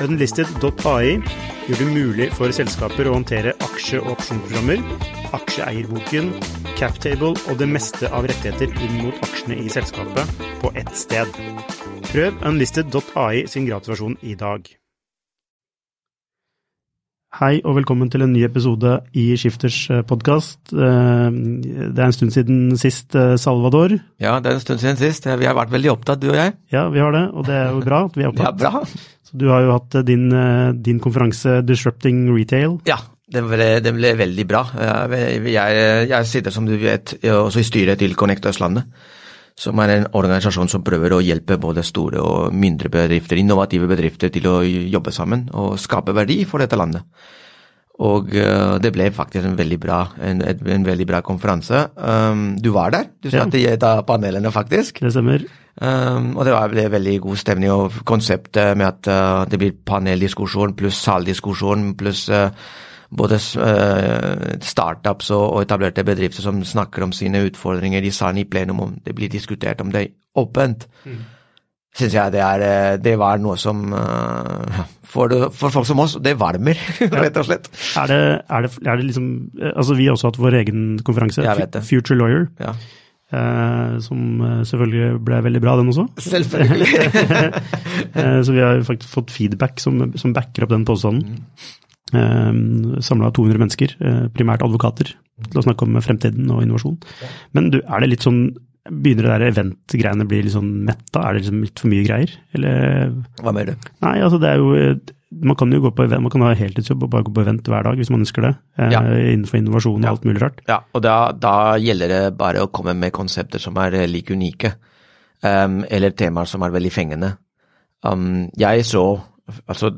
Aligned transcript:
Unlisted.ai 0.00 1.18
gjør 1.68 1.78
det 1.78 1.86
mulig 1.92 2.28
for 2.32 2.52
selskaper 2.54 3.10
å 3.10 3.16
håndtere 3.18 3.52
aksje- 3.60 4.00
og 4.00 4.14
opsjonsprogrammer, 4.14 4.80
aksjeeierboken, 5.36 6.30
captable 6.78 7.34
og 7.36 7.58
det 7.60 7.68
meste 7.68 8.08
av 8.08 8.24
rettigheter 8.30 8.72
inn 8.72 9.02
mot 9.04 9.24
aksjene 9.26 9.58
i 9.60 9.68
selskapet 9.72 10.32
på 10.62 10.72
ett 10.80 10.92
sted. 10.96 11.28
Prøv 12.08 12.40
unlisted.ai 12.48 13.44
sin 13.50 13.68
gratisversjon 13.68 14.16
i 14.22 14.36
dag. 14.38 14.64
Hei 17.32 17.62
og 17.64 17.78
velkommen 17.78 18.10
til 18.12 18.24
en 18.26 18.32
ny 18.34 18.42
episode 18.44 18.98
i 19.16 19.30
Skifters 19.40 19.86
podkast. 20.08 20.60
Det 20.68 20.84
er 20.84 22.04
en 22.04 22.12
stund 22.12 22.34
siden 22.34 22.76
sist, 22.76 23.16
Salvador. 23.40 23.94
Ja, 24.20 24.34
det 24.40 24.50
er 24.50 24.58
en 24.58 24.64
stund 24.66 24.82
siden 24.82 25.00
sist. 25.00 25.24
Vi 25.24 25.48
har 25.48 25.56
vært 25.56 25.72
veldig 25.72 25.94
opptatt, 25.94 26.20
du 26.20 26.28
og 26.28 26.36
jeg. 26.36 26.52
Ja, 26.74 26.90
vi 26.92 27.00
har 27.00 27.16
det, 27.16 27.24
og 27.32 27.48
det 27.48 27.56
er 27.56 27.72
jo 27.72 27.80
bra 27.86 28.02
at 28.10 28.18
vi 28.20 28.26
er 28.26 28.34
opptatt. 28.34 28.60
Ja, 28.60 28.72
bra. 28.84 28.84
Du 29.32 29.48
har 29.48 29.64
jo 29.64 29.72
hatt 29.72 29.96
din, 30.04 30.28
din 30.84 31.00
konferanse 31.00 31.62
Disrupting 31.64 32.26
Retail. 32.34 32.76
Ja, 32.88 32.98
den 33.32 33.48
ble, 33.48 33.68
den 33.80 33.96
ble 33.96 34.12
veldig 34.20 34.44
bra. 34.48 34.60
Jeg, 35.08 35.40
jeg, 36.10 36.28
sitter, 36.28 36.52
som 36.52 36.68
du 36.68 36.76
vet, 36.76 37.16
også 37.24 37.62
i 37.62 37.66
styret 37.66 38.02
til 38.02 38.16
Connect 38.18 38.50
Østlandet 38.52 38.92
som 39.58 39.78
er 39.82 39.94
en 39.94 40.08
organisasjon 40.16 40.70
som 40.70 40.84
prøver 40.84 41.14
å 41.14 41.20
hjelpe 41.22 41.58
både 41.60 41.84
store 41.86 42.22
og 42.24 42.56
mindre 42.56 42.90
bedrifter, 42.92 43.40
innovative 43.40 43.88
bedrifter, 43.90 44.32
til 44.32 44.48
å 44.48 44.58
jobbe 44.64 45.12
sammen 45.14 45.46
og 45.52 45.78
skape 45.80 46.14
verdi 46.16 46.42
for 46.48 46.62
dette 46.62 46.78
landet. 46.78 47.04
Og 48.02 48.32
uh, 48.32 48.78
det 48.82 48.90
ble 48.94 49.10
faktisk 49.14 49.46
en 49.46 49.58
veldig 49.58 49.78
bra, 49.78 49.98
en, 50.24 50.40
en 50.42 50.86
veldig 50.86 51.06
bra 51.06 51.20
konferanse. 51.24 51.84
Um, 51.94 52.46
du 52.58 52.72
var 52.74 52.94
der, 52.94 53.10
du 53.20 53.28
satt 53.30 53.54
i 53.58 53.66
et 53.68 53.84
av 53.86 54.02
panelene, 54.08 54.50
faktisk. 54.54 55.02
Det 55.04 55.12
stemmer. 55.14 55.44
Um, 55.80 56.34
og 56.36 56.44
det 56.44 56.52
var 56.52 56.68
ble 56.68 56.84
veldig 56.92 57.14
god 57.24 57.38
stemning, 57.40 57.72
og 57.72 58.02
konseptet 58.04 58.76
med 58.76 58.86
at 58.90 59.08
uh, 59.08 59.44
det 59.48 59.58
blir 59.58 59.78
paneldiskusjon 59.88 60.74
pluss 60.76 60.98
saldiskusjon 61.00 61.94
pluss 61.96 62.26
uh, 62.28 62.50
både 63.08 63.38
uh, 63.56 64.58
startups 64.60 65.32
og, 65.32 65.62
etablerte 65.64 66.04
bedrifter 66.04 66.44
som 66.44 66.60
snakker 66.64 67.08
om 67.08 67.16
sine 67.16 67.40
utfordringer 67.48 68.04
i 68.04 68.12
salen 68.12 68.44
i 68.44 68.48
plenum, 68.48 68.84
om 68.84 68.94
det 69.00 69.16
blir 69.16 69.32
diskutert 69.32 69.80
om 69.80 69.92
det 69.94 70.10
åpent. 70.36 70.86
Mm. 71.08 71.24
Syns 71.96 72.14
jeg 72.20 72.32
det, 72.32 72.40
er, 72.40 72.96
det 73.04 73.18
var 73.20 73.40
noe 73.40 73.58
som 73.60 73.82
for, 75.04 75.32
for, 75.52 75.68
folk 75.68 75.84
som 75.88 76.00
oss, 76.00 76.16
det 76.24 76.38
varmer, 76.40 76.78
rett 77.00 77.36
og 77.36 77.48
slett. 77.48 77.68
Er 78.00 78.08
det, 78.08 78.22
er, 78.48 78.64
det, 78.64 78.78
er 78.86 78.96
det, 78.96 79.10
liksom 79.10 79.28
Altså, 79.74 79.96
vi 79.96 80.08
har 80.08 80.16
også 80.16 80.30
hatt 80.30 80.40
vår 80.40 80.56
egen 80.62 80.86
konferanse, 81.04 81.44
Future 81.84 82.16
Lawyer. 82.16 82.48
Ja. 82.60 82.72
Uh, 83.32 83.96
som 84.04 84.42
selvfølgelig 84.68 85.20
ble 85.24 85.38
veldig 85.46 85.62
bra, 85.64 85.76
den 85.80 85.92
også. 85.92 86.04
Selvfølgelig. 86.20 86.88
eh, 88.18 88.40
så 88.44 88.52
vi 88.52 88.60
har 88.60 88.82
faktisk 88.84 89.14
fått 89.14 89.32
feedback 89.32 89.80
som, 89.80 90.02
som 90.20 90.34
backer 90.36 90.66
opp 90.66 90.74
den 90.74 90.84
påstanden. 90.88 91.38
Mm. 91.38 91.70
Eh, 92.12 93.00
Samla 93.00 93.30
200 93.32 93.62
mennesker, 93.62 93.96
eh, 94.00 94.26
primært 94.36 94.64
advokater, 94.64 95.14
til 95.48 95.60
å 95.60 95.64
snakke 95.64 95.86
om 95.86 95.96
fremtiden 96.04 96.50
og 96.52 96.60
innovasjon. 96.64 96.98
Men 97.56 97.72
du, 97.72 97.80
er 97.80 98.04
det 98.04 98.12
litt 98.14 98.28
sånn 98.28 98.44
Begynner 98.82 99.28
det 99.28 99.30
der 99.30 99.50
event-greiene 99.52 100.24
bli 100.26 100.40
litt 100.42 100.56
sånn 100.56 100.70
metta? 100.82 101.20
Er 101.22 101.36
det 101.36 101.44
liksom 101.44 101.60
litt 101.62 101.78
for 101.78 101.86
mye 101.86 102.02
greier? 102.02 102.32
Eller 102.50 103.12
Hva 103.38 103.52
mener 103.54 103.76
du? 103.76 103.90
Nei, 104.02 104.16
altså 104.18 104.40
det 104.42 104.48
er 104.48 104.58
jo 104.58 104.72
Man 105.32 105.56
kan 105.56 105.72
jo 105.72 105.80
gå 105.80 105.92
på 105.96 106.04
event, 106.04 106.24
man 106.26 106.32
kan 106.34 106.44
ha 106.44 106.52
heltidsjobb 106.58 107.06
og 107.06 107.12
bare 107.14 107.26
gå 107.26 107.32
på 107.34 107.42
event 107.44 107.68
hver 107.72 107.86
dag 107.86 107.98
hvis 107.98 108.10
man 108.12 108.24
ønsker 108.24 108.44
det. 108.44 108.52
Eh, 108.78 108.92
ja. 108.92 109.00
Innenfor 109.32 109.58
innovasjon 109.58 110.02
og 110.02 110.06
ja. 110.06 110.12
alt 110.12 110.26
mulig 110.28 110.42
rart. 110.42 110.60
Ja, 110.68 110.82
og 110.92 111.04
da, 111.04 111.16
da, 111.32 111.54
gjelder 111.80 112.12
det 112.12 112.22
bare 112.38 112.64
å 112.64 112.70
komme 112.74 112.94
med 112.98 113.14
konsepter 113.16 113.62
som 113.62 113.78
er 113.80 114.02
like 114.10 114.34
unike. 114.34 114.74
Um, 115.42 115.80
eller 115.90 116.14
temaer 116.14 116.46
som 116.46 116.62
er 116.62 116.74
veldig 116.74 116.92
fengende. 116.94 117.36
Um, 118.06 118.48
jeg 118.58 118.86
så 118.88 119.06
Altså, 119.68 119.90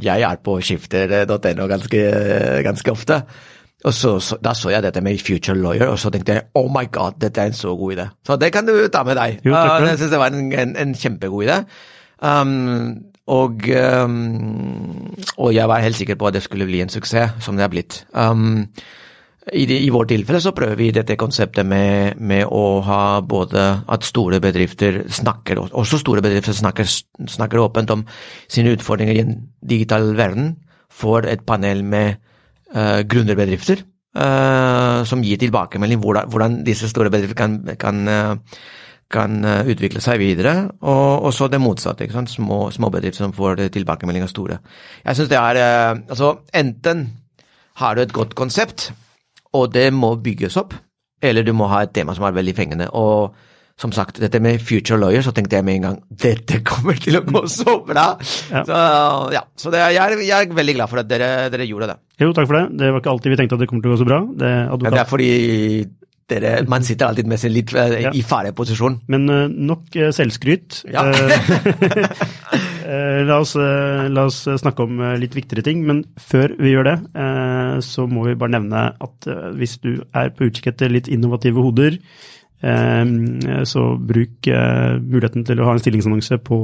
jeg 0.00 0.22
er 0.22 0.36
på 0.46 0.54
skifter.no 0.62 1.64
ganske, 1.68 2.02
ganske 2.64 2.92
ofte. 2.92 3.16
Og 3.84 3.94
så, 3.94 4.12
så, 4.22 4.36
Da 4.40 4.54
så 4.54 4.70
jeg 4.70 4.82
dette 4.82 5.02
med 5.02 5.18
Future 5.18 5.58
Lawyer, 5.58 5.88
og 5.90 5.98
så 5.98 6.10
tenkte 6.10 6.36
jeg 6.36 6.46
oh 6.54 6.70
my 6.70 6.86
god, 6.92 7.18
dette 7.20 7.40
er 7.40 7.50
en 7.50 7.56
så 7.58 7.74
god 7.76 7.96
idé. 7.96 8.06
Så 8.26 8.36
det 8.36 8.52
kan 8.52 8.66
du 8.66 8.88
ta 8.88 9.02
med 9.04 9.18
deg. 9.18 9.40
Jo, 9.44 9.56
uh, 9.56 9.82
jeg 9.88 9.98
syns 9.98 10.14
det 10.14 10.20
var 10.22 10.30
en, 10.32 10.52
en, 10.52 10.76
en 10.76 10.94
kjempegod 10.94 11.44
idé. 11.48 11.58
Um, 12.22 13.11
og, 13.30 13.68
um, 14.04 15.14
og, 15.36 15.52
jeg 15.54 15.68
var 15.68 15.84
helt 15.84 15.96
sikker 15.96 16.18
på 16.18 16.26
at 16.26 16.34
det 16.34 16.42
skulle 16.42 16.66
bli 16.66 16.80
en 16.82 16.90
suksess, 16.90 17.38
som 17.44 17.56
det 17.56 17.64
er 17.64 17.70
blitt. 17.70 18.00
Um, 18.12 18.66
i, 19.52 19.62
I 19.66 19.90
vårt 19.90 20.10
tilfelle 20.12 20.40
så 20.42 20.52
prøver 20.54 20.76
vi 20.78 20.90
dette 20.94 21.16
konseptet 21.18 21.66
med, 21.66 22.18
med, 22.18 22.44
å 22.46 22.80
ha 22.86 23.20
både 23.26 23.62
at 23.90 24.04
store 24.06 24.38
bedrifter 24.42 25.02
snakker, 25.10 25.58
også 25.70 25.98
store 25.98 26.22
bedrifter 26.22 26.54
snakker, 26.54 26.86
snakker 27.30 27.62
åpent 27.62 27.90
om 27.94 28.04
sine 28.50 28.74
utfordringer 28.76 29.18
i 29.18 29.24
en 29.24 29.40
digital 29.58 30.12
verden, 30.18 30.54
får 30.92 31.26
et 31.30 31.42
panel 31.46 31.82
med 31.82 32.20
uh, 32.76 33.02
gründerbedrifter 33.02 33.82
uh, 34.18 35.02
som 35.08 35.22
gir 35.26 35.40
tilbakemelding 35.40 36.02
hvordan, 36.02 36.30
hvordan 36.30 36.62
disse 36.66 36.90
store 36.90 37.10
bedrifter 37.10 37.38
kan, 37.38 37.58
kan, 37.80 38.02
uh, 38.06 38.36
kan 39.12 39.44
utvikle 39.44 40.00
seg 40.02 40.20
videre, 40.22 40.54
og, 40.80 41.28
og 41.28 41.34
så 41.36 41.48
det 41.52 41.60
motsatte. 41.62 42.06
ikke 42.06 42.16
sant? 42.16 42.32
Små, 42.32 42.64
små 42.74 42.90
bedrifter 42.94 43.26
som 43.26 43.34
får 43.36 43.66
tilbakemelding 43.74 44.24
av 44.24 44.32
store. 44.32 44.58
Jeg 45.04 45.18
synes 45.18 45.30
det 45.32 45.38
er 45.38 45.60
Altså, 46.08 46.34
enten 46.56 47.06
har 47.80 47.94
du 47.94 48.02
et 48.02 48.14
godt 48.16 48.34
konsept, 48.38 48.90
og 49.52 49.72
det 49.74 49.90
må 49.94 50.14
bygges 50.20 50.58
opp. 50.60 50.74
Eller 51.22 51.46
du 51.46 51.54
må 51.54 51.70
ha 51.70 51.84
et 51.84 51.94
tema 51.94 52.16
som 52.16 52.26
er 52.26 52.34
veldig 52.34 52.54
fengende. 52.56 52.88
Og 52.98 53.34
som 53.80 53.92
sagt, 53.94 54.20
dette 54.20 54.40
med 54.42 54.60
future 54.62 54.98
lawyer, 55.00 55.22
så 55.24 55.32
tenkte 55.34 55.58
jeg 55.58 55.66
med 55.66 55.78
en 55.78 55.86
gang 55.86 55.96
dette 56.24 56.60
kommer 56.66 56.98
til 57.00 57.18
å 57.18 57.22
gå 57.26 57.44
så 57.50 57.78
bra! 57.86 58.12
Ja. 58.52 58.62
Så, 58.68 58.82
ja, 59.34 59.42
så 59.58 59.72
det, 59.74 59.80
jeg, 59.94 60.02
er, 60.02 60.22
jeg, 60.26 60.50
er, 60.50 60.58
veldig 60.58 60.76
glad 60.76 60.92
for 60.92 61.02
at 61.02 61.08
dere, 61.10 61.30
dere, 61.52 61.66
gjorde 61.68 61.92
det. 61.92 61.98
Jo, 62.22 62.30
takk 62.36 62.50
for 62.50 62.58
det. 62.58 62.64
Det 62.82 62.92
var 62.92 63.02
ikke 63.02 63.14
alltid 63.14 63.34
vi 63.34 63.40
tenkte 63.40 63.58
at 63.58 63.64
det 63.64 63.70
kommer 63.70 63.86
til 63.86 63.92
å 63.92 63.96
gå 63.96 64.02
så 64.02 64.08
bra. 64.08 64.20
Det, 64.42 64.52
ja, 64.52 64.78
det 64.84 65.02
er 65.02 65.10
fordi 65.10 65.32
dere, 66.32 66.52
man 66.70 66.84
sitter 66.86 67.08
alltid 67.08 67.28
med 67.30 67.40
seg 67.40 67.54
litt 67.54 67.72
uh, 67.76 67.94
ja. 68.06 68.12
i 68.16 68.22
fareposisjon. 68.26 69.00
Men 69.12 69.28
uh, 69.30 69.44
nok 69.48 69.96
uh, 69.98 70.10
selvskryt. 70.14 70.82
Ja. 70.92 71.06
la, 73.28 73.38
oss, 73.38 73.54
la, 73.56 74.26
oss, 74.26 74.42
snakke 74.60 74.84
om 74.84 75.00
litt 75.20 75.36
viktigere 75.36 75.64
ting, 75.66 75.84
men 75.88 76.04
før 76.20 76.56
vi 76.58 76.74
gjør 76.74 76.90
det, 76.90 76.96
så 77.86 78.04
må 78.10 78.26
vi 78.26 78.34
bare 78.36 78.56
nevne 78.56 78.82
at 79.00 79.28
hvis 79.56 79.76
du 79.84 79.92
er 80.18 80.32
på 80.34 80.48
utkikk 80.48 80.72
etter 80.72 80.92
litt 80.92 81.08
innovative 81.08 81.62
hoder, 81.62 81.96
så 82.60 83.84
bruk 83.96 84.50
muligheten 84.50 85.46
til 85.46 85.62
å 85.62 85.70
ha 85.70 85.76
en 85.76 85.82
stillingsannonse 85.82 86.40
på 86.44 86.58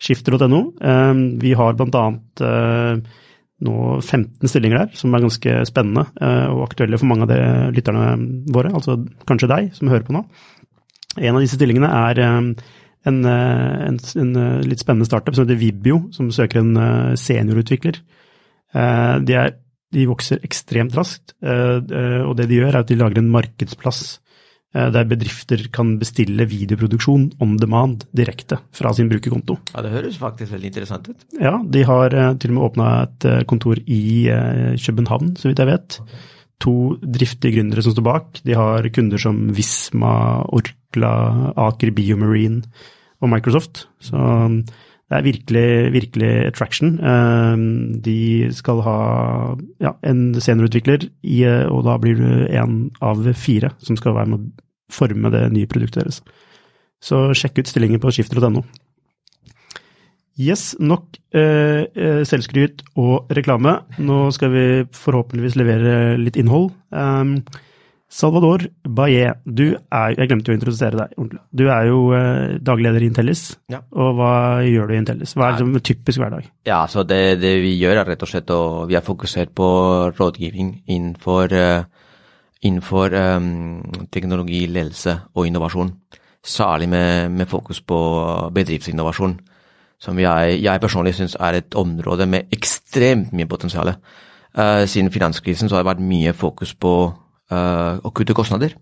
skifter.no. 0.00 0.62
Vi 1.42 1.52
har 1.58 1.76
blant 1.76 2.00
annet 2.00 2.46
nå 3.62 3.74
15 4.00 4.50
stillinger 4.50 4.82
der, 4.82 4.94
som 4.98 5.14
er 5.14 5.22
ganske 5.22 5.56
spennende 5.68 6.08
eh, 6.18 6.46
og 6.50 6.64
aktuelle 6.66 6.98
for 6.98 7.10
mange 7.10 7.26
av 7.26 7.30
de 7.30 7.40
lytterne 7.76 8.06
våre, 8.52 8.72
altså 8.74 8.98
kanskje 9.28 9.50
deg 9.50 9.68
som 9.76 9.90
hører 9.92 10.06
på 10.06 10.16
nå. 10.16 10.24
En 11.22 11.36
av 11.36 11.44
disse 11.44 11.58
stillingene 11.58 11.90
er 12.10 12.22
eh, 12.24 12.38
en, 13.10 13.20
eh, 13.30 13.76
en, 13.90 14.00
en 14.24 14.34
litt 14.66 14.82
spennende 14.82 15.06
startup 15.08 15.36
som 15.36 15.46
heter 15.46 15.60
Vibio, 15.60 16.02
som 16.16 16.32
søker 16.34 16.62
en 16.62 17.14
seniorutvikler. 17.20 18.00
De, 18.74 19.34
er, 19.38 19.52
de 19.94 20.04
vokser 20.10 20.40
ekstremt 20.42 20.96
raskt, 20.98 21.36
og 21.38 22.32
det 22.34 22.48
de 22.50 22.56
gjør 22.56 22.72
er 22.72 22.78
at 22.80 22.88
de 22.88 22.96
lager 22.98 23.20
en 23.20 23.28
markedsplass 23.30 24.00
der 24.74 25.06
bedrifter 25.06 25.60
kan 25.74 25.94
bestille 26.00 26.46
videoproduksjon 26.50 27.28
on 27.42 27.56
demand 27.60 28.08
direkte 28.16 28.58
fra 28.74 28.90
sin 28.96 29.08
brukerkonto. 29.10 29.58
Ja, 29.74 29.82
Det 29.86 29.92
høres 29.92 30.18
faktisk 30.18 30.52
veldig 30.52 30.72
interessant 30.72 31.08
ut. 31.08 31.26
Ja, 31.38 31.60
de 31.62 31.84
har 31.86 32.14
eh, 32.14 32.30
til 32.42 32.50
og 32.50 32.56
med 32.56 32.66
åpna 32.68 32.88
et 33.04 33.28
eh, 33.30 33.44
kontor 33.46 33.78
i 33.86 34.04
København, 34.74 35.36
så 35.38 35.50
vidt 35.50 35.62
jeg 35.62 35.70
vet. 35.70 36.00
To 36.64 36.96
driftige 36.98 37.58
gründere 37.58 37.84
som 37.84 37.94
står 37.94 38.06
bak. 38.06 38.40
De 38.42 38.56
har 38.58 38.88
kunder 38.94 39.20
som 39.20 39.46
Visma, 39.54 40.42
Orkla, 40.54 41.52
Aker 41.68 41.94
Biomarine 41.94 42.64
og 43.22 43.30
Microsoft. 43.30 43.86
Så 44.02 44.18
det 45.04 45.18
er 45.18 45.26
virkelig, 45.26 45.92
virkelig 45.92 46.32
attraction. 46.48 46.96
De 48.02 48.18
skal 48.56 48.80
ha 48.86 48.98
ja, 49.82 49.92
en 50.02 50.22
seniorutvikler, 50.40 51.08
og 51.68 51.84
da 51.86 51.98
blir 52.00 52.18
du 52.18 52.28
en 52.48 52.78
av 53.04 53.26
fire 53.36 53.74
som 53.84 53.98
skal 54.00 54.16
være 54.16 54.32
med 54.32 54.63
forme 54.92 55.30
det 55.34 55.46
nye 55.54 55.68
produktet 55.70 56.02
deres. 56.02 56.22
Så 57.04 57.26
sjekk 57.36 57.60
ut 57.60 57.70
stillingen 57.70 58.00
på 58.00 58.12
skifter.no. 58.14 58.64
Yes, 60.40 60.72
nok 60.82 61.14
eh, 61.36 61.84
eh, 61.94 62.22
selvskryt 62.26 62.82
og 62.98 63.30
reklame. 63.36 63.76
Nå 64.02 64.26
skal 64.34 64.50
vi 64.50 64.64
forhåpentligvis 64.96 65.54
levere 65.60 66.16
litt 66.18 66.38
innhold. 66.40 66.72
Um, 66.90 67.36
Salvador 68.14 68.62
Baye, 68.86 69.32
du 69.42 69.72
er 69.74 70.14
Jeg 70.14 70.28
glemte 70.30 70.52
å 70.52 70.54
introdusere 70.54 70.98
deg 70.98 71.14
ordentlig. 71.18 71.40
Du 71.50 71.64
er 71.66 71.88
jo 71.88 72.00
eh, 72.14 72.56
daglig 72.62 72.86
leder 72.86 73.02
i 73.02 73.08
Intellis. 73.10 73.42
Ja. 73.72 73.80
Og 73.90 74.14
hva 74.18 74.34
gjør 74.66 74.90
du 74.90 74.94
i 74.94 75.00
Intellis? 75.00 75.34
Hva 75.34 75.48
er 75.48 75.56
liksom 75.56 75.74
typisk 75.82 76.22
hverdag? 76.22 76.46
Ja, 76.68 76.84
så 76.90 77.02
det, 77.06 77.40
det 77.42 77.56
vi 77.64 77.74
gjør 77.80 78.02
er 78.02 78.12
rett 78.12 78.22
og 78.22 78.30
slett 78.30 78.52
å 78.54 78.60
Vi 78.90 78.98
er 78.98 79.06
fokusert 79.06 79.54
på 79.58 79.68
rådgivning 80.14 80.76
innenfor, 80.86 81.54
eh, 81.58 82.03
innenfor 82.64 83.14
um, 83.14 83.82
teknologi, 84.12 84.64
ledelse 84.66 85.18
og 85.34 85.48
innovasjon. 85.48 85.92
Særlig 86.44 86.88
med, 86.92 87.30
med 87.32 87.48
fokus 87.48 87.80
på 87.80 87.98
bedriftsinnovasjon, 88.54 89.38
som 90.00 90.18
jeg, 90.20 90.58
jeg 90.60 90.80
personlig 90.80 91.14
syns 91.16 91.36
er 91.40 91.60
et 91.60 91.76
område 91.80 92.26
med 92.28 92.52
ekstremt 92.52 93.32
mye 93.32 93.48
potensial. 93.48 93.94
Uh, 94.54 94.84
siden 94.88 95.12
finanskrisen 95.12 95.68
så 95.68 95.76
har 95.76 95.84
det 95.84 95.92
vært 95.92 96.04
mye 96.04 96.34
fokus 96.36 96.74
på 96.76 96.94
uh, 97.08 97.94
å 98.00 98.12
kutte 98.14 98.36
kostnader. 98.36 98.76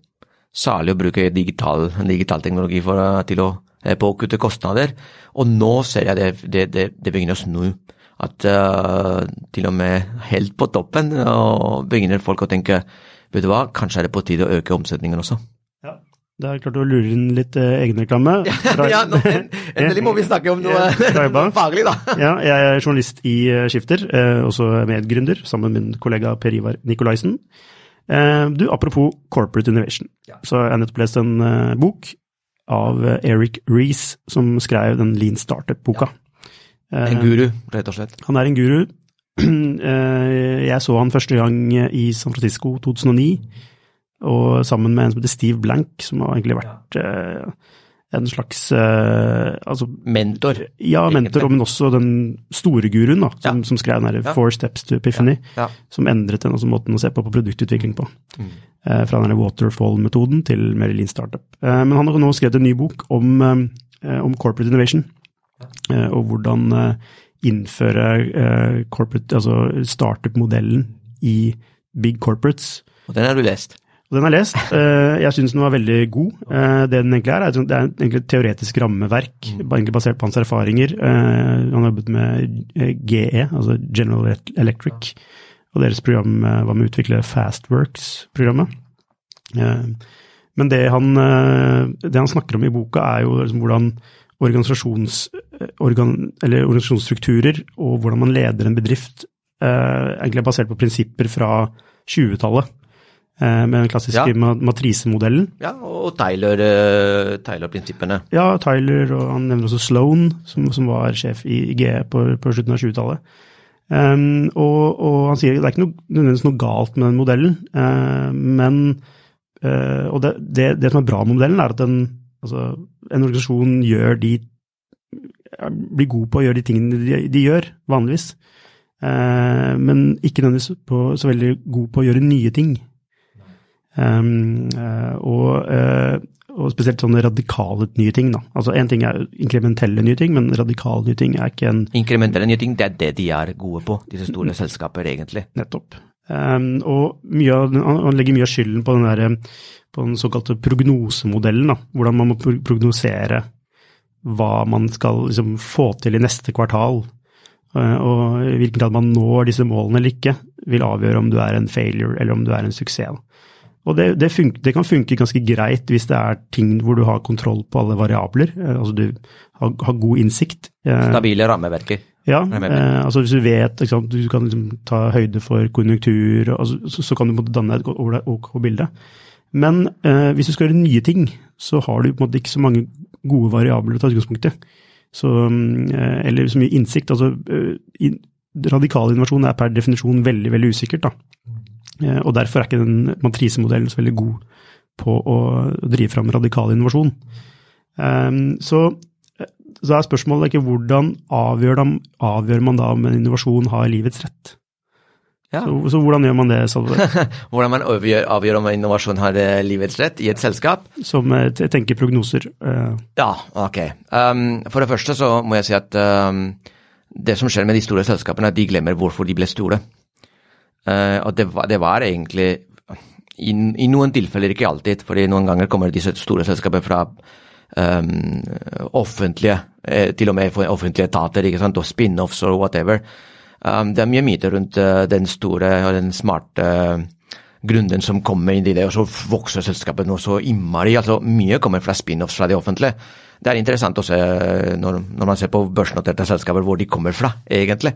Særlig 0.53 0.93
å 0.93 0.99
bruke 0.99 1.31
digital, 1.33 1.87
digital 2.07 2.43
teknologi 2.43 2.83
for, 2.83 2.99
uh, 2.99 3.23
til 3.27 3.41
å, 3.41 3.49
eh, 3.83 3.95
på 3.99 4.11
å 4.11 4.17
kutte 4.19 4.39
kostnader. 4.41 4.93
Og 5.35 5.47
nå 5.49 5.75
ser 5.87 6.11
jeg 6.11 6.19
det, 6.19 6.29
det, 6.43 6.67
det, 6.75 6.89
det 6.99 7.13
begynner 7.15 7.35
å 7.35 7.43
snu. 7.43 7.73
At 8.23 8.45
eh, 8.45 9.23
til 9.51 9.65
og 9.67 9.73
med 9.75 10.11
helt 10.29 10.53
på 10.55 10.69
toppen 10.71 11.09
begynner 11.89 12.21
folk 12.23 12.45
å 12.45 12.47
tenke 12.47 12.83
vet 13.33 13.43
du 13.43 13.49
hva, 13.51 13.65
kanskje 13.73 13.99
er 14.03 14.07
det 14.07 14.13
på 14.15 14.21
tide 14.25 14.45
å 14.47 14.53
øke 14.59 14.75
omsetningen 14.75 15.19
også. 15.19 15.37
Ja. 15.83 15.97
Det 16.43 16.49
er 16.49 16.61
klart 16.63 16.77
å 16.81 16.85
lure 16.87 17.11
inn 17.13 17.27
litt 17.37 17.55
eh, 17.61 17.75
egenreklame. 17.83 18.39
Ja, 18.93 19.03
nå, 19.09 19.19
en- 19.29 19.49
endelig 19.79 20.03
må 20.05 20.13
vi 20.17 20.23
snakke 20.25 20.49
om 20.53 20.63
noe, 20.65 20.87
noe 21.13 21.43
faglig, 21.59 21.83
da. 21.87 21.93
Ja, 22.17 22.31
jeg 22.41 22.69
er 22.71 22.81
journalist 22.81 23.21
i 23.27 23.35
eh, 23.53 23.67
Skifter, 23.71 24.05
eh, 24.09 24.41
også 24.47 24.71
medgründer, 24.89 25.43
sammen 25.47 25.71
med 25.73 25.81
min 25.91 25.99
kollega 26.03 26.33
Per 26.41 26.57
Ivar 26.57 26.79
Nikolaisen. 26.89 27.37
Eh, 28.09 28.47
du, 28.57 28.65
apropos 28.73 29.13
corporate 29.31 29.71
innovation, 29.71 30.09
Ja. 30.27 30.39
så 30.43 30.57
har 30.59 30.71
jeg 30.73 30.81
nettopp 30.83 31.03
lest 31.05 31.17
en 31.21 31.35
eh, 31.41 31.75
bok 31.79 32.09
av 32.73 33.05
eh, 33.05 33.19
Eric 33.29 33.61
Reece, 33.69 34.17
som 34.31 34.55
skrev 34.63 34.97
den 34.99 35.13
Lean 35.19 35.37
Startup-boka. 35.39 36.09
Ja. 36.93 37.07
En 37.09 37.21
guru, 37.23 37.47
rett 37.73 37.87
og 37.89 37.95
slett. 37.97 38.17
han 38.27 38.37
er 38.37 38.49
en 38.49 38.57
guru. 38.57 38.83
Eh, 39.83 40.67
jeg 40.69 40.79
så 40.83 40.93
han 40.99 41.11
første 41.11 41.35
gang 41.35 41.55
i 41.91 42.05
San 42.15 42.31
Francisco 42.35 42.75
2009, 42.79 43.39
og 44.23 44.61
sammen 44.65 44.93
med 44.95 45.03
en 45.07 45.11
som 45.11 45.19
heter 45.21 45.31
Steve 45.33 45.59
Blank, 45.59 46.03
som 46.05 46.21
har 46.23 46.37
egentlig 46.37 46.55
vært 46.61 46.97
eh, 47.01 47.49
en 48.15 48.27
slags 48.29 48.61
eh, 48.77 49.57
altså, 49.67 49.87
Mentor. 50.05 50.61
ja, 50.79 51.01
mentor, 51.11 51.49
men 51.49 51.65
også 51.65 51.89
den 51.91 52.07
store 52.53 52.87
guruen 52.93 53.25
da, 53.25 53.31
som, 53.43 53.59
Ja. 53.63 53.67
som 53.67 53.77
skrev 53.81 54.05
den 54.05 54.21
Ja. 54.21 54.33
Four 54.37 54.53
Steps 54.55 54.83
to 54.87 54.95
Epiphany, 54.95 55.35
Ja. 55.57 55.67
som 55.89 56.07
endret 56.07 56.45
den 56.45 56.53
altså, 56.53 56.69
måten 56.69 56.93
å 56.95 56.99
se 57.01 57.09
på 57.09 57.23
på 57.25 57.33
produktutvikling 57.33 57.95
på. 57.97 58.07
Mm. 58.37 58.53
Fra 59.07 59.19
denne 59.23 59.35
waterfall-metoden 59.39 60.43
til 60.45 60.75
mer 60.75 60.93
lean 60.93 61.07
startup. 61.07 61.43
Eh, 61.63 61.83
men 61.83 61.97
han 61.97 62.07
har 62.07 62.19
nå 62.19 62.31
skrevet 62.35 62.55
en 62.61 62.63
ny 62.69 62.73
bok 62.73 63.03
om, 63.09 63.41
om 64.03 64.35
corporate 64.35 64.69
innovation, 64.69 65.03
eh, 65.89 66.07
og 66.07 66.27
hvordan 66.29 66.97
innføre 67.43 68.07
eh, 68.31 68.81
corporate, 68.93 69.35
altså 69.35 69.85
startup-modellen 69.87 70.85
i 71.21 71.53
big 71.93 72.19
corporates. 72.23 72.81
Og 73.09 73.15
den 73.17 73.25
har 73.27 73.35
du 73.35 73.43
lest. 73.45 73.75
Og 74.09 74.17
den 74.17 74.25
har 74.27 74.31
jeg 74.33 74.39
lest. 74.43 74.57
Eh, 74.77 75.21
Jeg 75.23 75.33
syns 75.35 75.53
den 75.55 75.61
var 75.63 75.73
veldig 75.73 75.97
god. 76.13 76.31
Eh, 76.49 76.81
Det 76.87 77.01
den 77.03 77.13
egentlig 77.17 77.33
er, 77.33 77.45
det 77.51 77.75
er 77.77 77.87
egentlig 77.89 78.21
et 78.21 78.29
teoretisk 78.31 78.79
rammeverk, 78.81 79.49
egentlig 79.59 79.93
basert 79.95 80.17
på 80.21 80.27
hans 80.29 80.37
erfaringer. 80.41 80.95
Han 81.01 81.79
har 81.83 81.89
jobbet 81.91 82.09
med 82.09 82.97
GE, 83.09 83.47
altså 83.51 83.77
General 83.95 84.35
Electric, 84.57 85.13
og 85.73 85.81
deres 85.81 86.01
program 86.05 86.41
var 86.43 86.73
med 86.73 86.85
å 86.85 86.89
utvikle 86.91 87.23
Fastworks-programmet. 87.25 88.69
Men 89.53 90.69
det 90.69 90.83
han, 90.93 91.15
det 92.03 92.13
han 92.19 92.29
snakker 92.29 92.59
om 92.59 92.65
i 92.67 92.73
boka, 92.73 93.01
er 93.17 93.25
jo 93.25 93.39
liksom 93.41 93.61
hvordan 93.63 93.87
organisasjons, 94.43 95.29
organ, 95.83 96.31
eller 96.43 96.65
organisasjonsstrukturer 96.67 97.63
og 97.77 97.99
hvordan 98.03 98.19
man 98.19 98.33
leder 98.35 98.67
en 98.69 98.75
bedrift, 98.77 99.25
eh, 99.61 100.15
egentlig 100.19 100.43
er 100.43 100.47
basert 100.49 100.69
på 100.71 100.77
prinsipper 100.79 101.29
fra 101.29 101.51
20-tallet. 102.09 102.65
eh, 103.41 103.65
Med 103.65 103.79
den 103.81 103.87
klassiske 103.89 104.27
Ja. 104.29 104.53
matrisemodellen. 104.53 105.47
Ja, 105.59 105.71
og 105.73 106.17
Tyler, 106.17 106.53
eh, 106.53 107.37
Tyler-prinsippene. 107.37 108.21
Ja, 108.31 108.57
Tyler, 108.57 109.11
og 109.15 109.31
han 109.33 109.47
nevner 109.49 109.65
også 109.65 109.79
Sloan, 109.79 110.31
som, 110.45 110.71
som 110.71 110.85
var 110.87 111.11
sjef 111.13 111.45
i 111.45 111.71
i 111.71 111.73
GE 111.73 112.03
på, 112.09 112.37
på 112.39 112.53
slutten 112.53 112.73
av 112.73 112.77
20-tallet. 112.79 113.19
Um, 113.91 114.49
og, 114.55 114.99
og 114.99 115.27
han 115.27 115.37
sier 115.37 115.53
det 115.57 115.65
er 115.65 115.73
ikke 115.73 115.83
noe, 115.83 115.93
nødvendigvis 116.09 116.45
noe 116.45 116.57
galt 116.57 116.95
med 116.97 117.07
den 117.09 117.17
modellen, 117.19 117.57
uh, 117.75 118.31
men 118.31 119.01
uh, 119.63 120.07
Og 120.09 120.21
det, 120.23 120.31
det, 120.39 120.67
det 120.81 120.91
som 120.91 121.01
er 121.03 121.09
bra 121.11 121.23
med 121.25 121.35
modellen, 121.35 121.59
er 121.59 121.73
at 121.75 121.77
den, 121.77 121.97
altså, 122.41 122.63
en 123.11 123.23
organisasjon 123.27 123.81
gjør 123.83 124.15
de 124.21 124.39
blir 125.69 126.09
god 126.11 126.29
på 126.31 126.41
å 126.41 126.45
gjøre 126.47 126.59
de 126.59 126.65
tingene 126.67 126.99
de, 127.01 127.21
de 127.33 127.45
gjør, 127.45 127.69
vanligvis. 127.91 128.33
Eh, 129.03 129.73
men 129.79 130.03
ikke 130.23 130.43
nødvendigvis 130.43 130.85
på, 130.87 131.05
så 131.19 131.29
veldig 131.31 131.55
god 131.75 131.87
på 131.93 132.01
å 132.03 132.05
gjøre 132.07 132.23
nye 132.23 132.51
ting. 132.55 132.75
Um, 133.93 134.71
eh, 134.73 135.15
og, 135.21 135.67
eh, 135.69 136.15
og 136.53 136.71
spesielt 136.73 137.01
sånne 137.03 137.21
radikale 137.25 137.89
nye 137.99 138.13
ting. 138.15 138.31
Da. 138.33 138.41
Altså 138.57 138.73
Én 138.77 138.89
ting 138.89 139.03
er 139.05 139.19
inkrementelle 139.43 140.05
nye 140.05 140.17
ting, 140.17 140.33
men 140.33 140.49
radikale 140.57 141.05
nye 141.09 141.19
ting 141.19 141.35
er 141.37 141.51
ikke 141.51 141.69
en 141.69 141.83
Inkrementelle 141.93 142.47
nye 142.49 142.61
ting, 142.61 142.77
det 142.79 142.87
er 142.87 142.97
det 143.03 143.11
de 143.19 143.29
er 143.35 143.53
gode 143.59 143.83
på, 143.85 143.99
disse 144.09 144.31
store 144.31 144.55
selskaper, 144.57 145.09
egentlig. 145.11 145.45
nettopp. 145.59 145.99
Um, 146.31 146.77
og 146.87 147.19
mye 147.35 147.53
av, 147.53 147.73
han 147.75 148.05
han 148.07 148.17
legger 148.17 148.37
mye 148.37 148.47
av 148.47 148.53
skylden 148.53 148.85
på 148.87 148.95
den, 148.95 149.09
der, 149.09 149.57
på 149.93 150.05
den 150.07 150.15
såkalte 150.17 150.55
prognosemodellen. 150.55 151.73
Da. 151.73 151.77
Hvordan 151.91 152.17
man 152.21 152.31
må 152.31 152.39
prognosere 152.39 153.43
hva 154.23 154.63
man 154.69 154.87
skal 154.91 155.27
liksom, 155.27 155.57
få 155.59 155.91
til 156.01 156.15
i 156.15 156.23
neste 156.23 156.55
kvartal. 156.55 157.03
Eh, 157.75 157.97
og 157.99 158.43
i 158.47 158.57
hvilken 158.61 158.79
grad 158.79 158.95
man 158.95 159.11
når 159.15 159.49
disse 159.51 159.65
målene 159.67 159.99
eller 159.99 160.13
ikke, 160.13 160.35
vil 160.69 160.85
avgjøre 160.85 161.19
om 161.19 161.29
du 161.33 161.39
er 161.43 161.57
en 161.57 161.69
failure 161.71 162.15
eller 162.19 162.35
om 162.37 162.45
du 162.47 162.53
er 162.55 162.63
en 162.63 162.75
suksess. 162.75 163.19
Og 163.83 163.97
det, 163.97 164.13
det, 164.15 164.29
fun- 164.31 164.53
det 164.63 164.71
kan 164.75 164.85
funke 164.87 165.17
ganske 165.19 165.41
greit 165.43 165.89
hvis 165.91 166.05
det 166.07 166.15
er 166.15 166.37
ting 166.55 166.77
hvor 166.85 166.95
du 166.95 167.03
har 167.03 167.19
kontroll 167.19 167.65
på 167.67 167.81
alle 167.81 167.97
variabler. 167.99 168.53
eh, 168.55 168.77
altså 168.77 168.95
du 168.95 169.05
har, 169.59 169.73
har 169.83 169.99
god 169.99 170.17
innsikt. 170.23 170.71
Eh, 170.85 171.09
Stabile 171.09 171.47
rammeverker. 171.49 171.99
ja, 172.27 172.45
eh, 172.47 173.01
altså 173.03 173.19
hvis 173.19 173.35
du 173.35 173.41
vet 173.43 173.83
sant, 173.89 174.11
Du 174.11 174.29
kan 174.29 174.47
liksom 174.47 174.79
ta 174.85 175.09
høyde 175.11 175.41
for 175.43 175.67
konjunktur, 175.73 176.53
og 176.55 176.67
så, 176.67 177.01
så, 177.03 177.15
kan 177.15 177.27
du 177.27 177.43
danne 177.43 177.75
et 177.75 177.87
ok 178.25 178.61
bilde. 178.61 178.87
Men 179.51 179.89
eh, 180.05 180.31
hvis 180.33 180.47
du 180.47 180.53
skal 180.53 180.69
gjøre 180.69 180.79
nye 180.79 181.01
ting, 181.01 181.27
så 181.59 181.81
har 181.83 182.01
du 182.01 182.13
på 182.13 182.23
en 182.23 182.29
måte 182.29 182.39
ikke 182.39 182.49
så 182.55 182.59
mange 182.63 182.87
gode 183.29 183.51
variabler 183.53 183.97
å 183.97 184.01
ta 184.01 184.11
utgangspunkt 184.11 184.49
i. 184.49 184.53
Eh, 185.13 186.27
eller 186.27 186.47
så 186.49 186.59
mye 186.59 186.73
innsikt. 186.73 187.11
altså 187.11 187.33
eh, 187.49 188.17
Radikal 188.69 189.11
innovasjon 189.11 189.45
er 189.49 189.55
per 189.57 189.69
definisjon 189.73 190.23
veldig 190.25 190.51
veldig 190.51 190.73
usikkert. 190.73 191.03
da. 191.03 191.11
Eh, 192.01 192.19
og 192.23 192.33
Derfor 192.33 192.61
er 192.61 192.67
ikke 192.67 192.83
den 192.83 193.15
matrisemodellen 193.23 193.89
så 193.89 194.01
veldig 194.01 194.15
god 194.15 194.35
på 194.97 195.17
å 195.25 195.37
drive 195.89 196.13
fram 196.13 196.29
radikal 196.29 196.69
innovasjon. 196.69 197.09
Så, 198.61 198.79
så 199.81 199.95
er 199.97 200.05
spørsmålet 200.05 200.51
ikke 200.51 200.61
hvordan 200.65 201.15
avgjør, 201.33 201.79
de, 201.81 201.97
avgjør 202.21 202.61
man 202.61 202.77
da 202.77 202.91
om 202.93 203.07
en 203.09 203.17
innovasjon 203.17 203.71
har 203.73 203.89
livets 203.89 204.21
rett? 204.21 204.53
Ja. 205.53 205.61
Så, 205.67 205.73
så 205.93 205.99
hvordan 206.01 206.23
gjør 206.25 206.33
man 206.33 206.49
det, 206.49 206.59
Salve? 206.71 207.05
Hvordan 207.53 207.71
man 207.75 207.83
avgjør, 207.85 208.25
avgjør 208.35 208.57
om 208.57 208.67
innovasjon 208.71 209.19
har 209.21 209.37
eh, 209.37 209.59
livets 209.61 209.99
rett 210.01 210.21
i 210.25 210.31
et 210.31 210.41
selskap? 210.41 210.87
Som 211.05 211.29
eh, 211.35 211.51
jeg 211.51 211.69
tenker 211.73 211.97
prognoser. 211.99 212.47
Uh. 212.57 212.95
Ja, 213.19 213.29
ok. 213.61 213.77
Um, 214.09 214.63
for 214.73 214.81
det 214.81 214.89
første 214.89 215.13
så 215.19 215.27
må 215.45 215.59
jeg 215.59 215.67
si 215.67 215.75
at 215.77 215.93
um, 215.93 216.47
det 217.13 217.35
som 217.37 217.51
skjer 217.53 217.67
med 217.69 217.77
de 217.77 217.83
store 217.85 218.05
selskapene, 218.07 218.49
er 218.49 218.55
at 218.55 218.57
de 218.57 218.65
glemmer 218.71 218.97
hvorfor 218.97 219.29
de 219.29 219.35
ble 219.37 219.45
store. 219.49 219.77
Uh, 220.89 221.21
og 221.21 221.35
det 221.37 221.45
var, 221.53 221.69
det 221.69 221.77
var 221.83 222.05
egentlig 222.07 222.47
i, 223.37 223.53
I 223.53 223.89
noen 223.93 224.13
tilfeller, 224.15 224.55
ikke 224.55 224.71
alltid, 224.71 225.05
fordi 225.05 225.27
noen 225.29 225.45
ganger 225.51 225.69
kommer 225.69 225.93
disse 225.93 226.15
store 226.17 226.47
selskapene 226.49 226.81
fra 226.85 227.03
um, 227.77 228.09
offentlige, 228.97 229.59
til 230.17 230.33
og 230.33 230.37
med 230.37 230.57
offentlige 230.65 231.11
etater, 231.11 231.45
ikke 231.45 231.61
sant, 231.61 231.77
og 231.77 231.85
spin-offs 231.85 232.41
og 232.49 232.57
whatever. 232.57 233.05
Um, 233.63 233.93
det 233.95 234.03
er 234.03 234.11
mye 234.11 234.25
myter 234.27 234.51
rundt 234.51 234.77
uh, 234.77 235.05
den 235.07 235.27
store 235.29 235.71
og 235.87 235.93
den 235.95 236.11
smarte 236.15 236.63
uh, 236.67 237.03
grunnen 237.63 238.03
som 238.03 238.21
kommer 238.25 238.57
inn 238.57 238.67
i 238.67 238.75
det, 238.75 238.85
og 238.87 238.93
så 238.95 239.05
vokser 239.31 239.63
selskapet 239.63 240.07
nå 240.07 240.17
så 240.19 240.39
innmari. 240.43 240.97
altså 240.99 241.19
Mye 241.23 241.61
kommer 241.63 241.83
fra 241.83 241.95
spin-offs 241.95 242.35
fra 242.39 242.49
det 242.51 242.57
offentlige. 242.57 242.93
Det 243.43 243.51
er 243.51 243.59
interessant 243.59 243.99
å 243.99 244.05
se 244.05 244.19
eh, 244.19 244.75
når, 244.79 244.99
når 245.15 245.29
man 245.29 245.39
ser 245.39 245.51
på 245.51 245.65
børsnoterte 245.75 246.27
selskaper 246.27 246.63
hvor 246.63 246.79
de 246.79 246.87
kommer 246.87 247.15
fra, 247.15 247.33
egentlig. 247.51 247.95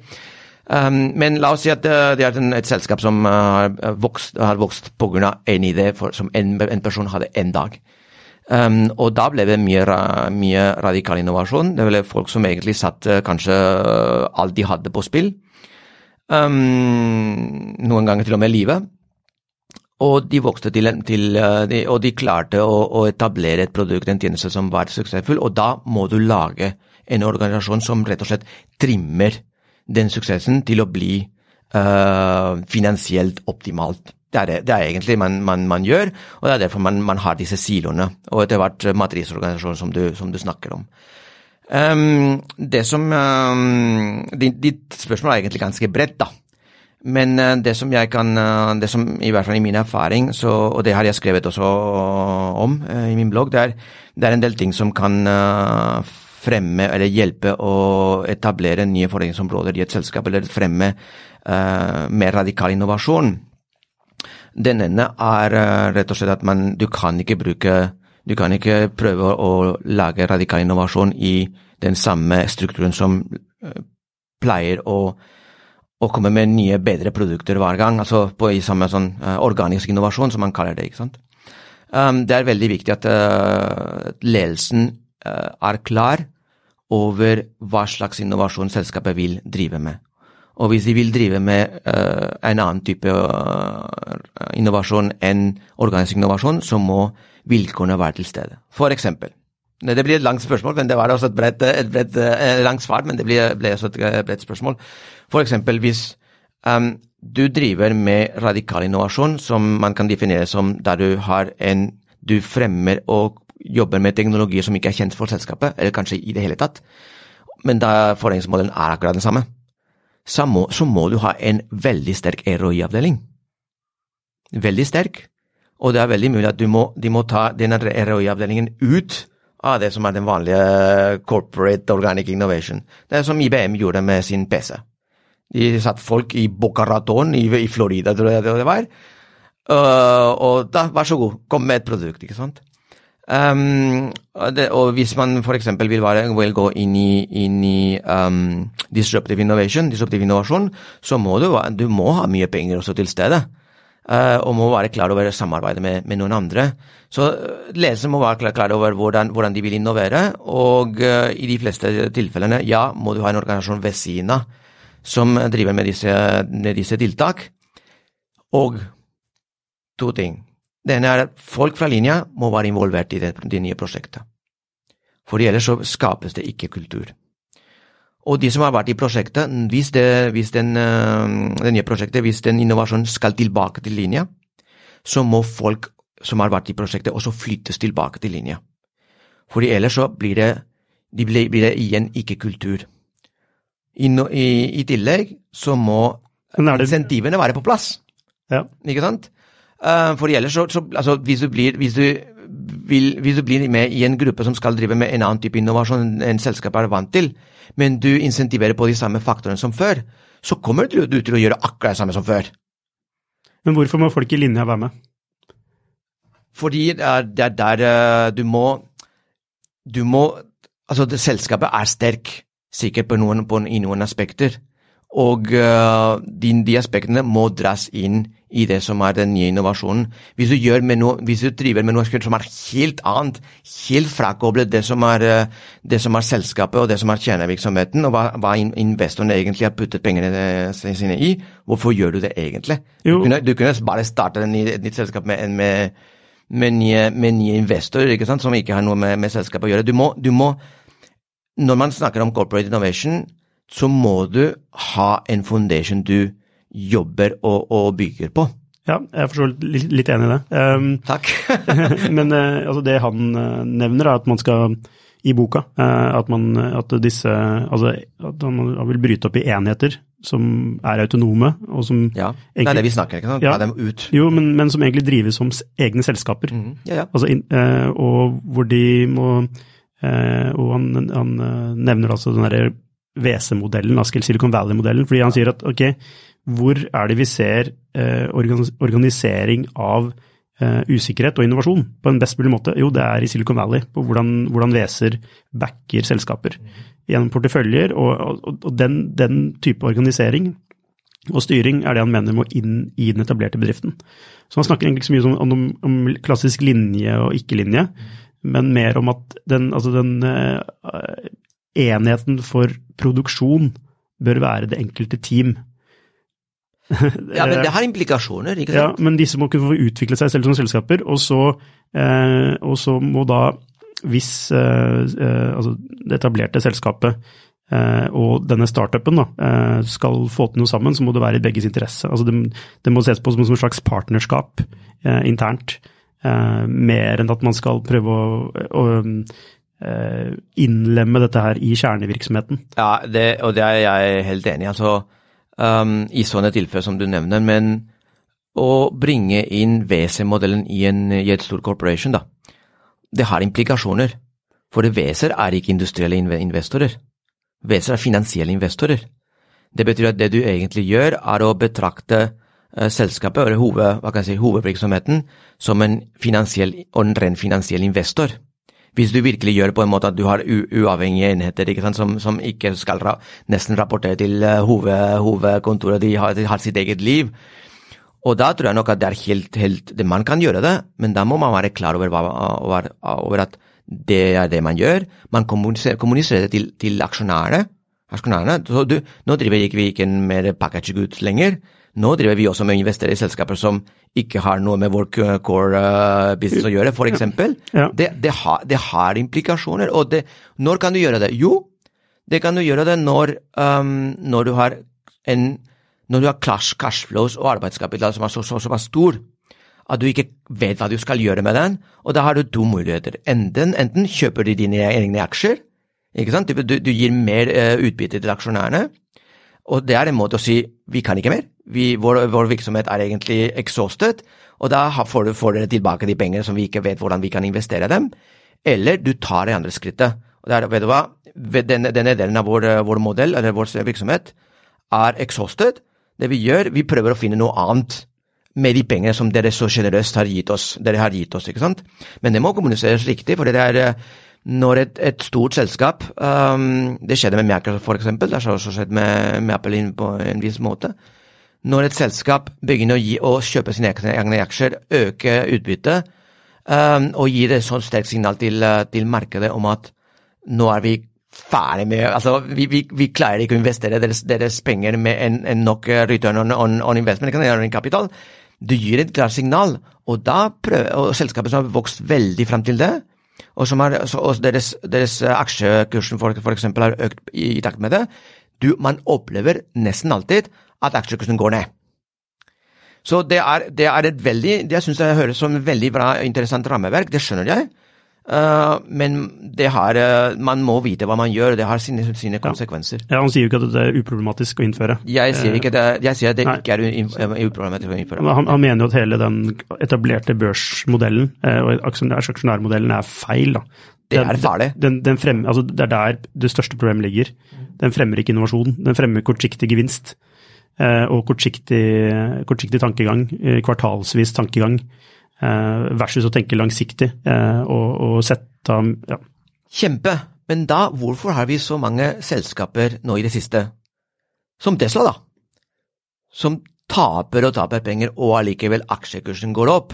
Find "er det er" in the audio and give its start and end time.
53.60-54.38, 217.06-217.56, 483.40-484.10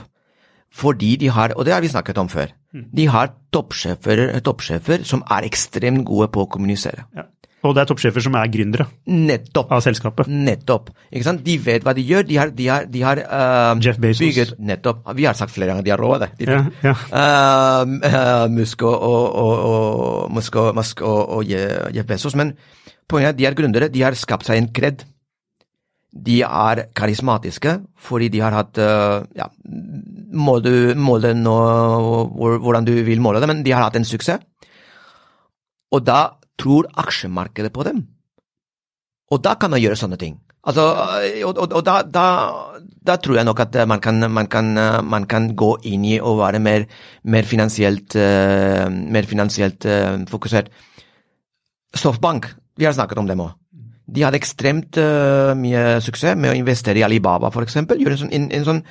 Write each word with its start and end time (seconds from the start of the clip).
Fordi 0.73 1.11
de 1.19 1.27
har, 1.33 1.57
og 1.57 1.67
det 1.67 1.75
har 1.75 1.83
vi 1.83 1.91
snakket 1.91 2.21
om 2.23 2.31
før, 2.31 2.53
mm. 2.71 2.87
de 2.95 3.09
har 3.11 3.33
toppsjefer, 3.53 4.23
toppsjefer 4.45 5.03
som 5.05 5.25
er 5.27 5.49
ekstremt 5.49 6.05
gode 6.07 6.31
på 6.31 6.45
å 6.45 6.49
kommunisere. 6.55 7.03
Ja. 7.17 7.27
Og 7.63 7.71
det 7.75 7.83
er 7.83 7.87
toppsjefer 7.87 8.23
som 8.25 8.35
er 8.35 8.49
gründere 8.51 8.85
Nettopp. 9.07 9.71
av 9.71 9.83
selskapet. 9.85 10.27
Nettopp. 10.27 10.89
Ikke 11.13 11.27
sant? 11.29 11.43
De 11.45 11.55
vet 11.63 11.85
hva 11.85 11.93
de 11.95 12.03
gjør. 12.03 12.25
De 12.27 12.39
har, 12.39 12.51
de 12.51 12.67
har, 12.67 12.89
de 12.91 13.03
har 13.05 13.21
uh, 13.23 13.79
Jeff 13.83 13.99
Bezos. 14.03 14.19
bygget 14.19 14.53
Nettopp. 14.59 15.05
Vi 15.15 15.27
har 15.27 15.37
sagt 15.39 15.53
flere 15.53 15.71
ganger 15.71 15.87
de 15.87 15.93
har 15.93 16.03
råd. 16.03 16.27
Ja, 16.43 16.59
ja. 16.83 16.93
Uh, 17.07 17.95
uh, 18.03 18.45
Musk 18.51 18.83
og, 18.83 18.97
og, 18.99 19.39
og, 19.39 20.33
Musk 20.35 20.59
og, 20.59 20.73
Musk 20.75 21.05
og 21.07 21.47
Jeff 21.47 22.09
Bezos. 22.09 22.35
Men 22.35 22.53
poenget 23.07 23.31
er 23.31 23.37
at 23.37 23.39
de 23.39 23.47
er 23.47 23.59
gründere. 23.61 23.91
De 23.93 24.03
har 24.03 24.19
skapt 24.19 24.49
seg 24.49 24.59
en 24.59 24.71
kred. 24.75 25.07
De 26.13 26.41
er 26.43 26.85
karismatiske 26.93 27.79
fordi 28.03 28.27
de 28.29 28.43
har 28.43 28.53
hatt 28.53 28.77
ja, 28.77 29.47
må 30.35 30.59
du 30.61 30.93
måle 30.99 31.31
nå 31.33 31.55
hvordan 32.37 32.85
du 32.85 32.91
vil 33.07 33.23
måle 33.23 33.41
det, 33.41 33.49
men 33.49 33.63
de 33.65 33.73
har 33.73 33.87
hatt 33.87 33.97
en 33.97 34.05
suksess. 34.05 34.43
Og 35.93 36.03
da 36.05 36.42
tror 36.59 36.89
aksjemarkedet 36.99 37.73
på 37.73 37.85
dem. 37.87 38.03
Og 39.33 39.41
da 39.43 39.55
kan 39.59 39.73
man 39.73 39.81
gjøre 39.81 39.97
sånne 39.99 40.19
ting. 40.21 40.37
Altså, 40.63 40.83
og, 41.43 41.57
og, 41.59 41.73
og 41.75 41.81
da, 41.83 41.97
da, 42.07 42.25
da, 43.03 43.17
tror 43.19 43.35
jeg 43.35 43.47
nok 43.47 43.59
at 43.65 43.75
man 43.89 43.99
kan, 44.03 44.23
man, 44.31 44.47
kan, 44.47 44.69
man 45.03 45.25
kan, 45.27 45.49
gå 45.59 45.73
inn 45.91 46.05
i 46.07 46.19
å 46.23 46.37
være 46.39 46.61
mer, 46.63 46.85
mer 47.27 47.47
finansielt, 47.47 48.15
uh, 48.15 48.87
mer 48.87 49.27
finansielt 49.27 49.83
uh, 49.89 50.21
fokusert. 50.31 50.71
Softbank, 51.99 52.47
vi 52.79 52.87
har 52.87 52.95
snakket 52.95 53.19
om 53.19 53.27
dem 53.27 53.43
òg. 53.43 53.57
De 54.13 54.23
hadde 54.23 54.39
ekstremt 54.39 54.99
uh, 55.01 55.51
mye 55.57 55.99
suksess 56.03 56.39
med 56.39 56.53
å 56.53 56.55
investere 56.55 57.01
i 57.01 57.05
Alibaba, 57.07 57.51
f.eks. 57.51 57.81
Gjøre 57.83 58.15
en 58.15 58.23
sånn, 58.23 58.33
en, 58.37 58.47
en 58.55 58.67
sånn, 58.69 58.81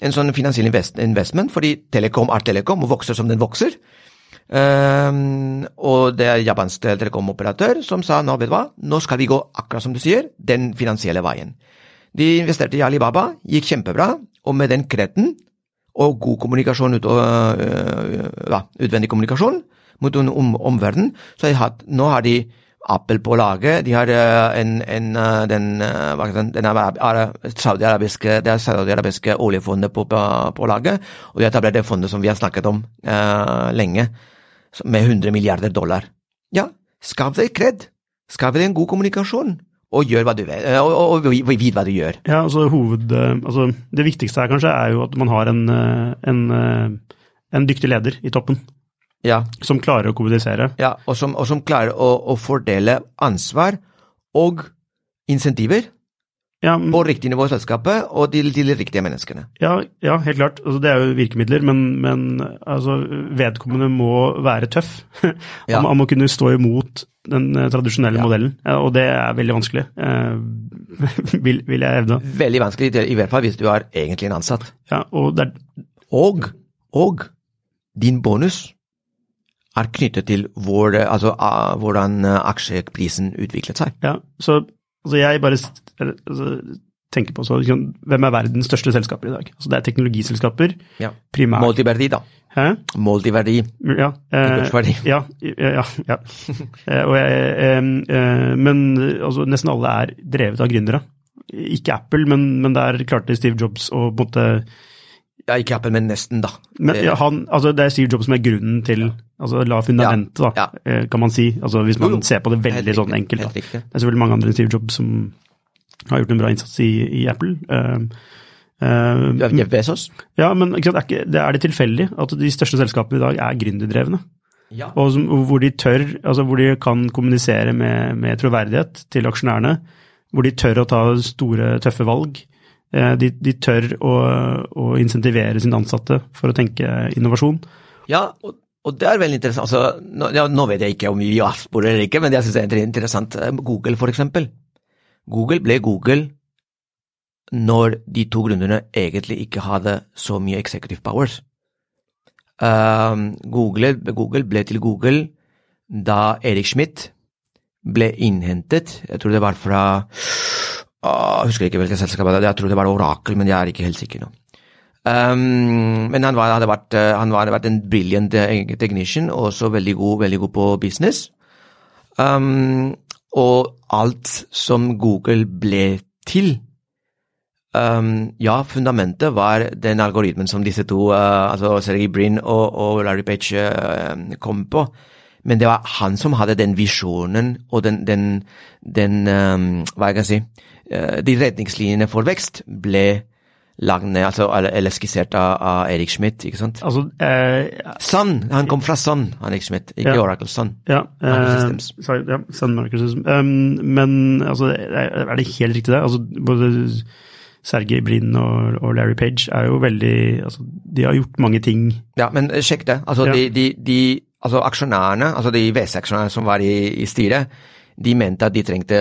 en 0.00 0.16
sånn 0.16 0.32
finansiell 0.36 0.70
invest, 0.70 0.96
investment, 1.04 1.52
fordi 1.52 1.74
Telekom 1.92 2.32
er 2.32 2.48
Telekom 2.48 2.86
og 2.86 2.94
vokser 2.94 3.18
som 3.18 3.28
den 3.28 3.40
vokser. 3.42 3.76
Um, 4.50 5.62
og 5.78 6.16
det 6.18 6.26
er 6.26 6.40
japansk 6.42 6.82
telekomoperatør 6.82 7.84
som 7.86 8.02
sa 8.02 8.18
nå, 8.26 8.34
vet 8.40 8.48
du 8.50 8.54
hva, 8.56 8.64
nå 8.82 8.98
skal 8.98 9.20
vi 9.20 9.28
gå 9.30 9.36
akkurat 9.38 9.84
som 9.84 9.92
du 9.94 10.00
sier, 10.02 10.32
den 10.34 10.72
finansielle 10.74 11.22
veien. 11.22 11.52
De 12.18 12.40
investerte 12.40 12.74
i 12.74 12.82
Alibaba, 12.82 13.28
gikk 13.46 13.68
kjempebra, 13.68 14.16
og 14.18 14.56
med 14.58 14.72
den 14.72 14.88
kreten 14.90 15.36
og 16.02 16.16
god 16.18 16.40
kommunikasjon, 16.42 16.96
ut, 16.98 17.06
uh, 17.06 17.52
uh, 18.50 18.64
utvendig 18.82 19.10
kommunikasjon 19.12 19.60
mot 20.02 20.18
om, 20.18 20.56
omverdenen, 20.56 21.12
så 21.38 21.46
har 21.46 21.52
de 21.52 21.60
hatt, 21.60 21.84
nå 21.86 22.08
har 22.10 22.26
de 22.26 22.34
Apple 22.90 23.20
på 23.22 23.36
laget. 23.38 23.84
De 23.86 23.94
har 23.94 24.10
uh, 24.10 24.58
en, 24.58 24.80
en, 24.82 25.12
den, 25.52 25.68
den, 25.78 26.70
saudi-arabiske 27.54 28.40
saudi 28.58 29.36
oljefondet 29.36 29.94
på, 29.94 30.08
på, 30.10 30.26
på, 30.58 30.66
laget, 30.66 30.98
og 31.30 31.38
de 31.38 31.46
har 31.46 31.54
etablert 31.54 31.78
det 31.78 31.86
fondet 31.86 32.10
som 32.10 32.22
vi 32.22 32.32
har 32.32 32.40
snakket 32.40 32.66
om 32.66 32.82
lenge 33.78 34.08
med 34.84 35.08
100 35.08 35.32
milliarder 35.34 35.72
dollar. 35.74 36.06
Ja, 36.54 36.68
skaff 37.02 37.36
deg 37.38 37.54
kred. 37.56 37.88
Skaff 38.30 38.54
deg 38.54 38.68
en 38.68 38.76
god 38.76 38.88
kommunikasjon, 38.92 39.56
og 39.90 40.10
gjør 40.10 40.26
hva 40.26 40.34
du 40.38 40.44
vet, 40.46 40.62
eh, 40.62 40.78
og, 40.78 40.92
og, 40.94 41.26
og, 41.26 41.38
og 41.42 41.48
vit 41.50 41.74
hva 41.74 41.82
du 41.86 41.90
gjør. 41.90 42.20
Ja, 42.28 42.44
altså, 42.44 42.68
hoved, 42.70 43.10
eh, 43.10 43.38
altså 43.42 43.70
Det 43.90 44.06
viktigste 44.06 44.44
her 44.44 44.52
kanskje 44.52 44.74
er 44.74 44.92
jo 44.94 45.02
at 45.06 45.16
man 45.18 45.32
har 45.32 45.50
en, 45.50 45.64
eh, 45.74 46.12
en, 46.30 46.44
en 47.50 47.66
dyktig 47.66 47.90
leder 47.90 48.20
i 48.22 48.30
toppen. 48.30 48.60
Ja. 49.26 49.42
Som 49.66 49.82
klarer 49.82 50.12
å 50.12 50.16
kommunisere. 50.16 50.70
Ja, 50.80 50.94
og 51.04 51.18
som, 51.18 51.34
som 51.48 51.64
klarer 51.66 51.92
å, 51.92 52.12
å, 52.32 52.36
fordele 52.40 53.00
ansvar 53.20 53.76
og 54.38 54.62
insentiver 55.30 55.90
ja, 56.60 56.74
på 56.76 57.00
riktig 57.08 57.30
nivå 57.32 57.46
i 57.48 57.52
selskapet 57.54 58.10
og 58.12 58.32
til, 58.34 58.50
til 58.52 58.68
de 58.68 58.76
riktige 58.76 59.02
menneskene. 59.04 59.46
Ja, 59.62 59.78
ja 60.04 60.18
helt 60.20 60.36
klart. 60.36 60.58
Altså, 60.60 60.80
det 60.84 60.90
er 60.90 60.98
jo 61.00 61.14
virkemidler, 61.16 61.62
men, 61.64 61.78
men 62.04 62.24
altså, 62.68 62.98
vedkommende 63.38 63.88
må 63.92 64.42
være 64.44 64.68
tøff. 64.68 64.98
ja. 65.70 65.80
Han 65.80 65.96
må 65.96 66.06
kunne 66.10 66.28
stå 66.28 66.52
imot 66.58 67.06
den 67.30 67.50
uh, 67.56 67.68
tradisjonelle 67.72 68.20
modellen, 68.20 68.54
og 68.76 68.92
det 68.96 69.06
er 69.12 69.34
veldig 69.36 69.54
vanskelig, 69.58 69.82
eh, 70.00 70.36
vil, 71.46 71.60
vil, 71.68 71.84
jeg 71.84 71.98
hevde. 72.00 72.16
Veldig 72.40 72.62
vanskelig, 72.62 73.04
i 73.04 73.16
hvert 73.18 73.32
fall 73.32 73.44
hvis 73.44 73.58
du 73.60 73.66
er 73.68 73.84
egentlig 73.92 74.30
en 74.30 74.38
ansatt. 74.38 74.64
Ja, 74.90 75.02
og, 75.12 75.40
er... 75.40 75.52
og, 76.12 76.48
og 76.96 77.24
din 78.00 78.22
bonus 78.24 78.70
er 79.76 79.88
knyttet 79.92 80.26
til 80.32 80.46
hvor, 80.56 80.96
altså, 80.96 81.32
uh, 81.36 81.76
hvordan 81.80 82.24
aksjeprisen 82.24 83.34
utviklet 83.40 83.80
seg. 83.80 83.96
Ja, 84.04 84.16
så 84.40 84.62
Altså 85.04 85.20
jeg 85.20 85.40
bare 85.40 85.56
altså, 85.56 86.48
tenker 87.12 87.34
på 87.34 87.44
så, 87.46 87.58
Hvem 87.60 88.26
er 88.26 88.34
verdens 88.34 88.68
største 88.70 88.92
selskaper 88.94 89.30
i 89.30 89.34
dag? 89.34 89.52
Altså 89.56 89.70
Det 89.70 89.78
er 89.78 89.86
teknologiselskaper. 89.86 90.76
Ja. 91.02 91.10
Primært. 91.32 91.64
Multiverdi, 91.64 92.10
da. 92.12 92.20
Hæ? 92.54 92.66
Multiverdi. 92.98 93.60
Ja. 93.98 94.10
Eh, 94.34 94.66
ja, 95.06 95.22
ja, 95.42 95.84
ja. 96.08 96.18
eh, 96.86 97.14
jeg, 97.14 97.88
eh, 98.10 98.52
men 98.58 98.84
altså, 99.22 99.46
nesten 99.46 99.70
alle 99.72 99.96
er 100.02 100.14
drevet 100.18 100.60
av 100.60 100.70
gründere. 100.70 101.02
Ikke 101.50 101.96
Apple, 101.96 102.26
men, 102.30 102.60
men 102.62 102.74
der 102.74 103.00
klarte 103.06 103.34
Steve 103.38 103.58
Jobs 103.58 103.88
å 103.90 104.10
på 104.10 104.10
en 104.10 104.18
måte 104.20 104.46
ja, 105.50 105.58
ikke 105.60 105.76
Apple, 105.76 105.92
men 105.94 106.06
nesten, 106.08 106.40
da. 106.44 106.52
Men, 106.78 106.98
ja, 107.02 107.16
han, 107.18 107.44
altså, 107.50 107.74
det 107.76 107.84
er 107.84 107.92
Steve 107.94 108.10
Jobs 108.12 108.28
som 108.28 108.36
er 108.36 108.42
grunnen 108.44 108.80
til 108.86 109.08
altså 109.40 109.64
La 109.66 109.80
fundamentet, 109.84 110.40
da, 110.40 110.50
ja. 110.56 110.66
Eh, 110.84 111.06
kan 111.10 111.22
man 111.22 111.32
si. 111.34 111.50
Altså, 111.58 111.82
hvis 111.86 111.98
man 112.00 112.14
jo, 112.14 112.20
jo. 112.20 112.26
ser 112.28 112.42
på 112.44 112.52
det 112.54 112.60
veldig 112.64 112.96
sånn 112.96 113.16
enkelt. 113.18 113.46
Da. 113.48 113.52
Det 113.54 113.80
er 113.82 113.96
selvfølgelig 113.96 114.22
mange 114.22 114.38
andre 114.38 114.50
enn 114.50 114.58
Steve 114.58 114.72
Jobs 114.72 115.00
som 115.00 115.14
har 116.10 116.22
gjort 116.22 116.34
en 116.34 116.42
bra 116.42 116.50
innsats 116.52 116.76
i, 116.84 116.90
i 117.20 117.24
Apple. 117.30 117.56
Uh, 117.68 118.06
uh, 118.84 119.24
Jeff 119.42 119.72
Bezos? 119.72 120.08
Ja, 120.40 120.52
men 120.56 120.76
sant, 120.78 121.00
er, 121.02 121.24
det 121.28 121.40
er 121.40 121.56
det 121.56 121.64
tilfeldig 121.66 122.10
at 122.20 122.36
de 122.40 122.52
største 122.54 122.80
selskapene 122.80 123.20
i 123.20 123.24
dag 123.24 123.40
er 123.48 123.58
gründerdrevne. 123.60 124.22
Ja. 124.76 124.92
Og 124.94 125.12
som, 125.16 125.26
hvor 125.48 125.62
de 125.62 125.72
tør, 125.74 126.04
altså 126.22 126.44
hvor 126.46 126.60
de 126.60 126.74
kan 126.80 127.08
kommunisere 127.10 127.74
med, 127.76 128.14
med 128.22 128.38
troverdighet 128.40 129.04
til 129.10 129.26
aksjonærene. 129.26 129.80
Hvor 130.30 130.46
de 130.46 130.54
tør 130.54 130.84
å 130.84 130.86
ta 130.86 131.00
store, 131.26 131.72
tøffe 131.82 132.06
valg. 132.06 132.38
Eh, 132.90 133.12
de, 133.20 133.28
de 133.38 133.52
tør 133.62 133.86
å, 134.02 134.14
å, 134.74 134.86
insentivere 134.98 135.60
sine 135.62 135.78
ansatte 135.78 136.24
for 136.34 136.50
å 136.50 136.56
tenke 136.56 136.88
innovasjon. 137.14 137.60
Ja, 138.10 138.24
og, 138.42 138.56
og 138.82 138.96
det 138.98 139.06
er 139.06 139.20
veldig 139.22 139.38
interessant. 139.38 139.68
Altså, 139.68 140.02
nå, 140.02 140.32
ja, 140.34 140.48
nå, 140.50 140.66
vet 140.72 140.82
jeg 140.82 140.96
ikke 140.96 141.12
om 141.12 141.22
vi 141.22 141.36
avsporer 141.44 141.92
eller 141.92 142.08
ikke, 142.08 142.22
men 142.22 142.32
det 142.32 142.40
jeg 142.40 142.48
synes 142.48 142.58
er 142.64 142.82
interessant. 142.82 143.38
Eh, 143.38 143.52
Google, 143.62 143.94
for 144.00 144.10
eksempel. 144.10 144.48
Google 145.30 145.62
ble 145.62 145.78
Google 145.84 146.26
når 147.54 148.00
de 148.06 148.26
to 148.30 148.42
gründerne 148.46 148.84
egentlig 148.94 149.40
ikke 149.44 149.62
hadde 149.62 150.00
så 150.14 150.38
mye 150.42 150.58
executive 150.58 151.02
powers. 151.06 151.40
Um, 152.60 153.32
Google, 153.50 153.94
Google 154.12 154.44
ble 154.46 154.62
til 154.68 154.78
Google 154.82 155.30
da 155.90 156.36
Erik 156.46 156.68
Schmidt 156.68 157.08
ble 157.80 158.10
innhentet, 158.20 159.00
jeg 159.08 159.22
tror 159.22 159.32
det 159.32 159.40
var 159.42 159.56
fra 159.58 159.82
jeg 161.00 161.48
husker 161.48 161.66
ikke 161.66 161.80
hvilket 161.80 161.98
selskap 161.98 162.28
det 162.28 162.34
var, 162.34 162.44
jeg 162.44 162.56
tror 162.58 162.68
det 162.68 162.76
var 162.76 162.88
Orakel, 162.90 163.36
men 163.40 163.48
jeg 163.48 163.56
er 163.56 163.72
ikke 163.72 163.86
helt 163.86 163.98
sikker 164.00 164.24
nå. 164.24 164.30
Um, 165.00 166.10
men 166.12 166.26
han, 166.26 166.36
var, 166.36 166.52
hadde 166.52 166.68
vært, 166.68 166.92
eh, 166.92 167.14
han 167.16 167.32
hadde 167.32 167.54
vært 167.54 167.68
en 167.70 167.78
brilliant 167.88 168.34
eh, 168.36 168.74
technician, 168.76 169.30
og 169.32 169.48
også 169.48 169.70
veldig 169.72 169.94
god, 169.96 170.18
veldig 170.26 170.40
god 170.42 170.52
på 170.56 170.66
business. 170.82 171.30
Um, 172.20 172.92
og 173.32 173.70
alt 173.96 174.28
som 174.52 174.98
Google 175.00 175.46
ble 175.46 176.00
til 176.28 176.58
um, 177.72 178.34
Ja, 178.42 178.60
fundamentet 178.66 179.32
var 179.32 179.70
den 179.72 180.02
algoritmen 180.04 180.50
som 180.50 180.66
disse 180.66 180.84
to, 180.84 181.14
uh, 181.14 181.48
altså 181.54 181.78
Sergey 181.80 182.10
Brin 182.12 182.36
og, 182.42 182.74
og 182.74 183.04
Larry 183.06 183.24
Page, 183.24 183.56
uh, 183.56 184.36
kom 184.42 184.66
på. 184.68 184.84
Men 185.44 185.60
det 185.60 185.68
var 185.70 185.86
han 185.98 186.18
som 186.20 186.36
hadde 186.36 186.58
den 186.58 186.76
visjonen 186.76 187.54
og 187.70 187.84
den, 187.86 188.02
den, 188.06 188.42
den 188.84 189.22
um, 189.28 189.68
Hva 189.96 190.10
jeg 190.10 190.18
kan 190.18 190.28
si 190.28 190.38
uh, 190.40 191.20
De 191.24 191.36
retningslinjene 191.40 192.08
for 192.10 192.28
vekst 192.28 192.62
ble 192.66 193.22
lagd 193.80 194.10
ned, 194.12 194.26
altså, 194.26 194.50
eller 194.52 194.92
skissert 194.92 195.34
av, 195.38 195.54
av, 195.64 195.78
Erik 195.88 196.10
Schmidt, 196.12 196.44
ikke 196.44 196.58
sant? 196.60 196.82
Altså, 196.84 197.06
eh, 197.24 197.70
Sun! 198.04 198.34
Han 198.52 198.68
kom 198.68 198.82
fra 198.84 198.96
Sun, 199.00 199.30
Erik 199.40 199.64
Schmidt, 199.64 199.94
ikke 199.96 200.18
ja, 200.18 200.20
Oracle 200.20 200.48
Sun. 200.52 200.74
Ja, 200.90 201.00
eh, 201.24 201.70
sorry, 202.04 202.26
ja 202.28 202.42
Sun. 202.52 202.76
Um, 203.24 203.80
men 203.80 204.42
altså, 204.42 204.74
er 204.76 205.32
det 205.32 205.48
helt 205.56 205.78
riktig 205.78 205.94
det? 205.94 206.02
Altså, 206.02 206.20
både 206.46 206.68
Sergej 207.64 208.00
Brin 208.04 208.36
og, 208.36 208.82
og, 208.82 208.94
Larry 208.94 209.14
Page 209.14 209.48
er 209.52 209.66
jo 209.66 209.80
veldig 209.80 210.42
altså, 210.44 210.60
De 210.96 211.02
har 211.02 211.14
gjort 211.14 211.38
mange 211.38 211.60
ting. 211.60 211.92
Ja, 212.18 212.30
men 212.32 212.50
sjekk 212.60 212.86
det. 212.86 213.00
Altså, 213.06 213.26
ja. 213.26 213.32
de, 213.32 213.48
de, 213.50 213.74
de 213.86 214.20
altså 214.42 214.60
aksjonærene, 214.64 215.34
altså 215.36 215.50
de 215.54 215.64
VC-aksjonærene 215.76 216.32
som 216.32 216.46
var 216.48 216.62
i, 216.64 216.72
i, 217.02 217.06
styret, 217.06 217.46
de 218.04 218.14
mente 218.14 218.46
at 218.46 218.54
de 218.54 218.62
trengte 218.62 219.00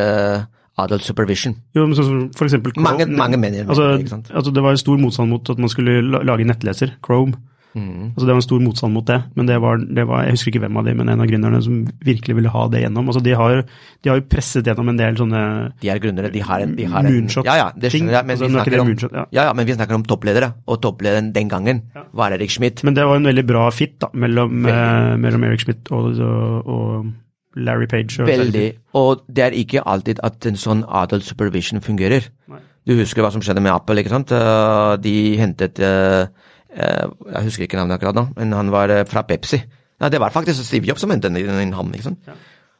adult 0.79 1.03
supervision. 1.03 1.55
Jo, 1.75 1.85
men 1.85 1.95
så, 1.95 2.03
for 2.37 2.47
eksempel 2.47 2.73
Chrome, 2.73 2.89
mange, 2.89 3.05
mange 3.05 3.37
mener 3.37 3.67
altså, 3.67 4.07
sant? 4.07 4.31
altså, 4.33 4.51
det 4.51 4.63
var 4.63 4.75
stor 4.75 4.97
motstand 4.97 5.29
mot 5.29 5.49
at 5.49 5.59
man 5.59 5.69
skulle 5.69 6.01
lage 6.23 6.47
nettleser, 6.47 6.95
Chrome. 7.05 7.33
Mm. 7.77 8.15
Altså 8.15 8.25
Det 8.25 8.33
var 8.33 8.39
en 8.39 8.45
stor 8.45 8.61
motstand 8.63 8.95
mot 8.95 9.05
det, 9.05 9.17
men 9.37 9.49
det 9.49 9.57
var, 9.61 9.77
det 9.77 10.05
var, 10.09 10.23
jeg 10.25 10.37
husker 10.37 10.51
ikke 10.51 10.61
hvem 10.63 10.79
av 10.81 10.87
de, 10.87 10.95
men 10.97 11.11
en 11.13 11.21
av 11.21 11.29
gründerne 11.29 11.59
som 11.61 11.83
virkelig 12.05 12.35
ville 12.39 12.53
ha 12.53 12.63
det 12.73 12.81
gjennom. 12.81 13.11
Altså 13.11 13.21
De 13.25 13.35
har, 13.37 13.61
de 14.01 14.09
har 14.09 14.17
jo 14.17 14.25
presset 14.31 14.65
gjennom 14.65 14.89
en 14.89 14.99
del 14.99 15.19
sånne 15.19 15.43
De 15.83 15.91
er 15.93 16.01
gründere, 16.01 16.31
de 16.33 16.41
har 16.45 16.65
en, 16.65 16.73
de 16.77 16.87
har 16.89 17.05
en 17.05 17.13
moonshot 17.13 17.45
ja, 17.45 17.57
ja, 17.59 17.67
det 17.77 17.93
skjønner 17.93 18.17
jeg, 18.17 18.25
men, 18.25 18.35
altså, 18.37 18.49
vi 18.49 18.57
snakker 18.57 18.81
om, 18.81 18.89
moonshot, 18.89 19.13
ja. 19.13 19.25
Ja, 19.35 19.47
ja, 19.51 19.55
men 19.57 19.69
vi 19.69 19.77
snakker 19.77 19.99
om 19.99 20.05
toppledere, 20.09 20.51
og 20.65 20.81
topplederen 20.83 21.31
den 21.35 21.51
gangen 21.51 21.83
ja. 21.93 22.05
var 22.17 22.33
Erik 22.35 22.53
Schmidt. 22.53 22.83
Men 22.87 22.97
det 22.97 23.05
var 23.05 23.19
en 23.19 23.29
veldig 23.29 23.45
bra 23.47 23.67
fit 23.75 23.99
da, 24.01 24.09
mellom, 24.17 24.65
eh, 24.65 25.15
mellom 25.21 25.45
Erik 25.49 25.65
Schmidt 25.65 25.91
og, 25.93 26.17
og, 26.25 26.73
og 26.73 27.59
Larry 27.59 27.89
Page. 27.91 28.21
Og 28.23 28.29
veldig, 28.29 28.65
og 28.97 29.23
det 29.29 29.45
er 29.45 29.57
ikke 29.57 29.85
alltid 29.85 30.21
at 30.25 30.49
en 30.49 30.57
sånn 30.59 30.83
adult 30.87 31.27
supervision 31.27 31.83
fungerer. 31.85 32.29
Nei. 32.49 32.63
Du 32.87 32.95
husker 32.97 33.21
hva 33.21 33.29
som 33.33 33.43
skjedde 33.43 33.61
med 33.61 33.73
Apple, 33.73 34.01
ikke 34.01 34.13
sant? 34.13 34.31
Eh, 34.33 34.93
de 35.03 35.15
hentet 35.37 35.81
uh, 35.83 36.25
jeg 36.69 37.47
husker 37.47 37.65
ikke 37.65 37.79
navnet 37.79 37.97
akkurat 37.97 38.17
nå, 38.17 38.25
men 38.37 38.53
han 38.53 38.71
var 38.73 38.93
eh, 38.93 39.05
fra 39.09 39.23
Pepsi. 39.27 39.59
Nei, 39.99 40.11
det 40.13 40.21
var 40.21 40.33
faktisk 40.33 40.63
Steve 40.63 40.87
Jobs 40.87 41.03
som 41.03 41.11
hentet 41.11 41.35
inn 41.35 41.75
ham. 41.75 41.91
Liksom. 41.91 42.15
Ja. 42.27 42.37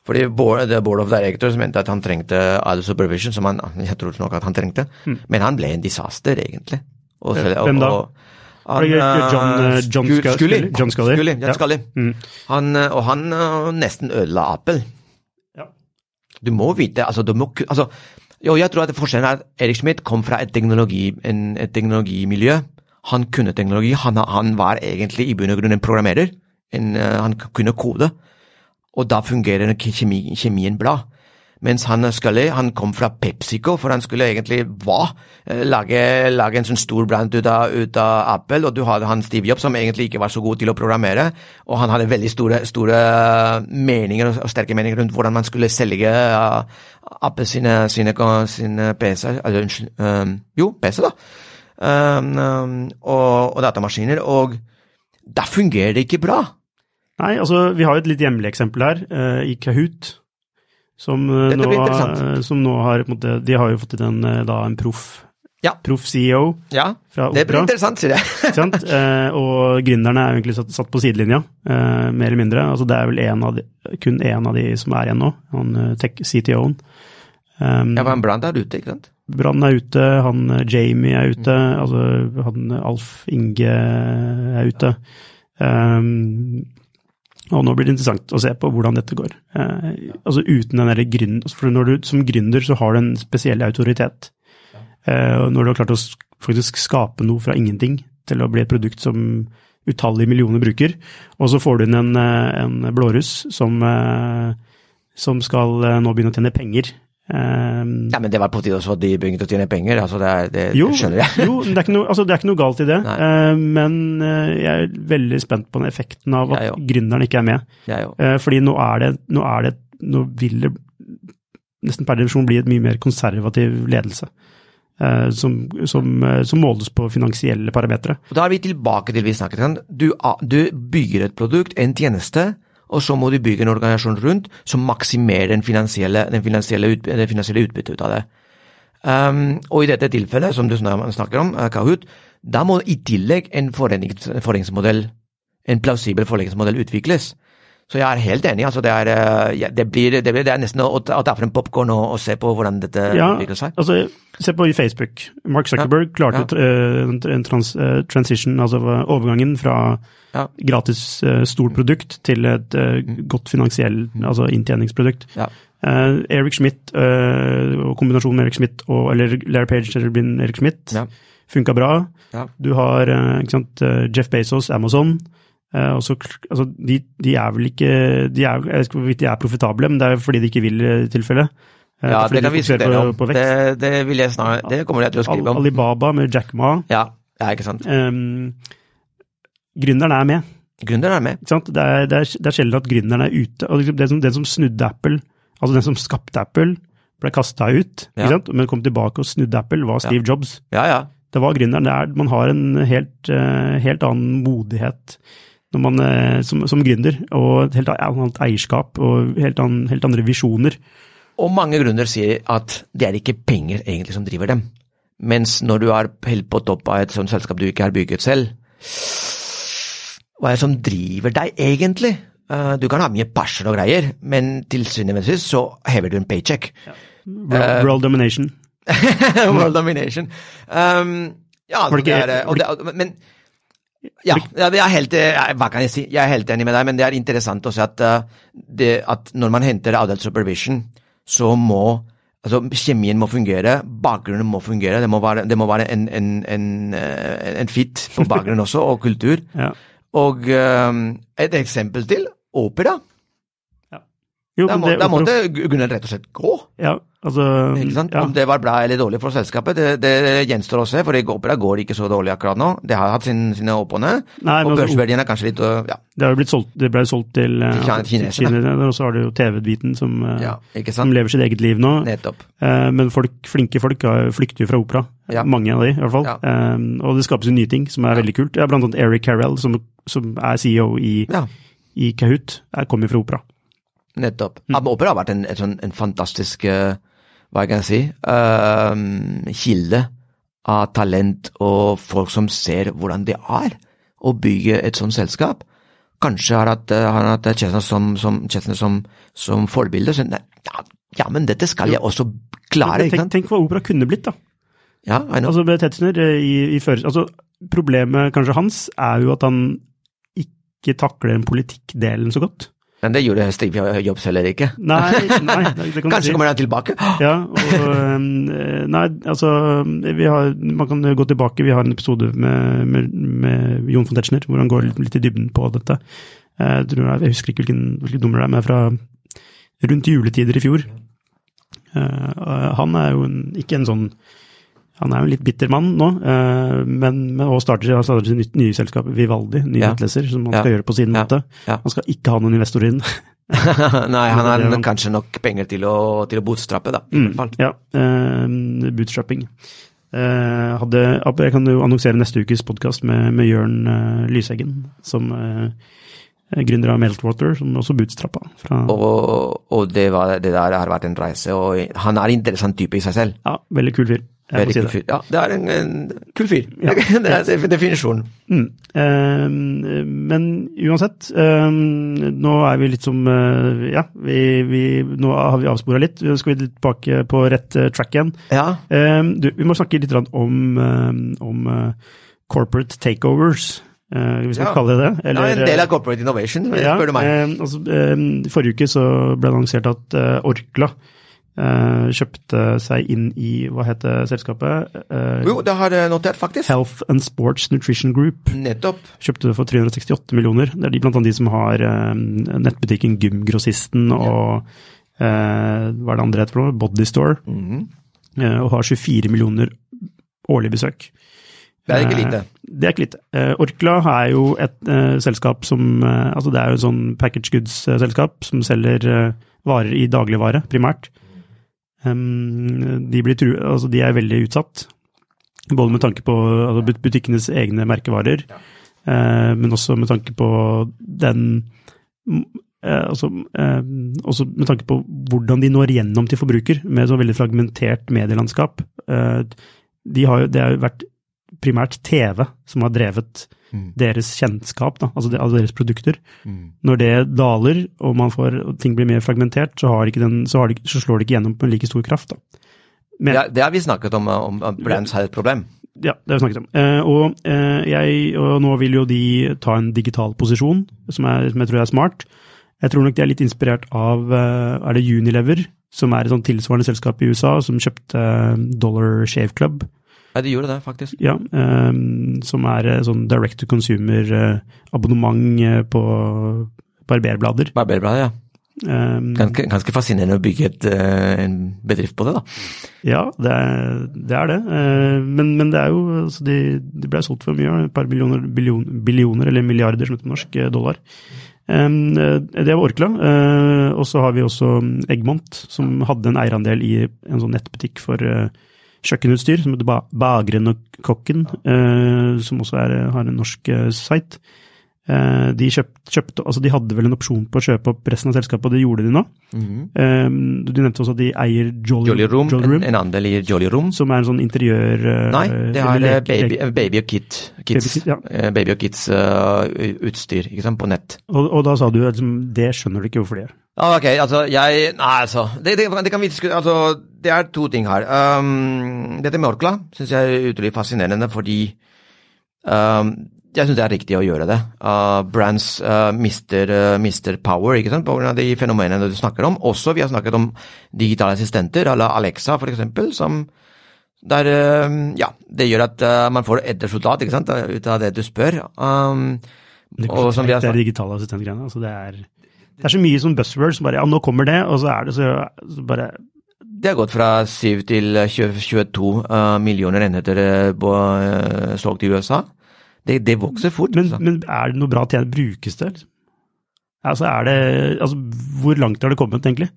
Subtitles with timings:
[0.08, 4.16] Fordi board, board of directors mente at han trengte all supervision, som han, jeg tror
[4.22, 4.88] nok at han trengte.
[5.06, 5.18] Mm.
[5.28, 6.80] Men han ble en disaster, egentlig.
[7.22, 7.90] Og, Hvem da?
[8.70, 10.62] Han, John, John Scully.
[10.78, 11.18] John Scully.
[11.18, 11.80] Scully, John Scully.
[11.82, 12.02] Ja.
[12.02, 12.14] Mm.
[12.48, 13.28] Han, og han
[13.76, 14.84] nesten ødela Apple.
[15.58, 15.68] Ja.
[16.46, 17.90] Du må vite altså, du må, altså,
[18.46, 21.74] jo, jeg tror at forskjellen er at Erik Schmidt kom fra et, teknologi, en, et
[21.76, 22.60] teknologimiljø
[23.06, 23.94] han kunne teknologi.
[23.98, 26.34] Han, han var egentlig i bunn og grunn en programmerer.
[26.74, 28.12] En, uh, han kunne kode.
[28.98, 31.00] Og da fungerer kjemi, kjemien bra.
[31.62, 35.10] Mens han skulle, han kom fra PepsiCo, for han skulle egentlig hva?
[35.44, 36.00] Eh, lage,
[36.32, 39.50] lage en sånn stor brand ut av, ut av, Apple, og du hadde han Steve
[39.50, 41.28] Jobb som egentlig ikke var så god til å programmere,
[41.68, 43.02] og han hadde veldig store, store
[43.68, 46.64] meninger og sterke meninger rundt hvordan man skulle selge uh,
[47.28, 48.16] Apple sine, sine,
[48.48, 49.44] sine PC-er,
[50.00, 51.12] um, jo, PC, da,
[51.80, 54.58] um, og, og datamaskiner, og
[55.30, 56.42] da fungerer det ikke bra.
[57.20, 60.16] Nei, altså vi har jo et litt hjemlig eksempel her, uh, i Kahoot.
[61.00, 64.62] Som uh, nå, uh, som nå, har måte, De har jo fått inn en, da,
[64.68, 65.22] en proff
[65.64, 65.72] ja.
[65.84, 67.36] proff CEO ja, fra Opera.
[67.38, 69.32] Det blir interessant, sier jeg.
[69.40, 72.64] og gründerne er egentlig satt, satt på sidelinja, mer eller mindre.
[72.76, 73.66] Altså Det er vel en de,
[74.04, 76.78] kun én av de som er igjen nå, han CTO-en.
[77.60, 79.10] Um, ja, men Brann er ute, ikke sant?
[79.30, 81.80] Brann er ute, han Jamie er ute, mm.
[81.84, 84.94] altså han Alf Inge er ute.
[85.60, 86.66] Um,
[87.50, 89.34] og nå blir det interessant å se på hvordan dette går.
[89.58, 91.40] Uh, altså uten den derre grünn...
[91.50, 94.32] For når du som gründer så har du en spesiell autoritet.
[95.08, 96.02] Uh, når du har klart å
[96.44, 99.50] faktisk skape noe fra ingenting til å bli et produkt som
[99.90, 100.96] utallige millioner bruker,
[101.40, 104.54] og så får du inn en, eh, en blåruss som, eh,
[105.16, 106.94] som skal eh, nå begynne å tjene penger
[107.30, 110.18] Um, ja, Men det var på tide også at de begynte å tjene penger, altså
[110.18, 111.46] det, er, det, jo, det skjønner jeg.
[111.46, 114.50] jo, det er, noe, altså det er, ikke noe, galt i det, uh, men uh,
[114.50, 117.76] jeg er veldig spent på den effekten av at gründeren ikke er med.
[118.18, 119.74] Uh, fordi nå er det, nå er det,
[120.10, 120.72] nå vil det
[121.86, 124.28] nesten per divisjon bli et mye mer konservativ ledelse.
[125.32, 125.54] Som,
[125.88, 128.18] som, som, måles på finansielle parametere.
[128.36, 129.78] Da er vi tilbake til vi snakket om.
[129.88, 130.10] Du,
[130.44, 132.50] du bygger et produkt, en tjeneste,
[132.90, 137.06] og så må du bygge en organisasjon rundt som maksimerer den finansielle, den finansielle, ut,
[137.06, 138.24] den finansielle utbyttet ut av det.
[139.00, 142.04] Um, og i dette tilfellet, som du snakker om, uh, Kahoot,
[142.44, 145.06] da må i tillegg en forretningsmodell,
[145.70, 147.34] en plausibel forretningsmodell utvikles.
[147.90, 148.66] Så jeg er helt enig.
[148.66, 149.10] altså Det er,
[149.50, 152.36] uh, det blir, det blir, det er nesten å, er ta frem popkorn og, se
[152.38, 153.74] på hvordan dette ja, utvikler seg.
[153.78, 154.04] altså
[154.40, 155.24] Se på Facebook.
[155.50, 157.08] Mark Zuckerberg ja, klarte ja.
[157.34, 159.98] en trans, uh, transition, altså overgangen fra
[160.36, 160.46] ja.
[160.70, 164.24] gratis stort produkt til et uh, godt finansiell mm.
[164.24, 165.26] altså inntjeningsprodukt.
[165.36, 165.50] Ja.
[165.80, 170.12] Eric Schmidt og kombinasjonen med Eric Schmidt og eller Larry Page eller
[170.44, 171.06] Erik Schmidt ja.
[171.48, 171.92] funka bra.
[172.34, 172.44] Ja.
[172.60, 173.08] Du har
[173.48, 173.80] sant,
[174.12, 175.14] Jeff Bezos, Amazon.
[175.70, 176.16] Også,
[176.50, 177.90] altså, de, de, er vel ikke
[178.34, 180.64] de er, Jeg vet ikke hvorvidt de er profitable, men det er fordi de ikke
[180.66, 181.46] vil i tilfelle.
[182.02, 183.16] Ja, det kan vi diskutere om.
[183.28, 185.60] Det, det, vil jeg snart, det kommer jeg til å skrive om.
[185.60, 186.78] Alibaba med Jack Ma.
[186.92, 187.10] Ja,
[187.42, 187.84] ja ikke sant.
[187.86, 188.54] Um,
[189.80, 190.54] gründeren er med.
[190.88, 191.42] Gründeren er med.
[191.44, 193.68] Det er, det, er, det er sjelden at gründeren er ute.
[193.68, 195.20] og liksom den som, den som, snudde Apple,
[195.60, 196.78] altså den som skapte Apple,
[197.20, 198.40] ble kasta ut, ja.
[198.48, 200.30] men kom tilbake og snudde Apple, var Steve ja.
[200.32, 200.62] Jobs.
[200.72, 201.02] Ja, ja.
[201.36, 201.84] Det var gründeren.
[201.84, 203.34] Det er, man har en helt,
[203.84, 205.20] helt annen modighet
[205.78, 210.26] man, uh, som, som gründer, og et helt annet eierskap og helt, an, helt andre
[210.26, 210.80] visjoner.
[211.40, 214.66] Og mange grunner sier at det er ikke penger egentlig som driver dem.
[215.20, 218.24] Mens når du er helt på topp av et sånt selskap du ikke har bygget
[218.24, 218.50] selv,
[220.40, 222.14] hva er det som driver deg egentlig?
[222.50, 226.18] Uh, du kan ha mye passion og greier, men til syvende og så hever du
[226.18, 226.72] en paycheck.
[226.88, 226.96] Ja.
[227.30, 228.50] World, uh, world domination.
[229.60, 230.32] world domination.
[230.66, 231.36] Um,
[231.70, 233.14] ja, det, er, det, men
[234.24, 234.38] ja,
[234.94, 235.16] helt,
[235.60, 236.06] hva kan jeg si?
[236.08, 238.94] Jeg er helt enig med deg, men det er interessant å se at, uh, det,
[239.04, 240.82] at når man henter adult supervision,
[241.28, 242.00] så må
[242.40, 245.02] altså Kjemien må fungere, bakgrunnen må fungere.
[245.04, 249.02] Det må være, det må være en, en, en, en, fit på bakgrunnen også, og
[249.04, 249.44] kultur.
[249.60, 249.74] Ja.
[250.18, 252.24] Og et eksempel til
[252.58, 252.96] opera.
[253.94, 254.00] Ja.
[254.58, 256.56] Jo, da, må, det, da måtte Gunnhild rett og slett gå.
[256.82, 258.22] Ja, altså, ja.
[258.24, 261.04] Om det var bra eller dårlig for selskapet, det, det gjenstår å se.
[261.06, 262.70] For i opera går det ikke så dårlig akkurat nå.
[262.84, 264.24] Det har hatt sin, sine opp og ned.
[264.46, 266.00] og altså, børsverdien er kanskje litt ja.
[266.20, 268.74] Det solgt, det ble solgt til, til altså, kineserne.
[268.88, 270.58] Og så har du jo TV-biten som, eh, ja,
[270.96, 272.00] som, lever sitt eget liv nå.
[272.08, 272.44] Nettopp.
[272.64, 274.04] Eh, men folk, flinke folk
[274.36, 275.06] flykter jo fra opera.
[275.46, 276.26] Mange av de, i hvert fall.
[276.42, 278.58] Um, og det skapes jo nye ting som er veldig kult.
[278.58, 279.78] Blant annet Eric Carell, som
[280.10, 281.28] som er CEO i,
[281.96, 283.42] i Kahoot, kommer fra opera.
[284.20, 284.60] Nettopp.
[284.68, 284.80] Mm.
[284.90, 286.98] Opera har vært en, en, en fantastisk uh,
[287.50, 290.04] hva jeg kan si, uh, kilde
[290.70, 293.76] av talent og folk som ser hvordan det er
[294.20, 295.64] å bygge et sånt selskap.
[296.22, 299.00] Kanskje har hatt, uh, har hatt Chesner som, som, som,
[299.34, 300.14] som, forbilde.
[300.14, 300.86] Så, ja,
[301.18, 302.28] ja, men dette skal jeg også
[302.70, 303.08] klare.
[303.08, 304.36] Tenk, tenk, tenk hva opera kunne blitt, da.
[305.08, 307.28] Ja, altså med Tetzner eh, i, i før, altså
[307.72, 309.58] Problemet kanskje hans er jo at han
[310.40, 312.70] ikke takler den politikkdelen så godt.
[313.00, 314.72] Men det gjorde Steve Jobs heller ikke.
[314.78, 315.00] Nei,
[315.48, 316.34] nei det kan Kanskje si.
[316.36, 316.96] kommer han tilbake?
[317.24, 318.26] Ja, og, um,
[318.92, 319.54] nei, altså
[319.86, 321.64] har, Man kan gå tilbake.
[321.64, 325.24] Vi har en episode med, med, med Jon von Tetzschner hvor han går litt i
[325.24, 326.00] dybden på dette.
[326.60, 328.80] Jeg, tror, jeg husker ikke hvilken, hvilken nummer det er, men fra
[329.88, 330.84] rundt juletider i fjor.
[331.96, 334.06] Eh, han er jo en, ikke en sånn
[335.00, 338.36] Han er jo en litt bitter mann nå, eh, men, men og starter, han starter
[338.36, 339.94] sitt nye selskap, Vivaldi, nye Ja.
[339.94, 340.62] nettleser, som han Ja.
[340.64, 341.44] skal gjøre på sin måte.
[341.68, 341.78] Ja.
[341.84, 343.02] Han skal ikke ha noen investorer inn.
[344.14, 345.96] Nei, han har kanskje nok penger til å,
[346.30, 347.02] til å bootstrappe, da.
[347.12, 347.50] I Mm, fall.
[347.58, 349.48] ja, uh, bootstrapping.
[350.14, 351.02] Uh, hadde,
[351.46, 355.72] jeg kan jo annonsere neste ukes podkast med, med Jørn uh, Lyseggen, som er
[356.50, 358.42] gründer av Meltwater, som også bootstrappa.
[358.90, 362.78] Og, og det, var, det der har vært en reise, og han er en interessant
[362.80, 363.40] type i seg selv.
[363.46, 364.28] ja, veldig kul fyr.
[364.50, 365.04] Veldig si kul fyr.
[365.06, 366.70] Ja, det er en, en kul fyr.
[366.82, 366.96] Ja.
[367.26, 368.24] det er definisjonen.
[368.50, 368.64] Mm.
[368.98, 369.44] Eh,
[370.30, 370.48] men
[370.90, 376.02] uansett, eh, nå er vi litt som eh, Ja, vi, vi, nå har vi avspora
[376.02, 376.24] litt.
[376.26, 378.34] Nå skal vi litt tilbake på rett eh, track igjen.
[378.54, 378.72] Ja.
[378.90, 382.18] Eh, du, vi må snakke litt om, eh, om eh,
[382.50, 384.74] corporate takeovers, eh, hvis vi skal Ja.
[384.74, 385.26] kalle det det.
[385.26, 387.26] Eller, ja, en del av corporate innovation, ja, spør du meg.
[387.30, 389.04] eh, altså, eh, forrige uke så
[389.38, 390.90] ble det annonsert at eh, Orkla
[391.60, 394.96] eh, kjøpte seg inn i, hva heter selskapet?
[395.12, 396.70] Eh, Jo, det har jeg notert, faktisk.
[396.72, 398.50] Health and Sports Nutrition Group.
[398.56, 398.98] Nettopp.
[399.20, 400.72] Kjøpte det for 368 millioner.
[400.74, 404.64] Det er de, blant annet de som har eh, nettbutikken Gymgrossisten og
[405.20, 406.78] eh, hva er det andre heter for noe?
[406.80, 407.38] Bodystore.
[407.46, 407.88] Mhm.
[408.40, 409.70] Eh, og har 24 millioner
[410.50, 411.10] årlig besøk.
[411.88, 412.44] Det er ikke Eh, lite.
[412.70, 413.22] Det er ikke lite.
[413.34, 417.02] Eh, Orkla er jo et uh, selskap som uh, Altså det er jo et sånn
[417.18, 419.32] package goods-selskap som selger uh,
[419.68, 421.10] varer i dagligvare, primært.
[422.06, 424.86] Um, de, blir tru, altså de er veldig utsatt,
[425.70, 426.36] både med tanke på
[426.70, 428.46] altså butikkenes egne merkevarer,
[429.06, 430.48] eh, men også med tanke på
[430.98, 431.44] den
[432.30, 433.84] eh, altså, eh,
[434.24, 438.16] også med tanke på hvordan de når gjennom til forbruker, med et så veldig fragmentert
[438.16, 438.82] medielandskap.
[439.10, 439.44] Eh,
[440.10, 441.04] de har jo, det har jo vært
[441.64, 443.92] primært TV som har drevet Mm.
[444.02, 446.16] deres kjennskap, da, altså, de, altså deres produkter.
[446.42, 446.72] Mm.
[446.84, 450.48] Når det daler og man får, og ting blir mer fragmentert, så, har ikke den,
[450.50, 452.34] så, har det, så slår det ikke gjennom en like stor kraft.
[452.34, 452.64] Da.
[453.20, 455.66] Men, Det, det har vi snakket om, om brands har et problem.
[456.02, 456.68] ja, det har vi snakket om.
[456.74, 461.52] Eh, og, eh, jeg, og nå vil jo de ta en digital posisjon, som, er,
[461.52, 462.26] som jeg tror er smart.
[462.82, 465.62] Jeg tror nok de er litt inspirert av eh, er det Unilever,
[465.94, 469.86] som er et sånn tilsvarende selskap i USA, som kjøpte eh, Dollar Shave Club.
[470.36, 471.16] Ja, de gjorde det, faktisk.
[471.24, 476.04] Ja, um, som er eh, sånn direct to consumer-abonnement eh, på
[477.10, 477.74] barberblader.
[477.78, 478.30] Barberblader, ja.
[478.80, 482.44] Ganske, ganske fascinerende å bygge et, en bedrift på det, da.
[483.04, 484.38] Ja, det er det.
[484.38, 484.60] Er det.
[485.26, 488.40] Men, men det er jo altså de, de ble solgt for mye, et par millioner,
[488.40, 491.02] billion, billioner, eller milliarder som heter norsk, dollar.
[491.68, 493.12] Det var Orkla.
[494.00, 494.72] Og så har vi også
[495.12, 498.24] Eggmont, som hadde en eierandel i en sånn nettbutikk for
[499.06, 503.90] kjøkkenutstyr, som heter Ba- Bageren og Kokken, eh, som også er, har en norsk eh,
[503.96, 504.40] site.
[505.10, 508.30] Eh, De, kjøpt, kjøpte, altså de hadde vel en opsjon på å kjøpe opp resten
[508.30, 509.24] av selskapet, og det gjorde de nå.
[509.98, 510.28] Eh,
[510.70, 513.72] Du nevnte også at de eier Jolly, Jolly Room, Jolly En, en andel i Jolly
[513.74, 513.90] Room.
[513.96, 515.08] som er en sånn interiør...
[515.34, 518.52] Nei, det har eller eh, lek- baby, baby og kid, kids, Baby ja.
[518.52, 519.66] baby og kids uh,
[520.12, 521.18] utstyr ikke sant, på nett.
[521.34, 523.56] Og, og da sa du at liksom, det skjønner du ikke hvorfor de gjør.
[523.80, 525.46] Ok, altså, jeg Nei, altså.
[525.64, 528.06] Det, det, det kan vi diskutere Altså, det er to ting her.
[528.40, 531.60] Um, dette med Orkla syns jeg er utrolig fascinerende fordi
[532.64, 533.14] um,
[533.56, 534.58] jeg syns det er riktig å gjøre det.
[534.80, 539.58] Uh, brands uh, mister, uh, mister power ikke sant, av de fenomenene du snakker om.
[539.68, 540.52] Også vi har snakket om
[540.92, 543.42] digitale assistenter, eller Alexa for eksempel, som
[544.20, 548.04] der uh, Ja, det gjør at uh, man får et resultat ikke sant, ut av
[548.04, 548.62] det du spør.
[548.76, 549.40] Um,
[549.90, 551.66] Det, er ikke vi det digitale assistentgreiene.
[551.66, 552.20] Altså det, er,
[552.80, 555.10] det er så mye sånn buzzwords som bare Ja, nå kommer det, og så er
[555.10, 555.32] det så,
[555.76, 556.12] så bare
[556.60, 560.94] Det har gått fra 7 til 20, 22 uh, millioner enheter uh, på,
[561.82, 562.46] solgt i USA.
[563.04, 563.92] Det, det vokser fort.
[563.98, 564.22] Men, altså.
[564.24, 565.28] men er det noe bra tjener?
[565.34, 565.92] Brukes det?
[567.04, 567.60] Altså, er det
[568.00, 568.16] Altså,
[568.64, 569.70] hvor langt har det kommet, egentlig?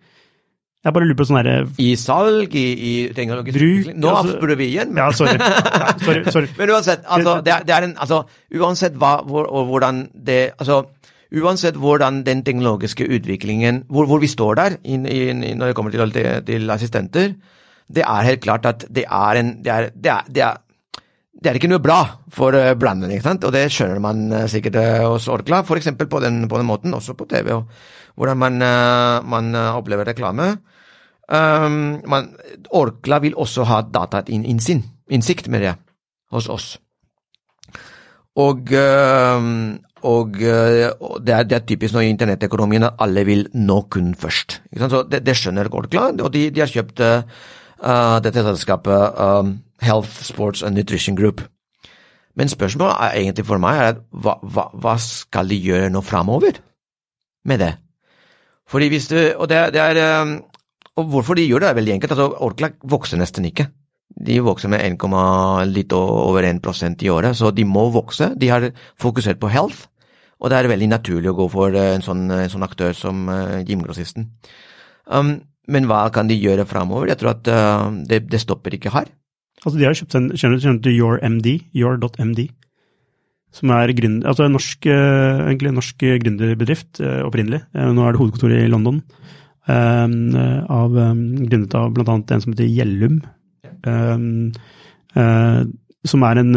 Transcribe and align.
Jeg 0.82 0.94
bare 0.96 1.06
lurer 1.06 1.18
på 1.18 1.24
sånn 1.28 1.38
herre 1.38 1.58
I 1.78 1.92
salg, 1.98 2.54
i, 2.58 2.66
i 2.74 2.94
teknologisk 3.14 3.54
Bruk, 3.54 3.90
Nå 4.02 4.14
altså- 4.18 4.56
vi 4.58 4.66
igjen. 4.66 4.96
Ja, 4.98 5.10
sorry. 5.14 5.36
Ja, 5.38 5.92
sorry, 6.02 6.24
sorry. 6.34 6.48
Men 6.58 6.72
uansett, 6.74 7.04
altså, 7.06 7.36
det 7.46 7.54
er, 7.54 7.66
det 7.68 7.76
er 7.76 7.86
en, 7.86 7.94
altså, 8.02 8.24
uansett 8.58 8.98
hva, 8.98 9.12
hvor, 9.26 9.46
og 9.46 9.70
hvordan 9.70 10.08
det 10.26 10.40
altså, 10.58 10.82
Uansett 11.32 11.78
hvordan 11.80 12.22
den 12.26 12.42
teknologiske 12.44 13.06
utviklingen 13.08 13.84
Hvor, 13.88 14.04
hvor 14.04 14.20
vi 14.20 14.28
står 14.28 14.54
der 14.58 14.74
in, 14.84 15.06
in, 15.06 15.40
in, 15.42 15.56
når 15.58 15.70
det 15.70 15.76
kommer 15.78 15.90
til, 15.94 16.12
til, 16.44 16.70
assistenter, 16.70 17.32
det 17.88 18.04
er 18.04 18.28
helt 18.28 18.42
klart 18.42 18.66
at 18.68 18.84
det 18.90 19.06
er 19.08 19.40
en 19.40 19.54
Det 19.64 19.72
er, 19.72 19.88
det 19.94 20.12
er, 20.12 20.28
det 20.28 20.42
er, 20.42 20.60
det 21.42 21.50
er 21.50 21.56
ikke 21.58 21.72
noe 21.72 21.82
bra 21.82 22.02
for 22.30 22.54
brandene, 22.78 23.14
ikke 23.16 23.24
sant? 23.24 23.44
og 23.44 23.52
det 23.52 23.64
skjønner 23.72 23.98
man 23.98 24.28
eh, 24.32 24.44
sikkert 24.46 24.76
uh, 24.78 25.08
hos 25.10 25.26
Orkla, 25.32 25.64
f.eks. 25.66 25.88
På, 25.98 26.06
på 26.06 26.20
den 26.22 26.68
måten, 26.68 26.94
også 26.94 27.16
på 27.18 27.26
TV, 27.26 27.50
og 27.56 27.64
hvordan 28.14 28.38
man, 28.38 28.62
eh, 28.62 29.24
man 29.24 29.54
eh, 29.54 29.76
opplever 29.76 30.04
reklame. 30.04 30.56
Um, 31.32 32.02
man, 32.08 32.34
Orkla 32.70 33.18
vil 33.22 33.36
også 33.36 33.64
ha 33.64 33.80
datainnsikt, 33.88 34.88
innsikt 35.10 35.48
med 35.48 35.64
det, 35.64 35.74
hos 36.32 36.48
oss. 36.48 36.78
Og, 38.36 38.72
øhm, 38.72 39.78
og 40.08 40.38
øh, 40.42 40.90
det, 41.22 41.34
er, 41.34 41.46
det 41.46 41.56
er 41.56 41.66
typisk 41.66 41.94
nå 41.94 42.02
i 42.04 42.10
internettøkonomien 42.12 42.86
at 42.88 43.00
alle 43.02 43.24
vil 43.28 43.46
nå 43.54 43.80
kunden 43.90 44.14
først. 44.18 44.60
Så 44.78 45.02
det, 45.10 45.22
det 45.26 45.36
skjønner 45.38 45.70
Orkla, 45.70 46.10
og 46.22 46.32
de, 46.34 46.48
de 46.50 46.62
har 46.62 46.70
kjøpt 46.70 47.02
uh, 47.02 47.22
dette 48.24 48.44
selskapet 48.46 49.18
um, 49.18 49.56
Health, 49.82 50.22
Sports 50.26 50.62
and 50.62 50.78
Nutrition 50.78 51.16
Group. 51.18 51.42
Men 52.36 52.48
spørsmålet 52.48 52.96
er 52.98 53.20
egentlig 53.20 53.46
for 53.46 53.60
meg 53.60 53.78
er 53.78 53.90
at 53.92 54.02
hva, 54.10 54.38
hva, 54.42 54.68
hva 54.72 54.96
skal 55.02 55.50
de 55.52 55.58
gjøre 55.60 55.90
nå 55.92 56.00
framover 56.06 56.62
med 57.44 57.60
det? 57.60 57.74
Fordi 58.70 58.88
hvis 58.88 59.10
du, 59.10 59.18
og 59.36 59.50
det, 59.50 59.66
det 59.74 59.82
er, 59.82 60.38
og 60.96 61.12
hvorfor 61.12 61.36
de 61.36 61.44
gjør 61.46 61.64
det, 61.64 61.68
er 61.68 61.78
veldig 61.80 61.94
enkelt. 61.96 62.14
Altså, 62.14 62.28
Orkla 62.46 62.72
vokser 62.88 63.20
nesten 63.20 63.46
ikke. 63.48 63.68
De 64.12 64.38
vokser 64.44 64.68
med 64.72 64.84
1, 64.84 65.06
litt 65.72 65.92
over 65.96 66.44
1% 66.44 67.04
i 67.04 67.10
året, 67.12 67.36
så 67.36 67.50
de 67.50 67.64
må 67.64 67.88
vokse. 67.94 68.32
De 68.36 68.50
har 68.52 68.68
fokusert 69.00 69.40
på 69.40 69.50
health, 69.52 69.86
og 70.42 70.50
det 70.50 70.58
er 70.58 70.70
veldig 70.72 70.90
naturlig 70.90 71.30
å 71.30 71.38
gå 71.38 71.46
for 71.52 71.78
eh, 71.78 71.94
en 71.96 72.04
sånn, 72.04 72.26
en 72.34 72.50
sånn 72.50 72.66
aktør 72.66 72.96
som 72.98 73.28
uh, 73.30 73.60
gymgrossisten. 73.66 74.26
Um, 75.06 75.36
men 75.70 75.86
hva 75.86 76.02
kan 76.14 76.26
de 76.26 76.34
gjøre 76.34 76.66
framover? 76.66 77.12
Jeg 77.12 77.20
tror 77.20 77.36
at 77.36 77.50
uh, 77.50 77.92
det, 78.10 78.24
det, 78.32 78.40
stopper 78.42 78.74
ikke 78.74 78.90
her. 78.94 79.06
Altså, 79.62 79.76
de 79.78 79.86
har 79.86 79.94
kjøpt 79.94 80.18
en 80.18 80.32
kjenner 80.34 80.58
du 80.58 80.82
til 80.82 80.98
YourMD, 80.98 81.48
your.md, 81.78 82.48
som 83.54 83.70
er 83.76 83.92
gründer, 83.94 84.26
altså 84.32 84.48
en 84.48 84.56
norsk, 84.56 84.88
egentlig 84.88 85.68
en 85.70 85.76
norsk 85.76 86.02
gründerbedrift 86.24 87.02
opprinnelig. 87.28 87.60
nå 87.76 88.00
er 88.00 88.14
det 88.14 88.18
hovedkontoret 88.22 88.62
i 88.64 88.70
London, 88.72 89.02
av, 89.68 90.96
grunnet 90.96 91.76
av 91.78 91.92
bl.a. 91.92 92.16
en 92.16 92.42
som 92.42 92.54
heter 92.56 92.72
Gjellum. 92.72 93.20
som 96.14 96.26
er 96.30 96.42
en, 96.42 96.52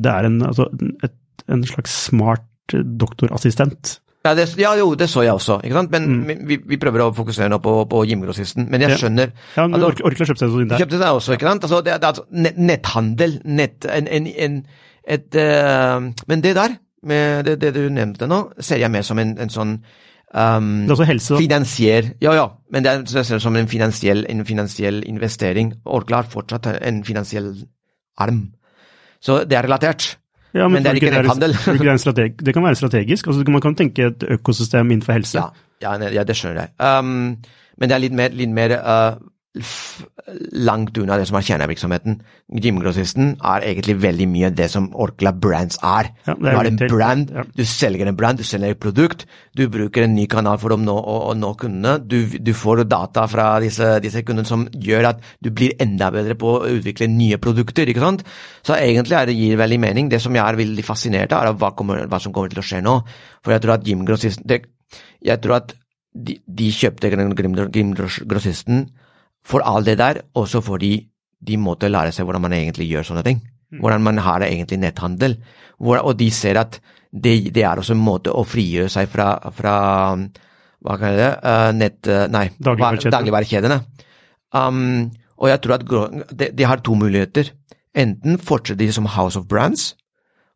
det 0.00 0.14
er 0.16 0.30
en, 0.30 0.40
altså 0.48 0.70
et, 1.04 1.44
en 1.52 1.66
slags 1.68 1.92
smart 2.08 2.49
doktorassistent 2.72 3.98
ja, 4.20 4.34
det, 4.36 4.44
ja, 4.60 4.74
jo, 4.76 4.90
det 5.00 5.06
så 5.08 5.22
jeg 5.24 5.32
også, 5.32 5.62
ikke 5.64 5.76
sant? 5.78 5.94
men 5.94 6.08
mm. 6.10 6.48
vi, 6.48 6.58
vi, 6.68 6.78
prøver 6.80 7.06
å 7.06 7.12
fokusere 7.16 7.48
nå 7.48 7.56
på, 7.64 7.72
på 7.88 8.02
gymgrossisten. 8.10 8.66
Men 8.68 8.84
jeg 8.84 8.98
skjønner 9.00 9.30
Ja, 9.56 9.64
men 9.64 9.78
altså, 9.78 10.04
Orkla 10.10 10.26
kjøpte 10.28 10.44
seg 10.44 10.58
inn 10.60 10.68
der. 10.68 10.82
Kjøpte 10.82 11.00
seg 11.00 11.20
også, 11.20 11.36
ikke 11.38 11.48
sant? 11.48 11.64
Altså, 11.64 11.80
det, 11.86 11.94
det, 12.02 12.10
altså, 12.10 12.52
netthandel, 12.68 13.38
nett, 13.48 13.88
en, 13.88 14.10
en, 14.18 14.28
en 14.28 14.60
et, 15.08 15.40
uh, 15.40 16.10
Men 16.28 16.44
det 16.44 16.52
der, 16.58 16.76
med 17.08 17.48
det, 17.48 17.56
det, 17.62 17.72
du 17.78 17.88
nevnte 17.88 18.28
nå, 18.28 18.42
ser 18.60 18.82
jeg 18.82 18.92
mer 18.92 19.08
som 19.08 19.22
en, 19.22 19.32
en 19.40 19.52
sånn 19.56 19.74
um, 19.80 20.70
Det 20.84 20.92
er 20.92 20.96
også 20.98 21.08
helse. 21.14 21.40
Finansier 21.40 22.12
Ja, 22.20 22.36
ja, 22.36 22.46
men 22.76 22.84
det 22.84 22.98
ser 23.08 23.40
som 23.40 23.56
en 23.56 23.72
finansiell, 23.72 24.26
en 24.28 24.44
finansiell 24.44 25.00
investering. 25.08 25.78
Orkla 25.88 26.20
har 26.20 26.28
fortsatt 26.28 26.68
en 26.76 27.00
finansiell 27.08 27.54
arm. 28.20 28.50
Så 29.24 29.46
det 29.48 29.56
er 29.56 29.64
relatert. 29.64 30.18
Ja, 30.52 30.66
men, 30.66 30.80
men, 30.80 30.84
det 30.84 30.90
er 30.90 30.98
ikke 30.98 31.12
netthandel. 31.14 31.52
Det, 31.54 32.26
det, 32.42 32.54
kan 32.54 32.64
være 32.64 32.78
strategisk. 32.80 33.26
altså 33.30 33.52
Man 33.54 33.62
kan 33.62 33.76
tenke 33.78 34.10
et 34.10 34.24
økosystem 34.36 34.90
innenfor 34.90 35.14
helse. 35.18 35.38
Ja, 35.38 35.94
ja, 35.94 36.10
ja 36.10 36.24
det 36.26 36.36
skjønner 36.38 36.66
jeg. 36.66 36.72
Um, 36.82 37.36
men 37.78 37.90
det 37.90 37.96
er 37.96 38.02
litt 38.02 38.16
mer, 38.16 38.34
litt 38.36 38.50
mer 38.54 38.74
uh, 38.80 39.20
langt 40.54 40.98
unna 41.00 41.16
det 41.18 41.24
som 41.26 41.36
er 41.40 41.42
kjernevirksomheten. 41.42 42.20
Gymgrossisten 42.62 43.32
er 43.42 43.64
egentlig 43.66 43.96
veldig 43.98 44.28
mye 44.30 44.50
det 44.54 44.68
som 44.70 44.86
Orkla 44.94 45.32
Brands 45.34 45.80
er. 45.82 46.12
Ja, 46.28 46.36
det 46.36 46.46
er 46.46 46.54
du 46.54 46.58
har 46.58 46.68
en 46.68 46.78
brand, 46.78 47.32
ja. 47.34 47.44
du 47.56 47.64
selger 47.66 48.06
en 48.06 48.18
brand, 48.18 48.38
du 48.38 48.46
selger 48.46 48.76
et 48.76 48.80
produkt, 48.80 49.26
du 49.58 49.64
bruker 49.72 50.06
en 50.06 50.14
ny 50.14 50.28
kanal 50.30 50.60
for 50.62 50.76
å 50.76 50.78
nå, 50.78 50.94
å, 50.94 51.34
nå 51.34 51.50
kundene. 51.58 51.96
Du, 51.98 52.38
du, 52.38 52.52
får 52.54 52.84
data 52.86 53.26
fra 53.30 53.48
disse, 53.64 53.96
disse, 54.04 54.22
kundene 54.26 54.46
som 54.46 54.68
gjør 54.70 55.10
at 55.10 55.26
du 55.42 55.50
blir 55.50 55.74
enda 55.82 56.12
bedre 56.14 56.38
på 56.38 56.54
å 56.60 56.70
utvikle 56.70 57.10
nye 57.10 57.42
produkter. 57.42 57.90
ikke 57.90 58.06
sant? 58.06 58.24
Så 58.62 58.78
egentlig 58.78 59.18
er 59.18 59.26
det 59.32 59.38
gir 59.40 59.58
veldig 59.58 59.82
mening. 59.82 60.14
Det 60.14 60.22
som 60.22 60.36
jeg 60.36 60.44
er 60.46 60.62
veldig 60.62 60.86
fascinert 60.86 61.34
av, 61.34 61.50
er 61.50 61.58
hva, 61.58 61.74
kommer, 61.74 62.06
hva 62.06 62.22
som 62.22 62.36
kommer 62.36 62.54
til 62.54 62.62
å 62.62 62.68
skje 62.70 62.84
nå. 62.86 63.00
For 63.42 63.56
jeg 63.56 63.66
tror 63.66 63.80
at 63.80 63.86
gymgrossisten 63.86 64.70
Jeg 65.26 65.42
tror 65.42 65.58
at 65.58 65.74
de, 66.14 66.38
de 66.46 66.70
kjøpte 66.74 67.10
gymgrossisten 67.10 68.86
for 69.44 69.64
all 69.66 69.84
det 69.84 69.98
der, 69.98 70.22
også 70.34 70.60
fordi 70.64 70.94
de 71.40 71.56
måtte 71.56 71.88
lære 71.88 72.12
seg 72.12 72.26
hvordan 72.28 72.44
man 72.44 72.54
egentlig 72.56 72.88
gjør 72.90 73.08
sånne 73.10 73.24
ting. 73.26 73.40
Mm. 73.70 73.80
Hvordan 73.80 74.02
man 74.04 74.18
har 74.18 74.40
det 74.42 74.50
egentlig 74.52 74.78
netthandel. 74.82 75.38
og 75.80 76.18
de 76.18 76.30
ser 76.30 76.58
at 76.58 76.80
det, 77.12 77.54
det, 77.54 77.64
er 77.64 77.76
også 77.76 77.94
en 77.94 78.04
måte 78.04 78.30
å 78.30 78.44
frigjøre 78.46 78.88
seg 78.88 79.08
fra, 79.10 79.50
fra 79.50 79.74
hva 80.80 80.96
kan 80.96 81.08
jeg 81.10 81.18
det, 81.18 81.30
uh, 81.42 81.70
nett... 81.74 82.10
Nei, 82.30 82.50
dagligvarekjedene. 82.60 83.80
Um, 84.52 85.10
og 85.40 85.48
jeg 85.48 85.62
tror 85.62 85.74
at 85.78 85.86
de, 86.36 86.50
de, 86.52 86.64
har 86.64 86.82
to 86.84 86.94
muligheter. 86.94 87.50
Enten 87.96 88.38
fortsetter 88.38 88.84
de 88.84 88.92
som 88.92 89.08
House 89.10 89.38
of 89.38 89.48
Brands, 89.48 89.94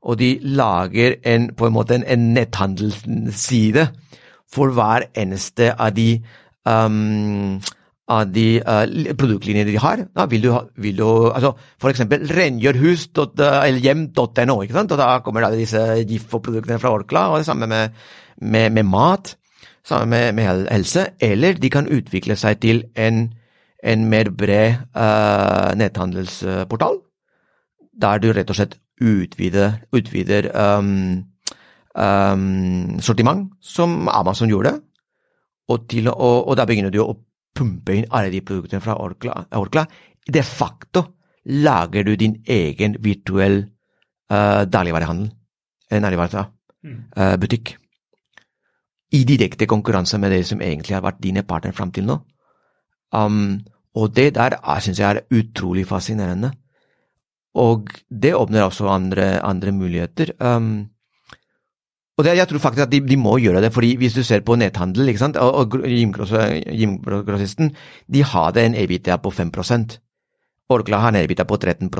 og 0.04 0.18
de 0.20 0.36
lager 0.42 1.16
en, 1.24 1.48
på 1.56 1.66
en 1.66 1.74
måte 1.74 1.96
en, 1.96 2.04
en 2.04 2.32
netthandelsside 2.36 3.88
for 4.52 4.74
hver 4.76 5.08
eneste 5.18 5.72
av 5.72 5.94
de 5.96 6.18
um, 6.68 7.56
av 8.12 8.26
de 8.28 8.60
uh, 8.60 8.84
produktlinjene 9.16 9.70
de 9.70 9.78
har. 9.80 10.02
Da 10.12 10.26
vil 10.28 10.42
du, 10.44 10.50
vil 10.80 10.96
du 10.98 11.30
altså 11.30 11.54
For 11.80 11.88
eksempel 11.90 12.28
rengjørhus.hjem.no, 12.28 14.56
sant? 14.74 14.92
og 14.92 14.98
da 15.00 15.20
kommer 15.24 15.40
da 15.44 15.50
disse 15.54 16.04
Gifo-produktene 16.04 16.78
fra 16.82 16.92
Orkla, 16.92 17.22
og 17.30 17.36
det 17.40 17.48
samme 17.48 17.66
med, 17.70 17.84
med, 18.40 18.70
med 18.76 18.86
mat, 18.88 19.36
samme 19.86 20.06
med, 20.12 20.32
med, 20.36 20.44
helse. 20.68 21.02
Eller 21.20 21.52
de 21.60 21.70
kan 21.72 21.88
utvikle 21.88 22.36
seg 22.36 22.60
til 22.60 22.84
en, 22.96 23.32
en 23.80 24.08
mer 24.10 24.30
bred 24.36 24.74
uh, 24.92 25.72
netthandelsportal, 25.78 26.98
der 27.94 28.18
du 28.20 28.32
rett 28.34 28.50
og 28.50 28.56
slett 28.58 28.74
utvider, 29.00 29.72
utvider 29.96 30.50
um, 30.54 31.24
um, 31.96 33.00
sortiment, 33.00 33.48
som 33.62 34.08
Amazon 34.12 34.50
gjorde, 34.52 34.80
og, 35.68 35.88
til, 35.88 36.08
og, 36.12 36.48
og 36.48 36.56
da 36.60 36.64
begynner 36.68 36.90
du 36.92 37.00
å 37.00 37.16
pumpe 37.54 37.94
inn 37.94 38.10
alle 38.10 38.32
de 38.32 38.42
produktene 38.42 38.82
fra 38.82 38.96
Orkla. 39.02 39.36
Orkla. 39.58 39.86
De 40.26 40.42
facto 40.42 41.04
lager 41.44 42.04
du 42.04 42.16
din 42.16 42.38
egen 42.48 42.96
virtuell 43.04 43.60
uh, 44.32 44.64
dagligvarehandel, 44.64 45.30
en 45.90 46.06
dagligvarebutikk. 46.06 47.74
Mm. 47.74 47.78
Uh, 47.78 47.80
I 49.14 49.24
direkte 49.24 49.66
konkurranse 49.66 50.18
med 50.18 50.32
det 50.32 50.44
som 50.48 50.60
egentlig 50.60 50.96
har 50.96 51.04
vært 51.04 51.22
dine 51.22 51.44
partnere 51.46 51.76
fram 51.76 51.92
til 51.92 52.08
nå. 52.08 52.18
Um, 53.14 53.60
og 53.94 54.14
det 54.16 54.34
der 54.34 54.56
syns 54.82 54.98
jeg 54.98 55.10
er 55.10 55.38
utrolig 55.38 55.86
fascinerende. 55.86 56.50
Og 57.54 57.92
det 58.10 58.34
åpner 58.34 58.64
også 58.66 58.88
andre, 58.90 59.38
andre 59.44 59.72
muligheter. 59.72 60.32
Um, 60.40 60.90
og 62.14 62.24
det, 62.24 62.36
jeg 62.38 62.48
tror 62.48 62.62
faktisk 62.62 62.86
at 62.86 62.92
de, 62.92 63.00
de, 63.02 63.16
må 63.18 63.36
gjøre 63.42 63.62
det, 63.64 63.72
fordi 63.74 63.96
hvis 63.98 64.14
du 64.14 64.22
ser 64.22 64.44
på 64.46 64.54
netthandel 64.58 65.08
ikke 65.10 65.22
sant, 65.24 65.36
og, 65.36 65.54
og 65.54 65.82
gymgrossisten, 65.82 67.72
de 68.06 68.22
har 68.22 68.54
det 68.54 68.64
en 68.68 68.78
EBITDA 68.78 69.18
på 69.22 69.34
5% 69.34 69.98
Orkla 70.74 71.02
har 71.02 71.12
en 71.12 71.20
EBITDA 71.20 71.44
på 71.44 71.58
13 71.60 71.90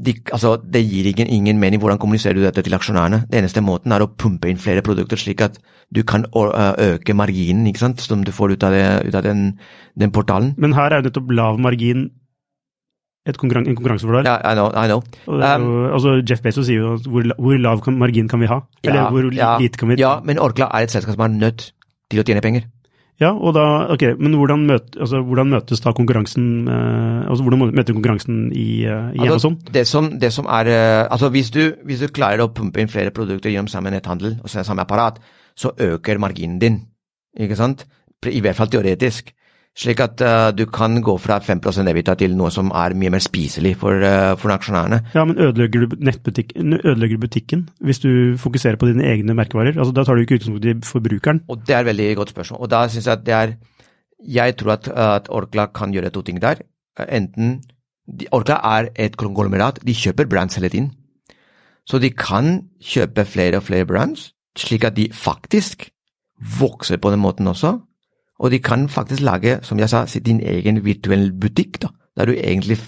de, 0.00 0.14
altså, 0.32 0.56
Det 0.56 0.80
gir 0.88 1.06
ingen, 1.10 1.28
ingen, 1.28 1.58
mening. 1.60 1.80
Hvordan 1.80 1.98
kommuniserer 1.98 2.34
du 2.34 2.40
dette 2.40 2.62
til 2.62 2.74
aksjonærene? 2.74 3.26
Det 3.28 3.38
eneste 3.38 3.60
måten 3.60 3.92
er 3.92 4.00
å 4.00 4.08
pumpe 4.08 4.48
inn 4.48 4.56
flere 4.56 4.80
produkter, 4.82 5.20
slik 5.20 5.42
at 5.44 5.58
du 5.92 6.02
kan 6.02 6.24
øke 6.32 7.14
marginen 7.14 7.66
ikke 7.66 7.82
sant, 7.84 8.00
som 8.00 8.24
du 8.24 8.32
får 8.32 8.56
ut 8.56 8.64
av, 8.64 8.72
det, 8.72 9.08
ut 9.10 9.14
av 9.14 9.26
den, 9.26 9.58
den 10.00 10.10
portalen. 10.10 10.54
Men 10.56 10.72
her 10.72 10.90
er 10.90 11.02
jo 11.02 11.10
nettopp 11.10 11.30
lav 11.30 11.60
margin 11.60 12.08
konkurran 13.34 13.66
en 13.66 13.74
konkurransefordel. 13.74 14.28
Ja, 14.28 14.38
I 14.38 14.54
know. 14.54 14.70
I 14.70 14.86
know. 14.86 15.02
Um, 15.26 15.90
altså 15.90 16.20
Jeff 16.22 16.44
Bezos 16.44 16.68
sier 16.68 16.84
jo 16.84 16.94
hvor, 17.10 17.26
hvor 17.42 17.58
lav 17.58 17.82
margin 17.90 18.30
kan 18.30 18.40
vi 18.40 18.46
ha? 18.50 18.60
Eller 18.84 19.00
ja, 19.02 19.10
hvor 19.10 19.26
ja, 19.34 19.50
lite 19.58 19.80
kan 19.80 19.90
vi 19.90 19.98
Ja, 19.98 20.20
men 20.24 20.38
Orkla 20.38 20.70
er 20.70 20.86
et 20.86 20.94
selskap 20.94 21.18
som 21.18 21.26
er 21.26 21.34
nødt 21.34 21.72
til 22.10 22.22
å 22.22 22.26
tjene 22.26 22.44
penger. 22.44 22.68
Ja, 23.16 23.30
og 23.32 23.54
da, 23.56 23.64
ok, 23.94 24.02
men 24.20 24.34
hvordan, 24.36 24.66
møt, 24.68 24.90
altså, 25.00 25.22
hvordan 25.24 25.48
møtes 25.48 25.80
da 25.80 25.94
konkurransen 25.96 26.66
eh, 26.68 27.22
altså 27.24 27.46
Hvordan 27.46 27.62
møter 27.72 27.96
konkurransen 27.96 28.50
i, 28.52 28.84
uh, 28.84 29.08
i 29.16 29.22
altså, 29.22 29.30
Amazon? 29.30 29.56
Det 29.72 29.84
som, 29.88 30.10
det 30.20 30.30
som 30.34 30.48
er, 30.52 30.68
uh, 30.68 31.06
altså 31.14 31.30
hvis 31.32 31.48
du, 31.54 31.62
hvis 31.88 32.04
du, 32.04 32.10
klarer 32.12 32.44
å 32.44 32.50
pumpe 32.52 32.82
inn 32.82 32.92
flere 32.92 33.14
produkter 33.16 33.54
gjennom 33.54 33.72
samme 33.72 33.94
netthandel 33.94 34.36
og 34.44 34.52
samme 34.52 34.84
apparat, 34.84 35.16
så 35.56 35.72
øker 35.80 36.20
marginen 36.20 36.60
din. 36.60 36.82
Ikke 37.40 37.56
sant? 37.56 37.86
I 38.28 38.42
hvert 38.44 38.58
fall 38.58 38.68
teoretisk. 38.72 39.32
Slik 39.76 40.00
at 40.00 40.22
uh, 40.24 40.50
du 40.56 40.64
kan 40.72 40.96
gå 41.04 41.14
fra 41.20 41.36
5% 41.44 41.90
EBITDA 41.90 42.14
til 42.22 42.36
noe 42.36 42.48
som 42.52 42.70
er 42.72 42.94
mye 42.96 43.12
mer 43.12 43.20
spiselig 43.20 43.74
for, 43.82 44.00
uh, 44.00 44.32
for 44.40 44.54
aksjonærene. 44.54 45.02
Ja, 45.12 45.24
men 45.28 45.36
ødelegger 45.36 45.84
du, 45.84 45.96
ødelegger 46.80 47.20
butikken 47.20 47.66
hvis 47.84 48.00
du 48.00 48.10
fokuserer 48.40 48.80
på 48.80 48.88
dine 48.88 49.04
egne 49.04 49.36
merkevarer? 49.36 49.76
Altså, 49.76 49.92
Da 49.92 50.04
tar 50.04 50.16
du 50.16 50.24
ikke 50.24 50.38
utgangspunkt 50.38 50.64
i 50.64 50.74
forbrukeren. 50.80 51.42
Og 51.48 51.60
Det 51.66 51.76
er 51.76 51.84
et 51.84 51.90
veldig 51.92 52.16
godt 52.16 52.32
spørsmål. 52.32 52.60
Og 52.60 52.70
da 52.70 52.88
synes 52.88 53.06
Jeg 53.06 53.18
at 53.18 53.26
det 53.26 53.34
er, 53.34 53.52
jeg 54.24 54.56
tror 54.56 54.72
at, 54.72 54.88
at 54.88 55.28
Orkla 55.28 55.66
kan 55.66 55.92
gjøre 55.92 56.10
to 56.10 56.22
ting 56.22 56.40
der. 56.40 56.54
Enten 57.08 57.60
de, 58.08 58.26
Orkla 58.32 58.56
er 58.64 58.88
et 58.96 59.16
konglomerat, 59.16 59.78
de 59.86 59.94
kjøper 59.94 60.24
brands 60.24 60.54
hele 60.54 60.68
tiden. 60.68 60.92
Så 61.86 61.98
de 61.98 62.10
kan 62.10 62.62
kjøpe 62.80 63.24
flere 63.24 63.56
og 63.56 63.62
flere 63.62 63.86
brands, 63.86 64.32
slik 64.56 64.84
at 64.84 64.96
de 64.96 65.10
faktisk 65.12 65.90
vokser 66.60 66.96
på 66.96 67.10
den 67.10 67.20
måten 67.20 67.46
også 67.46 67.76
og 68.38 68.52
de 68.52 68.60
kan 68.60 68.88
faktisk 68.92 69.24
lage, 69.24 69.58
som 69.64 69.78
jeg 69.80 69.88
sa, 69.88 70.04
din 70.20 70.42
egen 70.44 70.82
virtuell 70.84 71.30
butikk, 71.32 71.80
da, 71.82 71.88
der 72.16 72.28
du 72.28 72.34
egentlig 72.36 72.78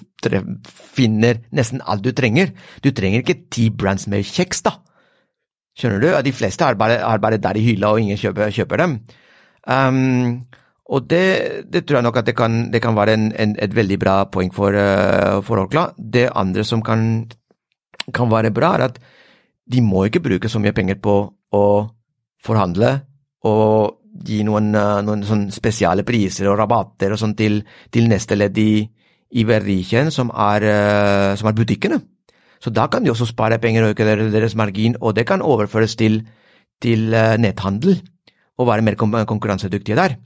finner 0.68 1.40
nesten 1.54 1.80
alt 1.86 2.04
du 2.04 2.12
trenger. 2.12 2.52
Du 2.84 2.90
trenger 2.92 3.22
ikke 3.22 3.48
ti 3.52 3.68
brands 3.70 4.06
med 4.08 4.26
kjeks, 4.28 4.62
da. 4.66 4.76
Skjønner 5.78 6.02
du? 6.02 6.08
De 6.26 6.34
fleste 6.34 6.66
er 6.66 6.76
bare, 6.78 6.98
er 7.00 7.22
bare 7.22 7.40
der 7.40 7.56
i 7.56 7.64
hylla, 7.64 7.92
og 7.92 8.02
ingen 8.02 8.18
kjøper, 8.18 8.50
kjøper 8.52 8.82
dem. 8.82 8.96
Um, 9.68 10.46
og 10.88 11.04
det, 11.08 11.68
det, 11.68 11.84
tror 11.84 12.00
jeg 12.00 12.06
nok 12.08 12.18
at 12.20 12.26
det 12.26 12.34
kan, 12.36 12.56
det 12.72 12.80
kan 12.82 12.96
være 12.96 13.14
en, 13.14 13.28
en, 13.36 13.54
et 13.60 13.76
veldig 13.76 13.98
bra 14.00 14.16
poeng 14.32 14.50
for, 14.54 14.74
uh, 14.74 15.38
for 15.44 15.62
Orkla. 15.64 15.90
Det 15.96 16.28
andre 16.34 16.64
som 16.64 16.82
kan, 16.82 17.28
kan 18.14 18.32
være 18.32 18.52
bra, 18.52 18.74
er 18.76 18.88
at 18.88 18.98
de 19.68 19.84
må 19.84 20.06
ikke 20.08 20.24
bruke 20.24 20.48
så 20.48 20.60
mye 20.60 20.74
penger 20.76 20.98
på 21.00 21.20
å 21.54 21.64
forhandle 22.44 22.98
og 23.48 23.98
gi 24.26 24.42
noen, 24.46 24.70
uh, 24.76 25.00
noen 25.04 25.24
sånn 25.26 25.48
spesiale 25.54 26.04
priser 26.06 26.48
og 26.50 26.58
rabatter 26.60 27.14
og 27.14 27.20
sånn 27.20 27.36
til, 27.38 27.60
til 27.94 28.08
neste 28.10 28.38
ledd 28.38 28.58
i, 28.58 28.82
i 29.38 29.44
verdikjeden, 29.48 30.12
som, 30.14 30.32
uh, 30.32 31.34
som 31.38 31.50
er 31.50 31.58
butikkene. 31.58 32.00
Så 32.58 32.72
da 32.74 32.88
kan 32.90 33.04
de 33.04 33.12
også 33.12 33.28
spare 33.30 33.60
penger 33.62 33.86
og 33.86 33.94
øke 33.94 34.06
deres 34.32 34.56
margin, 34.58 34.96
og 35.00 35.14
det 35.14 35.28
kan 35.28 35.44
overføres 35.44 35.94
til, 35.98 36.22
til 36.82 37.12
uh, 37.14 37.36
netthandel 37.38 38.00
og 38.58 38.66
være 38.66 38.82
mer 38.82 38.98
konkurransedyktige 38.98 39.98
der. 39.98 40.16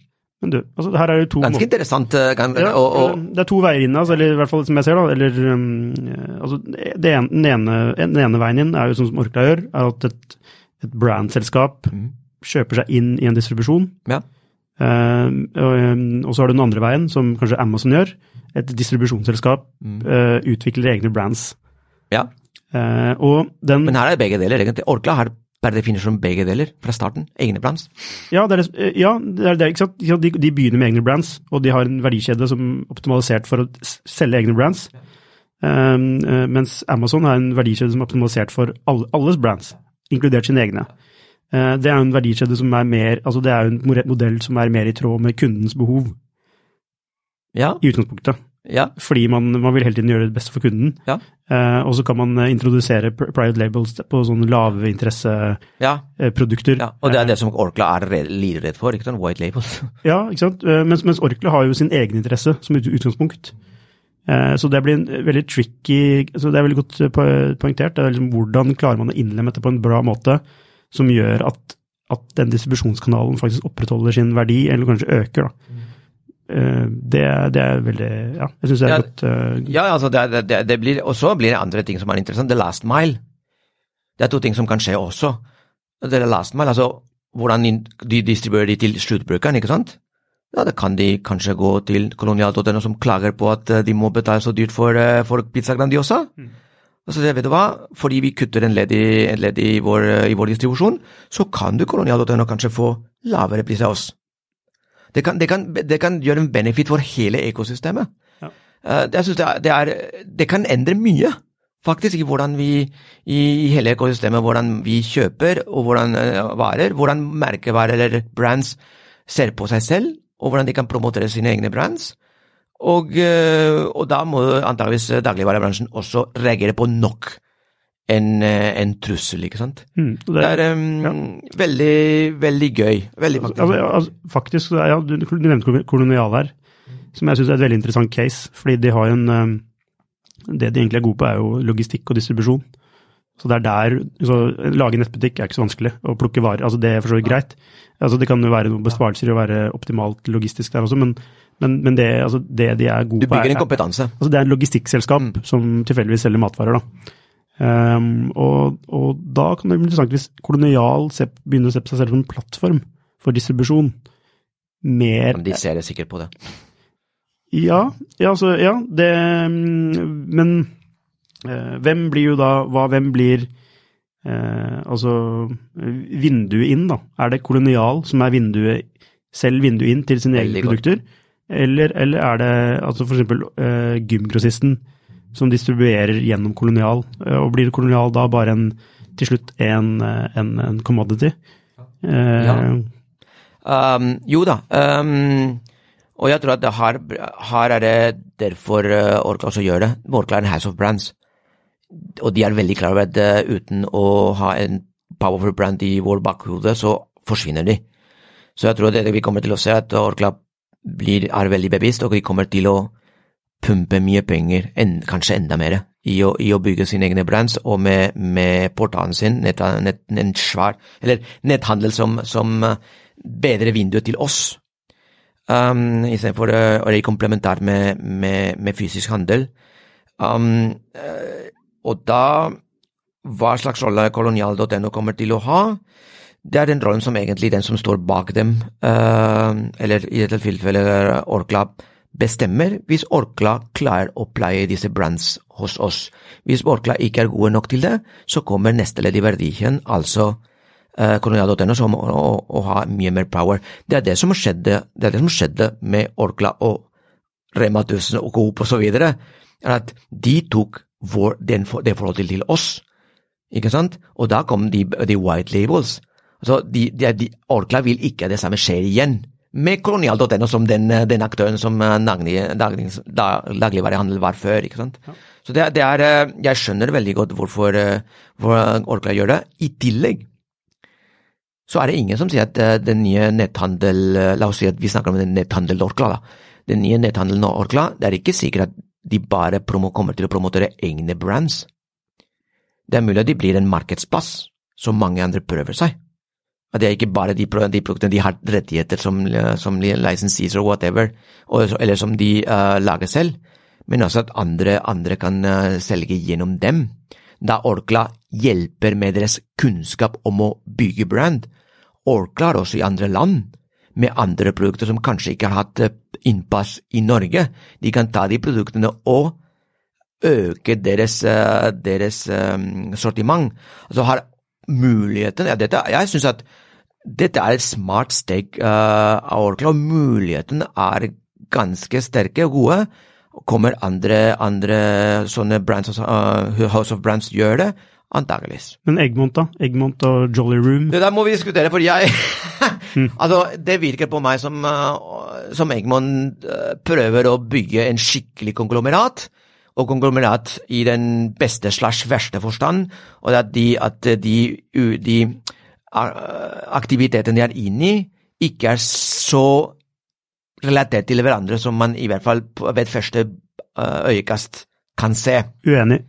Men 0.42 0.50
du, 0.50 0.56
altså 0.74 0.90
her 0.98 1.10
er 1.12 1.20
det 1.20 1.28
to 1.30 1.42
Ganske 1.44 1.66
interessant. 1.68 2.14
Kan, 2.38 2.56
ja, 2.58 2.72
og, 2.74 2.96
og, 2.98 3.18
det 3.36 3.44
er 3.44 3.46
to 3.46 3.60
veier 3.62 3.84
inn, 3.84 3.94
altså, 3.94 4.16
eller 4.16 4.32
i 4.32 4.38
hvert 4.40 4.50
fall 4.50 4.64
som 4.66 4.80
jeg 4.80 4.88
ser, 4.88 4.98
da. 4.98 5.12
Eller, 5.12 5.36
um, 5.52 5.92
altså, 6.40 6.58
den, 7.04 7.28
ene, 7.46 7.76
den, 8.00 8.16
ene, 8.24 8.40
veien 8.42 8.64
inn 8.64 8.72
er 8.74 8.90
jo 8.90 8.98
sånn 8.98 9.12
som 9.12 9.20
Orkla 9.22 9.44
gjør, 9.46 9.62
er 9.68 9.92
at 9.92 10.08
et, 10.08 10.36
et 10.82 10.96
brandselskap 11.04 11.92
mm. 11.92 12.08
Kjøper 12.46 12.82
seg 12.82 12.92
inn 12.92 13.14
i 13.20 13.28
en 13.30 13.36
distribusjon. 13.36 13.88
Ja. 14.10 14.22
Uh, 14.80 15.28
og, 15.60 15.74
og, 16.26 16.30
så 16.32 16.42
har 16.42 16.50
du 16.50 16.56
den 16.56 16.64
andre 16.64 16.82
veien, 16.82 17.08
som 17.12 17.34
kanskje 17.38 17.60
Amazon 17.62 17.94
gjør. 17.96 18.14
Et 18.58 18.72
distribusjonsselskap 18.78 19.66
mm. 19.80 20.00
uh, 20.06 20.38
utvikler 20.52 20.96
egne 20.96 21.12
brands. 21.12 21.52
Ja. 22.12 22.26
Uh, 22.74 23.44
den, 23.60 23.86
Men 23.86 23.96
her 23.96 24.10
er 24.10 24.16
det 24.16 24.24
begge 24.24 24.40
deler, 24.40 24.64
egentlig. 24.64 24.88
Orkla 24.88 25.16
har 25.20 25.32
per 25.62 25.76
definisjon 25.76 26.18
begge 26.20 26.44
deler 26.48 26.72
fra 26.82 26.92
starten? 26.94 27.28
Egne 27.40 27.60
brands? 27.62 27.86
Ja, 28.34 28.48
det 28.50 28.58
er, 28.58 28.90
ja, 28.98 29.14
det 29.22 29.46
er, 29.46 29.54
det 29.60 29.68
ikke 29.72 29.84
sant? 29.84 30.00
De, 30.00 30.30
de, 30.30 30.50
begynner 30.50 30.80
med 30.80 30.90
egne 30.90 31.04
brands, 31.06 31.36
og 31.52 31.62
de 31.62 31.70
har 31.70 31.86
en 31.86 32.02
verdikjede 32.02 32.48
som 32.50 32.64
er 32.80 32.96
optimalisert 32.96 33.46
for 33.46 33.62
å 33.62 33.68
selge 34.08 34.42
egne 34.42 34.56
brands. 34.58 34.88
Um, 35.62 36.18
mens 36.50 36.80
Amazon 36.90 37.28
har 37.28 37.38
en 37.38 37.52
verdikjede 37.54 37.94
som 37.94 38.02
er 38.02 38.08
optimalisert 38.08 38.50
for 38.50 38.72
alle, 38.90 39.06
alles 39.14 39.38
brands, 39.38 39.76
inkludert 40.10 40.48
sine 40.50 40.64
egne. 40.64 40.82
Uh, 41.52 41.74
det 41.76 41.90
er 41.90 41.98
jo 41.98 42.06
en 42.06 42.14
verdikjede 42.14 42.56
som 42.56 42.72
er 42.72 42.86
mer, 42.88 43.20
altså 43.24 43.42
det 43.44 43.52
er 43.52 43.66
jo 43.66 43.74
en 43.74 44.06
modell 44.08 44.40
som 44.42 44.56
er 44.56 44.72
mer 44.72 44.88
i 44.88 44.94
tråd 44.96 45.20
med 45.20 45.36
kundens 45.36 45.76
behov. 45.78 46.08
Ja. 47.54 47.74
I 47.82 47.92
utgangspunktet. 47.92 48.40
Ja. 48.70 48.84
Fordi 48.98 49.26
man, 49.26 49.60
man, 49.60 49.74
vil 49.74 49.82
hele 49.82 49.94
tiden 49.94 50.10
gjøre 50.10 50.24
det 50.28 50.34
beste 50.34 50.52
for 50.54 50.60
kunden. 50.62 50.98
Ja. 51.06 51.16
Eh, 51.50 51.86
og 51.86 51.94
så 51.98 52.02
kan 52.06 52.16
man 52.16 52.38
eh, 52.38 52.50
introdusere 52.50 53.10
private 53.10 53.58
labels 53.58 54.00
på 54.10 54.24
sånne 54.24 54.46
laveinteresseprodukter. 54.50 56.76
Ja. 56.78 56.84
ja. 56.84 56.90
Og 57.02 57.12
det 57.12 57.20
er 57.20 57.24
det 57.32 57.38
som 57.40 57.48
Orkla 57.50 57.84
er 57.98 58.06
livredd 58.30 58.76
for, 58.78 58.90
ikke 58.94 59.04
sant? 59.08 59.22
White 59.22 59.40
labels. 59.42 59.82
ja, 60.10 60.18
ikke 60.30 60.44
sant. 60.44 60.60
Eh, 60.62 60.84
mens, 60.86 61.04
mens 61.08 61.22
Orkla 61.22 61.50
har 61.50 61.62
jo 61.66 61.74
sin 61.74 61.92
egen 61.92 62.16
interesse 62.22 62.50
som 62.60 62.76
utgangspunkt. 62.78 63.54
Eh, 64.30 64.54
så 64.56 64.68
det 64.70 64.82
blir 64.86 64.96
en 65.00 65.08
veldig 65.26 65.46
tricky 65.50 66.02
så 66.38 66.54
Det 66.54 66.58
er 66.58 66.66
veldig 66.68 66.80
godt 66.84 66.94
poengtert. 67.58 67.94
Det 67.96 68.02
er 68.04 68.10
liksom 68.14 68.30
hvordan 68.30 68.78
klarer 68.78 68.98
man 69.02 69.10
å 69.10 69.18
innlemme 69.18 69.50
dette 69.50 69.64
på 69.64 69.72
en 69.74 69.82
bra 69.82 69.98
måte 70.06 70.38
som 70.92 71.10
gjør 71.10 71.46
at, 71.48 71.76
at 72.12 72.24
den 72.36 72.52
distribusjonskanalen 72.52 73.38
faktisk 73.40 73.64
opprettholder 73.68 74.14
sin 74.18 74.34
verdi, 74.36 74.66
eller 74.72 74.88
kanskje 74.88 75.20
øker. 75.22 75.48
da. 75.48 75.72
Mm. 75.72 75.82
Eh, 76.52 76.86
det, 77.12 77.24
det, 77.54 77.62
er 77.62 77.84
veldig 77.86 78.10
Ja, 78.36 78.48
jeg 78.60 78.68
syns 78.68 78.80
det 78.82 78.88
er 78.88 78.92
ja, 78.92 79.00
godt 79.00 79.22
uh, 79.22 79.72
Ja, 79.72 79.84
altså, 79.94 80.08
det, 80.12 80.42
det, 80.50 80.58
det 80.68 80.80
blir, 80.82 80.98
og 81.02 81.14
så 81.16 81.34
blir 81.38 81.54
det 81.54 81.60
andre 81.60 81.82
ting 81.86 82.00
som 82.00 82.10
er 82.10 82.20
interessant. 82.20 82.50
The 82.50 82.58
last 82.58 82.84
mile. 82.84 83.20
Det 84.18 84.26
er 84.26 84.32
to 84.32 84.42
ting 84.42 84.56
som 84.58 84.68
kan 84.68 84.82
skje 84.82 84.98
også. 84.98 85.32
Er 86.02 86.26
last 86.26 86.54
mile, 86.54 86.74
altså 86.74 86.90
hvordan 87.32 87.64
de 88.10 88.22
distribuerer 88.26 88.66
de 88.66 88.76
til 88.76 88.98
sluttbrukeren, 89.00 89.56
ikke 89.56 89.70
sant? 89.70 89.96
Ja, 90.52 90.66
da 90.68 90.74
kan 90.76 90.98
de 90.98 91.16
kanskje 91.24 91.54
gå 91.56 91.70
til 91.88 92.10
kolonial.no 92.18 92.80
som 92.84 92.98
klager 93.00 93.32
på 93.32 93.48
at 93.48 93.70
de 93.86 93.94
må 93.96 94.10
betale 94.12 94.42
så 94.44 94.52
dyrt 94.52 94.72
for, 94.72 94.98
for 95.24 95.46
pizza 95.54 95.74
Grandiosa. 95.74 96.26
Mm. 96.36 96.50
Altså, 97.02 97.22
vet 97.34 97.42
du 97.42 97.50
hva, 97.50 97.64
fordi 97.98 98.20
vi 98.22 98.30
kutter 98.38 98.62
en 98.62 98.74
ledd 98.76 98.92
i, 98.94 99.26
en 99.26 99.40
ledd 99.42 99.58
i, 99.58 99.80
vår, 99.82 100.04
i 100.30 100.36
vår 100.38 100.52
distribusjon, 100.52 101.00
så 101.34 101.48
kan 101.50 101.78
du 101.78 101.86
kolonial.no 101.90 102.46
kanskje 102.46 102.70
få 102.70 102.92
lavere 103.32 103.64
pris 103.66 103.82
av 103.82 103.96
oss. 103.96 104.04
Det 105.12 105.24
kan, 105.26 105.38
det, 105.40 105.48
kan, 105.50 105.66
det 105.74 105.98
kan, 106.00 106.20
gjøre 106.22 106.46
en 106.46 106.52
benefit 106.52 106.88
for 106.88 107.02
hele 107.02 107.42
ekosystemet. 107.48 108.12
Ja. 108.40 108.52
Uh, 108.86 109.04
jeg 109.12 109.26
synes 109.26 109.40
det, 109.40 109.48
er, 109.48 109.58
det, 109.64 109.72
er, 109.72 110.22
det, 110.38 110.48
kan 110.48 110.64
endre 110.64 110.94
mye, 110.96 111.32
faktisk, 111.84 112.16
i 112.16 112.26
hvordan 112.26 112.56
vi 112.56 112.70
i 113.26 113.42
hele 113.74 113.92
ekosystemet, 113.92 114.40
hvordan 114.40 114.78
vi 114.86 115.02
kjøper 115.04 115.64
og 115.66 115.88
hvordan 115.88 116.16
uh, 116.16 116.54
varer, 116.58 116.94
hvordan 116.94 117.26
merkevarer 117.42 117.98
eller 117.98 118.22
brands 118.30 118.76
ser 119.28 119.52
på 119.58 119.66
seg 119.74 119.82
selv, 119.82 120.14
og 120.38 120.50
hvordan 120.50 120.70
de 120.70 120.78
kan 120.78 120.88
promotere 120.90 121.28
sine 121.30 121.50
egne 121.50 121.70
brands. 121.70 122.12
Og, 122.82 123.14
uh, 123.14 123.86
og 123.94 124.08
da 124.10 124.24
må 124.26 124.42
antageligvis 124.58 125.22
dagligvarebransjen 125.22 125.92
også 125.94 126.32
reagere 126.42 126.74
på 126.74 126.88
nok 126.90 127.36
en, 128.10 128.42
eh, 128.42 128.80
en 128.82 128.94
trussel, 129.00 129.44
ikke 129.46 129.60
sant. 129.60 129.84
Mm, 129.96 130.16
det, 130.26 130.34
det, 130.34 130.44
er 130.48 130.74
um, 130.74 131.04
ja. 131.04 131.12
veldig, 131.56 131.94
veldig 132.42 132.70
gøy. 132.74 133.00
Veldig 133.24 133.42
faktisk. 133.44 133.62
Altså, 133.62 133.86
altså, 133.86 134.10
faktisk 134.32 134.72
ja, 134.72 134.98
du, 135.00 135.16
du, 135.16 135.36
nevnte 135.38 135.84
kolonial 135.88 136.34
her, 136.34 136.52
som 137.14 137.30
jeg 137.30 137.40
syns 137.40 137.52
er 137.52 137.60
et 137.60 137.66
veldig 137.66 137.80
interessant 137.80 138.12
case. 138.12 138.50
Fordi 138.58 138.76
de 138.82 138.92
har 138.92 139.12
en 139.12 139.60
Det 140.42 140.74
de 140.74 140.80
egentlig 140.80 140.98
er 140.98 141.04
gode 141.06 141.16
på, 141.18 141.24
er 141.24 141.36
jo 141.38 141.58
logistikk 141.62 142.10
og 142.10 142.16
distribusjon. 142.18 142.64
Så 143.38 143.48
det 143.48 143.56
er 143.56 143.62
der 143.62 143.94
så 144.26 144.38
Lage 144.74 144.98
nettbutikk 144.98 145.38
er 145.38 145.46
ikke 145.46 145.54
så 145.54 145.62
vanskelig. 145.62 145.92
Å 146.02 146.16
plukke 146.18 146.42
varer, 146.42 146.64
altså 146.66 146.80
det 146.82 146.90
er 146.90 147.00
for 147.00 147.14
så 147.14 147.20
vidt 147.20 147.28
greit. 147.28 147.54
Altså 148.02 148.18
Det 148.18 148.26
kan 148.28 148.42
jo 148.42 148.50
være 148.50 148.72
noen 148.72 148.82
besparelser 148.82 149.30
i 149.30 149.32
å 149.32 149.38
være 149.38 149.70
optimalt 149.70 150.26
logistisk 150.28 150.72
der 150.72 150.82
også, 150.82 150.98
men, 150.98 151.14
men, 151.62 151.78
men 151.86 151.96
det, 151.98 152.08
altså 152.24 152.42
det, 152.42 152.72
de 152.80 152.90
er 152.90 153.08
gode 153.08 153.26
på 153.26 153.30
Du 153.30 153.34
bygger 153.36 153.54
en 153.54 153.62
kompetanse. 153.62 154.08
Altså 154.18 154.30
det 154.32 154.38
er 154.38 154.46
en 154.46 154.52
logistikkselskap 154.52 155.22
mm. 155.22 155.42
som 155.48 155.68
tilfeldigvis 155.88 156.26
selger 156.26 156.42
matvarer, 156.42 156.78
da. 156.78 157.18
Um, 157.62 158.32
og, 158.34 158.78
og, 158.88 159.18
da 159.36 159.52
kan 159.54 159.70
det 159.70 159.76
bli 159.76 159.86
interessant 159.86 160.14
hvis 160.14 160.30
Kolonial 160.42 161.10
begynner 161.44 161.68
å 161.68 161.74
se 161.74 161.82
på 161.84 161.92
seg 161.92 162.00
selv 162.00 162.14
som 162.14 162.22
en 162.22 162.28
plattform 162.30 162.78
for 163.22 163.36
distribusjon. 163.36 163.92
Mer 164.82 165.36
Men 165.38 165.44
de 165.46 165.54
ser 165.60 165.76
det 165.78 165.84
sikkert 165.86 166.10
på 166.10 166.22
det. 166.22 166.30
Ja, 167.52 167.84
ja, 168.16 168.32
altså, 168.32 168.54
ja 168.56 168.72
det 168.88 169.10
Men 169.52 170.54
uh, 171.44 171.76
hvem 171.84 172.06
blir 172.10 172.32
jo 172.32 172.36
da 172.40 172.64
hva, 172.64 172.88
Hvem 172.90 173.10
blir 173.14 173.44
uh, 174.26 174.80
altså 174.82 175.12
vinduet 175.76 176.72
inn, 176.72 176.88
da? 176.90 176.98
Er 177.20 177.34
det 177.34 177.44
Kolonial 177.46 178.02
som 178.08 178.24
er 178.24 178.32
vinduet, 178.34 178.88
selv 179.32 179.62
vinduet 179.62 179.92
inn 179.92 180.06
til 180.08 180.24
sine 180.24 180.40
egne 180.42 180.64
produkter? 180.64 181.04
Eller, 181.52 181.92
eller, 181.98 182.18
er 182.18 182.40
det 182.40 182.52
altså 182.86 183.04
eksempel 183.04 183.44
uh, 183.44 183.96
gymgrossisten 184.08 184.78
som 185.36 185.50
distribuerer 185.52 186.16
gjennom 186.24 186.54
kolonial. 186.56 187.04
Uh, 187.20 187.42
og 187.44 187.52
blir 187.56 187.72
kolonial 187.74 188.12
da 188.14 188.26
bare 188.32 188.54
en, 188.56 188.70
til 189.20 189.32
slutt 189.32 189.52
en, 189.60 189.94
eh, 190.00 190.38
en, 190.40 190.54
en 190.64 190.80
commodity? 190.80 191.32
Uh, 192.02 192.46
ja. 192.48 192.54
Um, 193.62 194.14
jo 194.26 194.42
da. 194.48 194.62
Um, 194.72 195.60
og 196.22 196.30
jeg 196.30 196.40
tror 196.42 196.54
at 196.54 196.64
her, 196.78 196.98
her, 197.50 197.74
er 197.76 197.82
det 197.82 197.96
derfor 198.40 198.86
Orkla 199.26 199.50
også 199.50 199.64
gjør 199.64 199.84
det. 199.84 199.90
Orkla 200.08 200.38
er 200.38 200.46
en 200.46 200.52
house 200.52 200.68
of 200.68 200.76
brands. 200.78 201.12
Og 202.22 202.32
de 202.34 202.44
er 202.44 202.56
veldig 202.56 202.76
klar 202.78 202.94
over 202.94 203.04
at 203.04 203.48
uten 203.48 203.84
å 203.92 204.32
ha 204.38 204.54
en 204.60 204.84
powerful 205.20 205.52
brand 205.52 205.82
i 205.82 205.98
vår 206.00 206.22
bakhode, 206.24 206.74
så 206.78 206.94
forsvinner 207.28 207.66
de. 207.66 207.76
Så 208.54 208.68
jeg 208.68 208.78
tror 208.78 208.92
det 208.94 209.12
vi 209.12 209.22
kommer 209.24 209.44
til 209.44 209.54
å 209.54 209.60
se, 209.60 209.74
at 209.74 209.92
Orkla 209.96 210.32
blir, 210.82 211.28
er 211.30 211.50
veldig 211.52 211.70
bevisst, 211.70 212.02
og 212.02 212.12
de 212.14 212.22
kommer 212.24 212.48
til 212.50 212.68
å 212.70 212.76
pumpe 213.62 214.00
mye 214.02 214.24
penger, 214.26 214.72
en, 214.76 214.98
kanskje 215.06 215.38
enda 215.38 215.58
mer, 215.60 215.78
i 216.02 216.16
å, 216.26 216.32
i 216.42 216.50
å, 216.54 216.58
bygge 216.62 216.86
sine 216.90 217.06
egne 217.06 217.24
brands, 217.26 217.58
og 217.62 217.78
med, 217.84 218.16
med 218.16 218.74
portalen 218.78 219.14
sin, 219.14 219.38
nett, 219.44 219.62
nett, 219.84 220.02
en 220.10 220.34
svær, 220.38 220.78
eller 221.02 221.22
netthandel 221.46 221.94
som, 221.94 222.18
som 222.26 222.58
bedrer 223.22 223.70
vinduet 223.74 224.08
til 224.08 224.18
oss, 224.18 224.56
um, 225.46 226.02
istedenfor 226.08 226.50
å 226.50 226.62
være 226.88 227.04
komplementær 227.06 227.62
med, 227.62 228.02
med, 228.02 228.58
med, 228.58 228.76
fysisk 228.78 229.14
handel. 229.14 229.46
Um, 230.18 230.74
uh, 230.98 231.46
og 231.86 232.02
da, 232.06 232.50
hva 233.22 233.54
slags 233.58 233.82
rolle 233.86 234.10
kolonial.no 234.14 234.90
kommer 234.94 235.14
til 235.18 235.34
å 235.36 235.42
ha? 235.46 235.62
Det 236.42 236.58
er 236.58 236.66
den 236.66 236.82
rollen 236.82 237.00
som 237.00 237.16
egentlig 237.16 237.52
den 237.52 237.62
som 237.62 237.78
står 237.78 238.00
bak 238.02 238.32
dem, 238.34 238.56
uh, 238.82 239.54
eller 239.78 240.06
i 240.10 240.24
dette 240.24 240.40
tilfellet 240.42 241.22
Orkla, 241.30 241.68
bestemmer 242.18 242.80
hvis 242.90 243.06
Orkla 243.14 243.54
klarer 243.78 244.10
å 244.18 244.26
pleie 244.34 244.66
disse 244.68 244.90
brands 244.90 245.36
hos 245.60 245.78
oss. 245.80 246.10
Hvis 246.44 246.64
Orkla 246.66 246.98
ikke 246.98 247.22
er 247.22 247.30
gode 247.32 247.52
nok 247.54 247.70
til 247.70 247.86
det, 247.86 248.00
så 248.26 248.42
kommer 248.42 248.74
neste 248.74 249.04
ledd 249.06 249.16
i 249.16 249.22
verdien, 249.22 249.80
altså 249.86 250.32
uh, 250.98 251.16
kolonial.no, 251.22 251.78
som 251.78 251.94
å, 251.94 252.02
å, 252.42 252.66
ha 252.66 252.82
mye 252.90 253.14
mer 253.14 253.30
power. 253.30 253.62
Det 253.86 254.00
er 254.00 254.08
det 254.10 254.18
som 254.18 254.34
skjedde, 254.34 254.82
det 254.98 255.08
er 255.08 255.14
det 255.14 255.22
som 255.22 255.30
skjedde 255.30 255.72
med 255.80 256.16
Orkla 256.16 256.56
og 256.60 256.88
Rema 257.56 257.86
1000 257.86 258.18
og 258.18 258.32
Coop 258.34 258.66
osv., 258.66 258.82
er 258.82 259.12
at 259.62 259.92
de 260.10 260.40
tok 260.50 260.82
vår, 261.06 261.36
den, 261.38 261.68
det 261.86 261.94
forholdet 261.94 262.32
til 262.32 262.42
oss, 262.50 262.80
ikke 263.52 263.70
sant? 263.70 264.00
Og 264.18 264.30
da 264.32 264.42
kom 264.48 264.72
de, 264.72 264.88
de 265.06 265.16
white 265.16 265.54
labels. 265.54 266.00
Så 266.42 266.60
de, 266.66 266.88
de, 266.90 267.12
de, 267.14 267.28
Orkla 267.54 267.82
vil 267.86 268.02
ikke 268.08 268.30
det 268.30 268.40
samme 268.40 268.58
skjer 268.58 268.82
igjen 268.82 269.20
med 269.52 269.82
kolonial.no 269.84 270.48
som 270.48 270.64
den, 270.66 270.88
den, 270.88 271.22
aktøren 271.24 271.58
som 271.60 271.76
eh, 271.84 271.98
daglig, 272.06 272.36
daglig, 272.56 272.88
dagligvarehandel 273.60 274.20
var 274.22 274.36
før. 274.38 274.64
ikke 274.64 274.80
sant? 274.80 274.98
Ja. 275.06 275.14
Så 275.44 275.54
det, 275.54 275.68
det, 275.76 275.82
er, 275.84 276.04
eh, 276.06 276.34
Jeg 276.48 276.60
skjønner 276.60 276.92
veldig 276.94 277.14
godt 277.18 277.34
hvorfor, 277.36 277.76
eh, 277.76 278.22
hvorfor 278.40 278.88
Orkla 278.96 279.14
gjør 279.16 279.34
det. 279.34 279.40
I 279.60 279.72
tillegg 279.76 280.28
så 281.72 281.80
er 281.80 281.88
det 281.88 282.00
ingen 282.00 282.18
som 282.20 282.28
sier 282.28 282.44
at 282.44 282.84
den 282.84 282.98
nye 283.00 283.30
netthandel 283.32 284.00
La 284.36 284.48
oss 284.50 284.58
si 284.60 284.66
at 284.68 284.80
vi 284.82 284.90
snakker 284.92 285.12
om 285.12 285.16
den 285.16 285.32
netthandel-Orkla. 285.32 286.08
da. 286.10 286.18
Den 286.68 286.82
nye 286.84 286.98
netthandelen 287.00 287.46
Orkla, 287.48 287.92
det 287.96 288.08
er 288.08 288.16
ikke 288.18 288.34
sikkert 288.36 288.66
at 288.66 288.74
de 289.02 289.18
bare 289.18 289.62
promo, 289.64 289.90
kommer 289.90 290.12
til 290.12 290.26
å 290.26 290.32
promotere 290.32 290.74
egne 290.82 291.16
brands. 291.16 291.62
Det 292.84 292.98
er 292.98 293.06
mulig 293.06 293.22
at 293.22 293.30
de 293.30 293.38
blir 293.38 293.56
en 293.56 293.70
markedsplass 293.70 294.50
som 294.76 294.98
mange 295.00 295.22
andre 295.24 295.40
prøver 295.40 295.76
seg. 295.78 295.96
Og 296.72 296.80
det 296.80 296.88
er 296.88 296.96
ikke 296.96 297.12
bare 297.12 297.36
de, 297.36 297.44
de 297.44 297.82
produktene 297.84 298.12
de 298.14 298.20
har 298.24 298.38
rettigheter 298.48 299.00
som, 299.00 299.20
som 299.60 299.80
licensees 299.80 300.56
og 300.56 300.70
whatever, 300.70 301.10
og, 301.52 301.74
eller 301.78 301.98
som 302.00 302.14
de 302.16 302.30
uh, 302.46 302.78
lager 302.80 303.10
selv, 303.10 303.36
men 303.92 304.04
også 304.06 304.22
at 304.24 304.32
andre, 304.40 304.78
andre 304.88 305.18
kan 305.20 305.42
uh, 305.44 305.76
selge 305.84 306.16
gjennom 306.16 306.56
dem. 306.62 306.86
Da 307.42 307.58
Orkla 307.68 308.06
hjelper 308.32 308.96
med 308.96 309.18
deres 309.18 309.36
kunnskap 309.60 310.16
om 310.24 310.40
å 310.40 310.54
bygge 310.64 311.08
brand. 311.10 311.50
Orkla 312.08 312.52
er 312.52 312.62
også 312.62 312.80
i 312.80 312.86
andre 312.86 313.10
land 313.12 313.58
med 314.00 314.16
andre 314.16 314.54
produkter 314.56 314.88
som 314.88 315.02
kanskje 315.04 315.34
ikke 315.34 315.52
har 315.52 315.66
hatt 315.66 316.24
innpass 316.24 316.78
i 316.96 317.02
Norge. 317.04 317.50
De 317.82 317.92
kan 317.92 318.08
ta 318.14 318.24
de 318.30 318.40
produktene 318.40 318.88
og 319.10 319.34
øke 320.24 320.78
deres, 320.78 321.18
deres 321.82 322.24
um, 322.30 322.94
sortiment. 322.96 323.50
Altså 323.90 324.06
har 324.06 324.22
muligheten 324.68 325.48
ja, 325.50 325.56
dette, 325.58 325.80
Jeg 325.90 326.10
syns 326.10 326.28
at 326.30 326.44
dette 327.02 327.42
er 327.42 327.56
et 327.56 327.64
smart 327.64 328.14
steg 328.14 328.58
uh, 328.62 329.18
av 329.18 329.48
Orkla, 329.48 329.72
og 329.72 329.80
mulighetene 329.80 330.68
er 330.78 331.08
ganske 331.52 332.02
sterke 332.04 332.46
og 332.46 332.54
gode. 332.54 332.76
Kommer 333.48 333.74
andre, 333.82 334.36
andre 334.38 334.78
sånne 335.30 335.58
brands, 335.66 335.98
uh, 335.98 336.68
House 336.70 336.94
of 336.94 337.02
Brands 337.02 337.32
gjør 337.34 337.58
det? 337.58 337.70
Antakeligvis. 338.12 338.76
Men 338.84 339.00
Eggmont, 339.00 339.32
da? 339.34 339.46
Eggmont 339.64 340.04
og 340.04 340.36
Jolly 340.36 340.58
Room? 340.60 340.90
Det 340.92 341.00
der 341.00 341.14
må 341.16 341.24
vi 341.24 341.32
diskutere, 341.32 341.72
for 341.72 341.80
jeg 341.80 342.10
Altså, 343.22 343.46
det 343.56 343.80
virker 343.80 344.10
på 344.12 344.20
meg 344.22 344.40
som, 344.42 344.60
uh, 344.62 345.48
som 345.56 345.72
Eggmont 345.72 346.44
uh, 346.44 346.74
prøver 346.84 347.30
å 347.30 347.38
bygge 347.40 347.88
en 347.88 348.00
skikkelig 348.00 348.54
konglomerat. 348.60 349.26
Og 349.76 349.88
konglomerat 349.88 350.58
i 350.68 350.82
den 350.84 351.32
beste 351.38 351.70
slash 351.72 352.10
verste 352.10 352.40
forstand. 352.40 352.90
Og 353.22 353.36
at 353.38 353.54
de, 353.54 353.76
at 353.80 354.04
de, 354.22 354.36
de 355.00 355.18
aktivitetene 355.92 357.40
de 357.40 357.44
er 357.46 357.56
inne 357.56 357.88
i, 357.88 358.02
ikke 358.48 358.74
er 358.74 358.80
så 358.82 359.46
relatert 360.62 361.08
til 361.08 361.22
hverandre 361.22 361.58
som 361.58 361.74
man 361.78 361.96
i 361.98 362.06
hvert 362.10 362.22
fall 362.22 362.42
ved 362.60 362.86
første 362.90 363.26
øyekast 363.78 364.64
kan 364.98 365.14
se. 365.14 365.42
Uenig. 365.66 366.02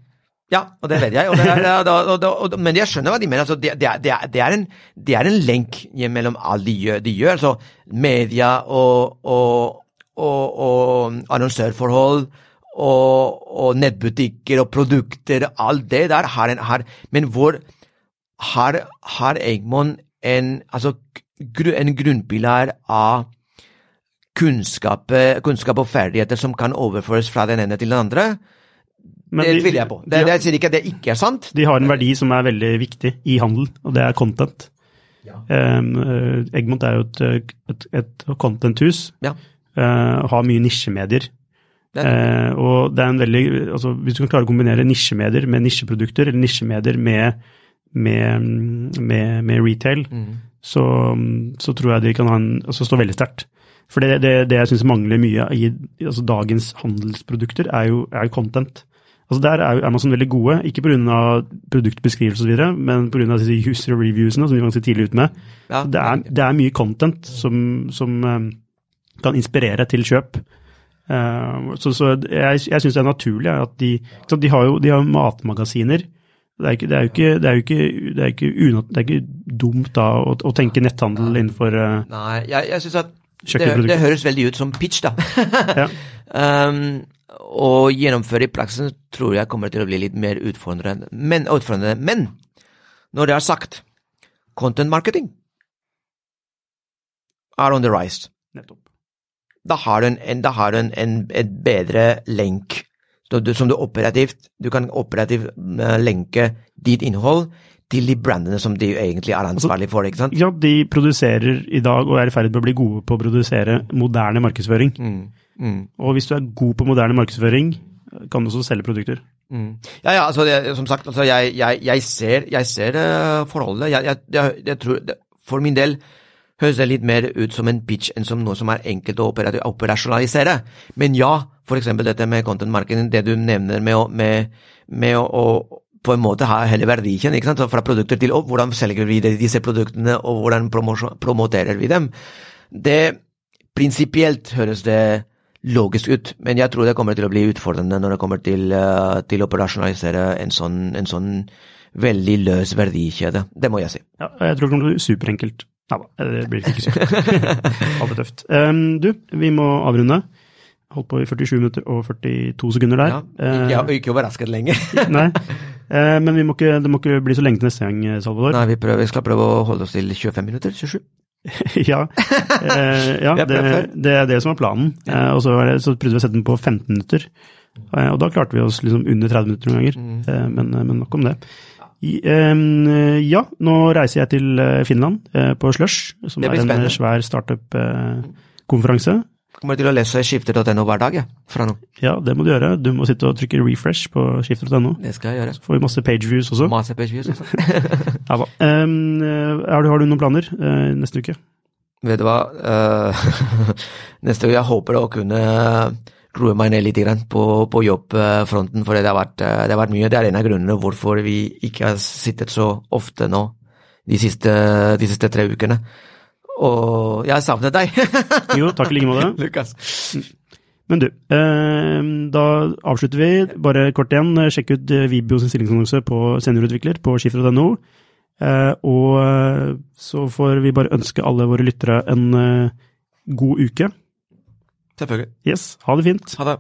Ja, 0.54 0.60
og 0.84 0.90
det 0.90 1.00
vet 1.02 1.16
jeg, 1.16 1.30
og 1.32 1.38
det 1.40 1.48
er, 1.50 1.88
og, 1.90 2.24
og, 2.24 2.60
men 2.62 2.78
jeg 2.78 2.88
skjønner 2.90 3.16
hva 3.16 3.20
de 3.22 3.30
mener. 3.30 3.42
Altså, 3.46 3.56
det, 3.58 3.72
det, 3.80 3.88
er, 3.90 4.28
det, 4.30 4.42
er 4.44 4.58
en, 4.58 4.66
det 4.94 5.16
er 5.18 5.30
en 5.30 5.40
lenk 5.48 5.80
mellom 6.14 6.36
alt 6.38 6.68
de 6.68 6.76
gjør. 6.78 7.00
De 7.02 7.14
gjør 7.18 7.32
altså 7.38 7.56
media 7.90 8.52
og, 8.62 9.80
annonsørforhold 11.34 12.28
og, 12.74 13.76
nettbutikker 13.78 14.64
og 14.64 14.72
produkter, 14.74 15.48
alt 15.62 15.90
det 15.92 16.10
der 16.10 16.28
har 16.36 16.50
en 16.50 16.58
har, 16.58 16.84
Men 17.12 17.24
hvor 17.24 17.60
har, 18.40 18.80
har 19.04 19.38
Egmont 19.42 20.00
en, 20.24 20.62
altså, 20.74 20.94
en 21.40 21.96
grunnpilar 21.96 22.74
av 22.90 23.26
kunnskap, 24.36 25.12
kunnskap 25.44 25.80
og 25.80 25.88
ferdigheter 25.88 26.36
som 26.36 26.54
kan 26.54 26.74
overføres 26.74 27.30
fra 27.30 27.46
den 27.46 27.60
ene 27.60 27.78
til 27.78 27.90
den 27.90 28.00
andre? 28.00 28.38
Men 29.34 29.46
det 29.46 29.62
tviler 29.62 29.80
jeg 29.82 29.90
på. 29.90 30.02
Det, 30.06 30.12
det, 30.12 30.28
jeg 30.30 30.42
sier 30.42 30.58
ikke 30.58 30.70
at 30.70 30.76
det 30.76 30.84
ikke 30.86 31.14
er 31.14 31.18
sant. 31.18 31.50
De 31.58 31.66
har 31.66 31.82
en 31.82 31.90
verdi 31.90 32.12
som 32.18 32.32
er 32.32 32.46
veldig 32.46 32.74
viktig 32.80 33.14
i 33.26 33.40
handel, 33.42 33.70
og 33.84 33.96
det 33.96 34.04
er 34.06 34.18
content. 34.18 34.68
Ja. 35.26 35.40
Um, 35.80 35.96
Egmont 36.54 36.84
er 36.84 37.00
jo 37.00 37.06
et, 37.08 37.54
et, 37.72 37.88
et 37.94 38.26
content-hus. 38.38 39.08
Ja. 39.26 39.34
Uh, 39.78 40.28
har 40.30 40.46
mye 40.46 40.62
nisjemedier. 40.62 41.30
Uh, 41.94 42.50
og 42.58 42.96
det 42.98 43.04
er 43.04 43.12
en 43.12 43.20
veldig, 43.22 43.42
altså 43.76 43.92
Hvis 44.02 44.16
du 44.18 44.24
kan 44.24 44.30
klare 44.32 44.48
å 44.48 44.50
kombinere 44.50 44.86
nisjemedier 44.88 45.46
med 45.46 45.62
nisjeprodukter, 45.62 46.32
eller 46.32 46.42
nisjemedier 46.42 46.98
med, 46.98 47.44
med, 47.94 48.48
med, 48.98 49.44
med 49.46 49.62
retail, 49.62 50.02
mm. 50.10 50.32
så, 50.58 50.86
så, 51.62 51.76
tror 51.78 51.96
jeg 51.96 52.06
de 52.08 52.16
kan 52.18 52.32
ha 52.32 52.40
en, 52.42 52.48
altså 52.66 52.88
stå 52.90 52.98
veldig 52.98 53.18
sterkt. 53.18 53.46
For 53.94 54.02
det, 54.02 54.24
det, 54.24 54.34
det 54.50 54.58
jeg 54.58 54.72
syns 54.72 54.88
mangler 54.90 55.22
mye 55.22 55.46
i 55.54 55.70
altså 56.02 56.26
dagens 56.26 56.72
handelsprodukter, 56.82 57.70
er 57.70 57.92
jo 57.92 58.08
er 58.10 58.32
content. 58.34 58.86
Altså 59.30 59.42
Der 59.42 59.62
er 59.64 59.86
Amazon 59.86 60.12
veldig 60.12 60.30
gode, 60.30 60.62
ikke 60.66 60.82
pga. 60.82 61.42
produktbeskrivelse 61.72 62.44
osv., 62.44 62.74
men 62.78 63.12
pga. 63.12 63.38
user 63.70 63.94
reviewsene, 63.94 64.48
som 64.48 64.56
vi 64.56 64.62
var 64.62 64.70
tidlig 64.70 65.04
ute 65.04 65.16
med. 65.16 65.30
Ja. 65.70 65.84
Det, 65.84 66.02
er, 66.02 66.16
det, 66.16 66.44
er, 66.44 66.52
mye 66.52 66.70
content 66.70 67.26
som, 67.26 67.88
som 67.92 68.24
um, 68.24 68.52
kan 69.24 69.36
inspirere 69.36 69.86
til 69.86 70.04
kjøp. 70.04 70.38
Uh, 71.10 71.74
så, 71.76 71.92
så, 71.92 72.14
jeg, 72.30 72.60
jeg 72.70 72.82
syns 72.82 72.96
det 72.96 73.02
er 73.02 73.08
naturlig 73.10 73.50
at 73.52 73.74
de 73.82 73.90
De 74.40 74.50
har 74.50 74.70
jo 74.70 74.78
de 74.80 74.94
har 74.94 75.04
matmagasiner. 75.04 76.06
Det 76.54 76.70
er, 76.70 76.76
ikke, 76.78 76.88
det, 76.88 76.98
er 76.98 77.02
ikke, 77.10 77.30
det, 77.42 77.50
er 77.50 77.54
ikke, 77.60 77.78
det, 78.16 78.22
er 78.24 78.32
ikke 78.32 78.52
unat, 78.68 78.90
det 78.90 78.98
er 78.98 79.06
ikke 79.08 79.56
dumt 79.64 79.90
da 79.96 80.06
å, 80.22 80.36
å 80.38 80.52
tenke 80.56 80.84
netthandel 80.86 81.34
innenfor 81.34 81.76
uh, 81.76 82.04
Nei, 82.12 82.44
jeg, 82.46 82.70
jeg 82.70 82.86
syns 82.86 83.00
at 83.02 83.10
det, 83.44 83.98
høres 84.00 84.24
veldig 84.24 84.46
ut 84.48 84.60
som 84.62 84.72
pitch, 84.72 85.02
da. 85.04 85.12
ja. 85.82 85.88
um, 86.70 87.02
å 87.54 87.90
gjennomføre 87.92 88.48
i 88.48 88.52
praksis 88.54 88.94
tror 89.14 89.36
jeg 89.38 89.50
kommer 89.52 89.74
til 89.74 89.84
å 89.84 89.88
bli 89.90 90.00
litt 90.06 90.16
mer 90.16 90.40
utfordrende. 90.42 91.10
Men, 91.12 91.48
utfordrende. 91.52 91.98
Men 92.00 92.28
når 93.14 93.30
det 93.30 93.36
er 93.36 93.46
sagt, 93.46 93.82
content 94.56 94.92
marketing 94.94 95.32
er 97.58 97.74
on 97.74 97.86
the 97.86 97.92
rise. 97.94 98.30
Nettopp. 98.54 98.83
Da 99.68 99.78
har 99.80 100.04
du 100.04 100.10
en, 100.12 100.42
da 100.44 100.52
har 100.52 100.74
du 100.74 100.80
en, 100.82 100.92
en 100.98 101.20
et 101.32 101.52
bedre 101.66 102.08
lenk 102.28 102.84
som 103.58 103.66
du 103.66 103.74
operativt 103.74 104.50
Du 104.62 104.70
kan 104.70 104.90
operativt 104.92 105.56
uh, 105.58 105.98
lenke 105.98 106.52
ditt 106.78 107.02
innhold 107.02 107.48
til 107.94 108.08
de 108.08 108.16
brandene 108.16 108.60
som 108.60 108.76
de 108.78 108.92
egentlig 108.98 109.34
er 109.34 109.46
ansvarlig 109.46 109.90
for. 109.90 110.04
ikke 110.04 110.18
sant? 110.18 110.34
Ja, 110.38 110.50
de 110.50 110.86
produserer 110.90 111.64
i 111.70 111.80
dag 111.80 112.08
og 112.10 112.18
er 112.20 112.30
i 112.30 112.34
ferd 112.34 112.50
med 112.50 112.62
å 112.62 112.64
bli 112.66 112.74
gode 112.74 113.04
på 113.06 113.16
å 113.16 113.22
produsere 113.22 113.84
moderne 113.94 114.42
markedsføring. 114.42 114.96
Mm. 114.98 115.20
Mm. 115.60 115.82
Og 116.00 116.16
hvis 116.18 116.26
du 116.30 116.34
er 116.36 116.48
god 116.56 116.74
på 116.80 116.88
moderne 116.90 117.14
markedsføring, 117.20 117.70
kan 118.32 118.42
du 118.42 118.50
også 118.50 118.64
selge 118.66 118.88
produkter. 118.88 119.22
Mm. 119.54 119.78
Ja, 120.04 120.16
ja, 120.16 120.26
altså 120.26 120.46
det, 120.48 120.76
som 120.76 120.88
sagt, 120.90 121.08
altså 121.08 121.28
jeg, 121.28 121.54
jeg, 121.58 121.80
jeg, 121.86 122.04
ser, 122.04 122.48
jeg 122.52 122.66
ser 122.66 122.98
uh, 122.98 123.46
forholdet. 123.48 123.92
Jeg, 123.92 124.80
tror, 124.82 125.00
For 125.48 125.62
min 125.62 125.78
del 125.78 126.00
høres 126.64 126.80
det 126.80 126.90
litt 126.90 127.06
mer 127.08 127.30
ut 127.36 127.54
som 127.56 127.70
en 127.70 127.82
pitch 127.88 128.14
enn 128.18 128.28
som 128.28 128.44
noe 128.44 128.58
som 128.60 128.72
er 128.74 128.86
enkelt 128.90 129.22
å 129.22 129.30
operasjonalisere. 129.70 130.58
Men 131.00 131.18
ja, 131.18 131.34
for 131.68 131.80
eksempel 131.80 132.08
dette 132.10 132.28
med 132.30 132.46
content 132.48 132.72
marketing, 132.74 133.12
det 133.14 133.26
du 133.28 133.36
nevner 133.40 133.84
med 133.84 134.00
å, 134.00 134.08
med, 134.10 134.54
med 134.88 135.20
å, 135.20 135.24
å 135.28 135.82
på 136.04 136.16
en 136.16 136.24
måte 136.24 136.48
ha 136.50 136.64
hele 136.68 136.88
verdikjeden, 136.90 137.38
ikke 137.38 137.52
sant? 137.52 137.64
fra 137.72 137.84
produkter 137.86 138.20
til 138.20 138.34
opp, 138.36 138.50
hvordan 138.50 138.74
selger 138.76 139.08
vi 139.08 139.22
disse 139.24 139.62
produktene, 139.64 140.18
og 140.20 140.42
hvordan 140.44 140.68
promoterer 140.74 141.80
vi 141.80 141.92
dem. 141.92 142.10
Det 142.70 143.04
Prinsipielt 143.74 144.52
høres 144.54 144.84
det 144.86 145.26
logisk 145.64 146.10
ut, 146.12 146.34
men 146.46 146.60
jeg 146.60 146.70
tror 146.70 146.86
det 146.86 146.94
kommer 146.98 147.16
til 147.18 147.26
å 147.26 147.32
bli 147.32 147.48
utfordrende 147.50 147.98
når 147.98 148.14
det 148.14 148.20
kommer 148.22 148.42
til, 148.44 148.68
uh, 148.70 149.24
til 149.26 149.42
å 149.42 149.48
operasjonalisere 149.48 150.26
en 150.44 150.54
sånn, 150.54 150.82
en 151.00 151.10
sånn, 151.10 151.30
veldig 151.94 152.36
løs 152.44 152.74
verdikjede. 152.78 153.48
Det 153.50 153.70
må 153.70 153.82
jeg 153.82 153.96
si. 153.96 154.00
Ja, 154.22 154.30
jeg 154.50 154.58
tror 154.58 154.68
det 154.68 154.72
kommer 154.74 154.86
til 154.86 154.92
å 154.92 154.94
bli 154.94 155.06
superenkelt. 155.08 155.66
Nei 155.92 156.00
da, 156.00 156.30
det 156.32 156.46
blir 156.52 156.64
ikke 156.64 156.86
sånn. 156.86 156.96
Alt 158.02 158.14
er 158.14 158.20
tøft. 158.22 158.46
Um, 158.48 158.84
du, 159.04 159.12
vi 159.36 159.50
må 159.54 159.66
avrunde. 159.88 160.22
Holdt 160.94 161.10
på 161.10 161.24
i 161.24 161.26
47 161.28 161.58
minutter 161.58 161.86
og 161.90 162.06
42 162.08 162.76
sekunder 162.78 163.02
der. 163.02 163.16
Ja, 163.16 163.20
ikke, 163.58 163.82
uh, 163.82 163.96
ikke 163.98 164.14
overrasket 164.14 164.52
lenger. 164.52 164.80
nei, 165.18 165.28
uh, 165.34 166.20
men 166.24 166.40
må 166.48 166.56
ikke, 166.56 166.78
det 166.84 166.92
må 166.92 167.02
ikke 167.02 167.20
bli 167.26 167.36
så 167.38 167.44
lenge 167.46 167.62
til 167.62 167.70
neste 167.70 167.90
gang, 167.90 168.22
Salvador. 168.24 168.56
Nei, 168.56 168.70
vi, 168.72 168.80
prøver, 168.80 169.04
vi 169.04 169.10
skal 169.12 169.26
prøve 169.26 169.50
å 169.50 169.60
holde 169.68 169.88
oss 169.88 169.98
til 169.98 170.14
25 170.14 170.50
minutter. 170.50 170.78
27. 170.78 171.04
ja, 171.92 172.06
uh, 172.08 173.10
ja 173.20 173.36
det, 173.50 173.60
det, 173.92 174.16
er 174.22 174.30
det 174.30 174.40
som 174.46 174.54
er 174.54 174.62
planen. 174.62 174.94
Uh, 175.10 175.34
og 175.34 175.44
så, 175.44 175.58
det, 175.68 175.82
så, 175.84 175.98
prøvde 175.98 176.16
vi 176.16 176.22
å 176.22 176.26
sette 176.26 176.38
den 176.38 176.48
på 176.48 176.58
15 176.58 176.88
minutter. 176.94 177.28
Eh, 177.74 178.10
og 178.10 178.20
da 178.22 178.30
klarte 178.34 178.58
vi 178.58 178.64
oss 178.64 178.82
liksom 178.86 179.06
under 179.10 179.32
30 179.32 179.50
minutter 179.50 179.72
noen 179.72 179.80
ganger. 179.82 179.98
Mm. 179.98 180.18
Eh, 180.28 180.48
men, 180.50 180.74
eh, 180.74 180.86
men, 180.86 181.00
nok 181.02 181.18
om 181.18 181.26
det. 181.28 181.36
Eh, 182.04 183.20
ja, 183.24 183.46
nå 183.64 183.76
reiser 183.96 184.24
jeg 184.24 184.34
til 184.36 184.64
Finland 184.90 185.22
på 185.60 185.72
Slush, 185.76 186.18
som 186.28 186.44
er 186.44 186.60
en 186.60 186.90
svær 186.92 187.24
startup-konferanse. 187.24 189.22
Kommer 189.64 189.78
til 189.80 189.88
å 189.88 189.94
lese 189.94 190.20
skifter.no 190.28 190.84
hver 190.84 191.00
dag, 191.00 191.14
ja, 191.16 191.22
fra 191.48 191.64
nå. 191.70 191.78
Ja, 192.04 192.18
det 192.20 192.34
må 192.36 192.44
du 192.44 192.50
gjøre. 192.52 192.74
Du 192.82 192.90
må 192.98 193.06
sitte 193.08 193.30
og 193.30 193.38
trykke 193.40 193.62
refresh 193.62 194.10
på 194.12 194.26
skifter.no. 194.44 194.96
Det 195.00 195.14
skal 195.16 195.32
jeg 195.32 195.40
gjøre. 195.40 195.54
Så 195.56 195.64
får 195.64 195.78
vi 195.78 195.82
masse 195.86 196.04
pageviews 196.04 196.50
også. 196.52 196.68
Masse 196.72 196.96
pageviews 196.98 197.30
også. 197.32 197.46
ja, 198.30 198.36
um, 198.36 199.22
har, 199.22 199.86
du, 199.86 199.88
har, 199.88 200.02
du, 200.02 200.08
noen 200.10 200.20
planer 200.20 200.50
uh, 200.58 200.90
neste 200.98 201.24
uke? 201.24 201.38
Vet 202.04 202.20
du 202.20 202.26
hva, 202.28 202.40
uh, 202.60 203.24
neste 204.28 204.50
uke 204.50 204.58
jeg 204.58 204.68
håper 204.68 205.00
å 205.00 205.06
kunne 205.14 205.40
roe 206.40 206.56
meg 206.58 206.72
ned 206.74 206.86
litt 206.86 207.00
på, 207.30 207.44
på 207.70 207.84
jobbfronten, 207.86 208.86
for 208.86 208.98
det 208.98 209.06
har, 209.06 209.18
vært, 209.18 209.38
det 209.38 209.70
har 209.70 209.80
vært 209.80 209.94
mye. 209.94 210.10
Det 210.10 210.20
er 210.20 210.30
en 210.30 210.40
av 210.40 210.46
grunnene 210.48 210.78
hvorfor 210.82 211.22
vi 211.26 211.38
ikke 211.68 211.92
har 211.92 212.00
sittet 212.02 212.54
så 212.54 212.72
ofte 212.94 213.30
nå 213.30 213.46
de 214.10 214.20
siste, 214.20 214.54
de 215.00 215.10
siste 215.10 215.30
tre 215.32 215.46
ukene. 215.48 215.80
Og 216.64 217.26
jeg 217.28 217.46
savnet 217.46 217.74
deg. 217.74 217.94
jo, 218.60 218.72
takk 218.76 218.92
i 218.92 218.98
like 218.98 219.10
måte. 219.10 219.30
Lukas. 219.42 219.74
Men 220.92 221.02
du, 221.02 221.08
eh, 221.10 222.00
da 222.34 222.46
avslutter 222.92 223.22
vi. 223.22 223.32
Bare 223.64 223.92
kort 223.96 224.14
igjen, 224.14 224.36
sjekk 224.54 224.76
ut 224.76 224.96
Vibio 225.12 225.40
sin 225.42 225.54
stillingsannonse 225.54 226.04
på 226.06 226.38
seniorutvikler 226.44 227.02
på 227.04 227.18
skifra.no. 227.22 227.68
Eh, 228.44 228.72
og 228.90 229.80
så 229.96 230.28
får 230.34 230.64
vi 230.66 230.76
bare 230.76 230.94
ønske 230.98 231.26
alle 231.26 231.48
våre 231.50 231.66
lyttere 231.66 232.04
en 232.12 232.26
god 233.40 233.62
uke. 233.64 233.94
Selvfølgelig. 235.00 235.32
Yes, 235.48 235.78
ha 235.86 235.96
det 235.96 236.04
fint. 236.04 236.36
Ha 236.38 236.44
det. 236.52 236.60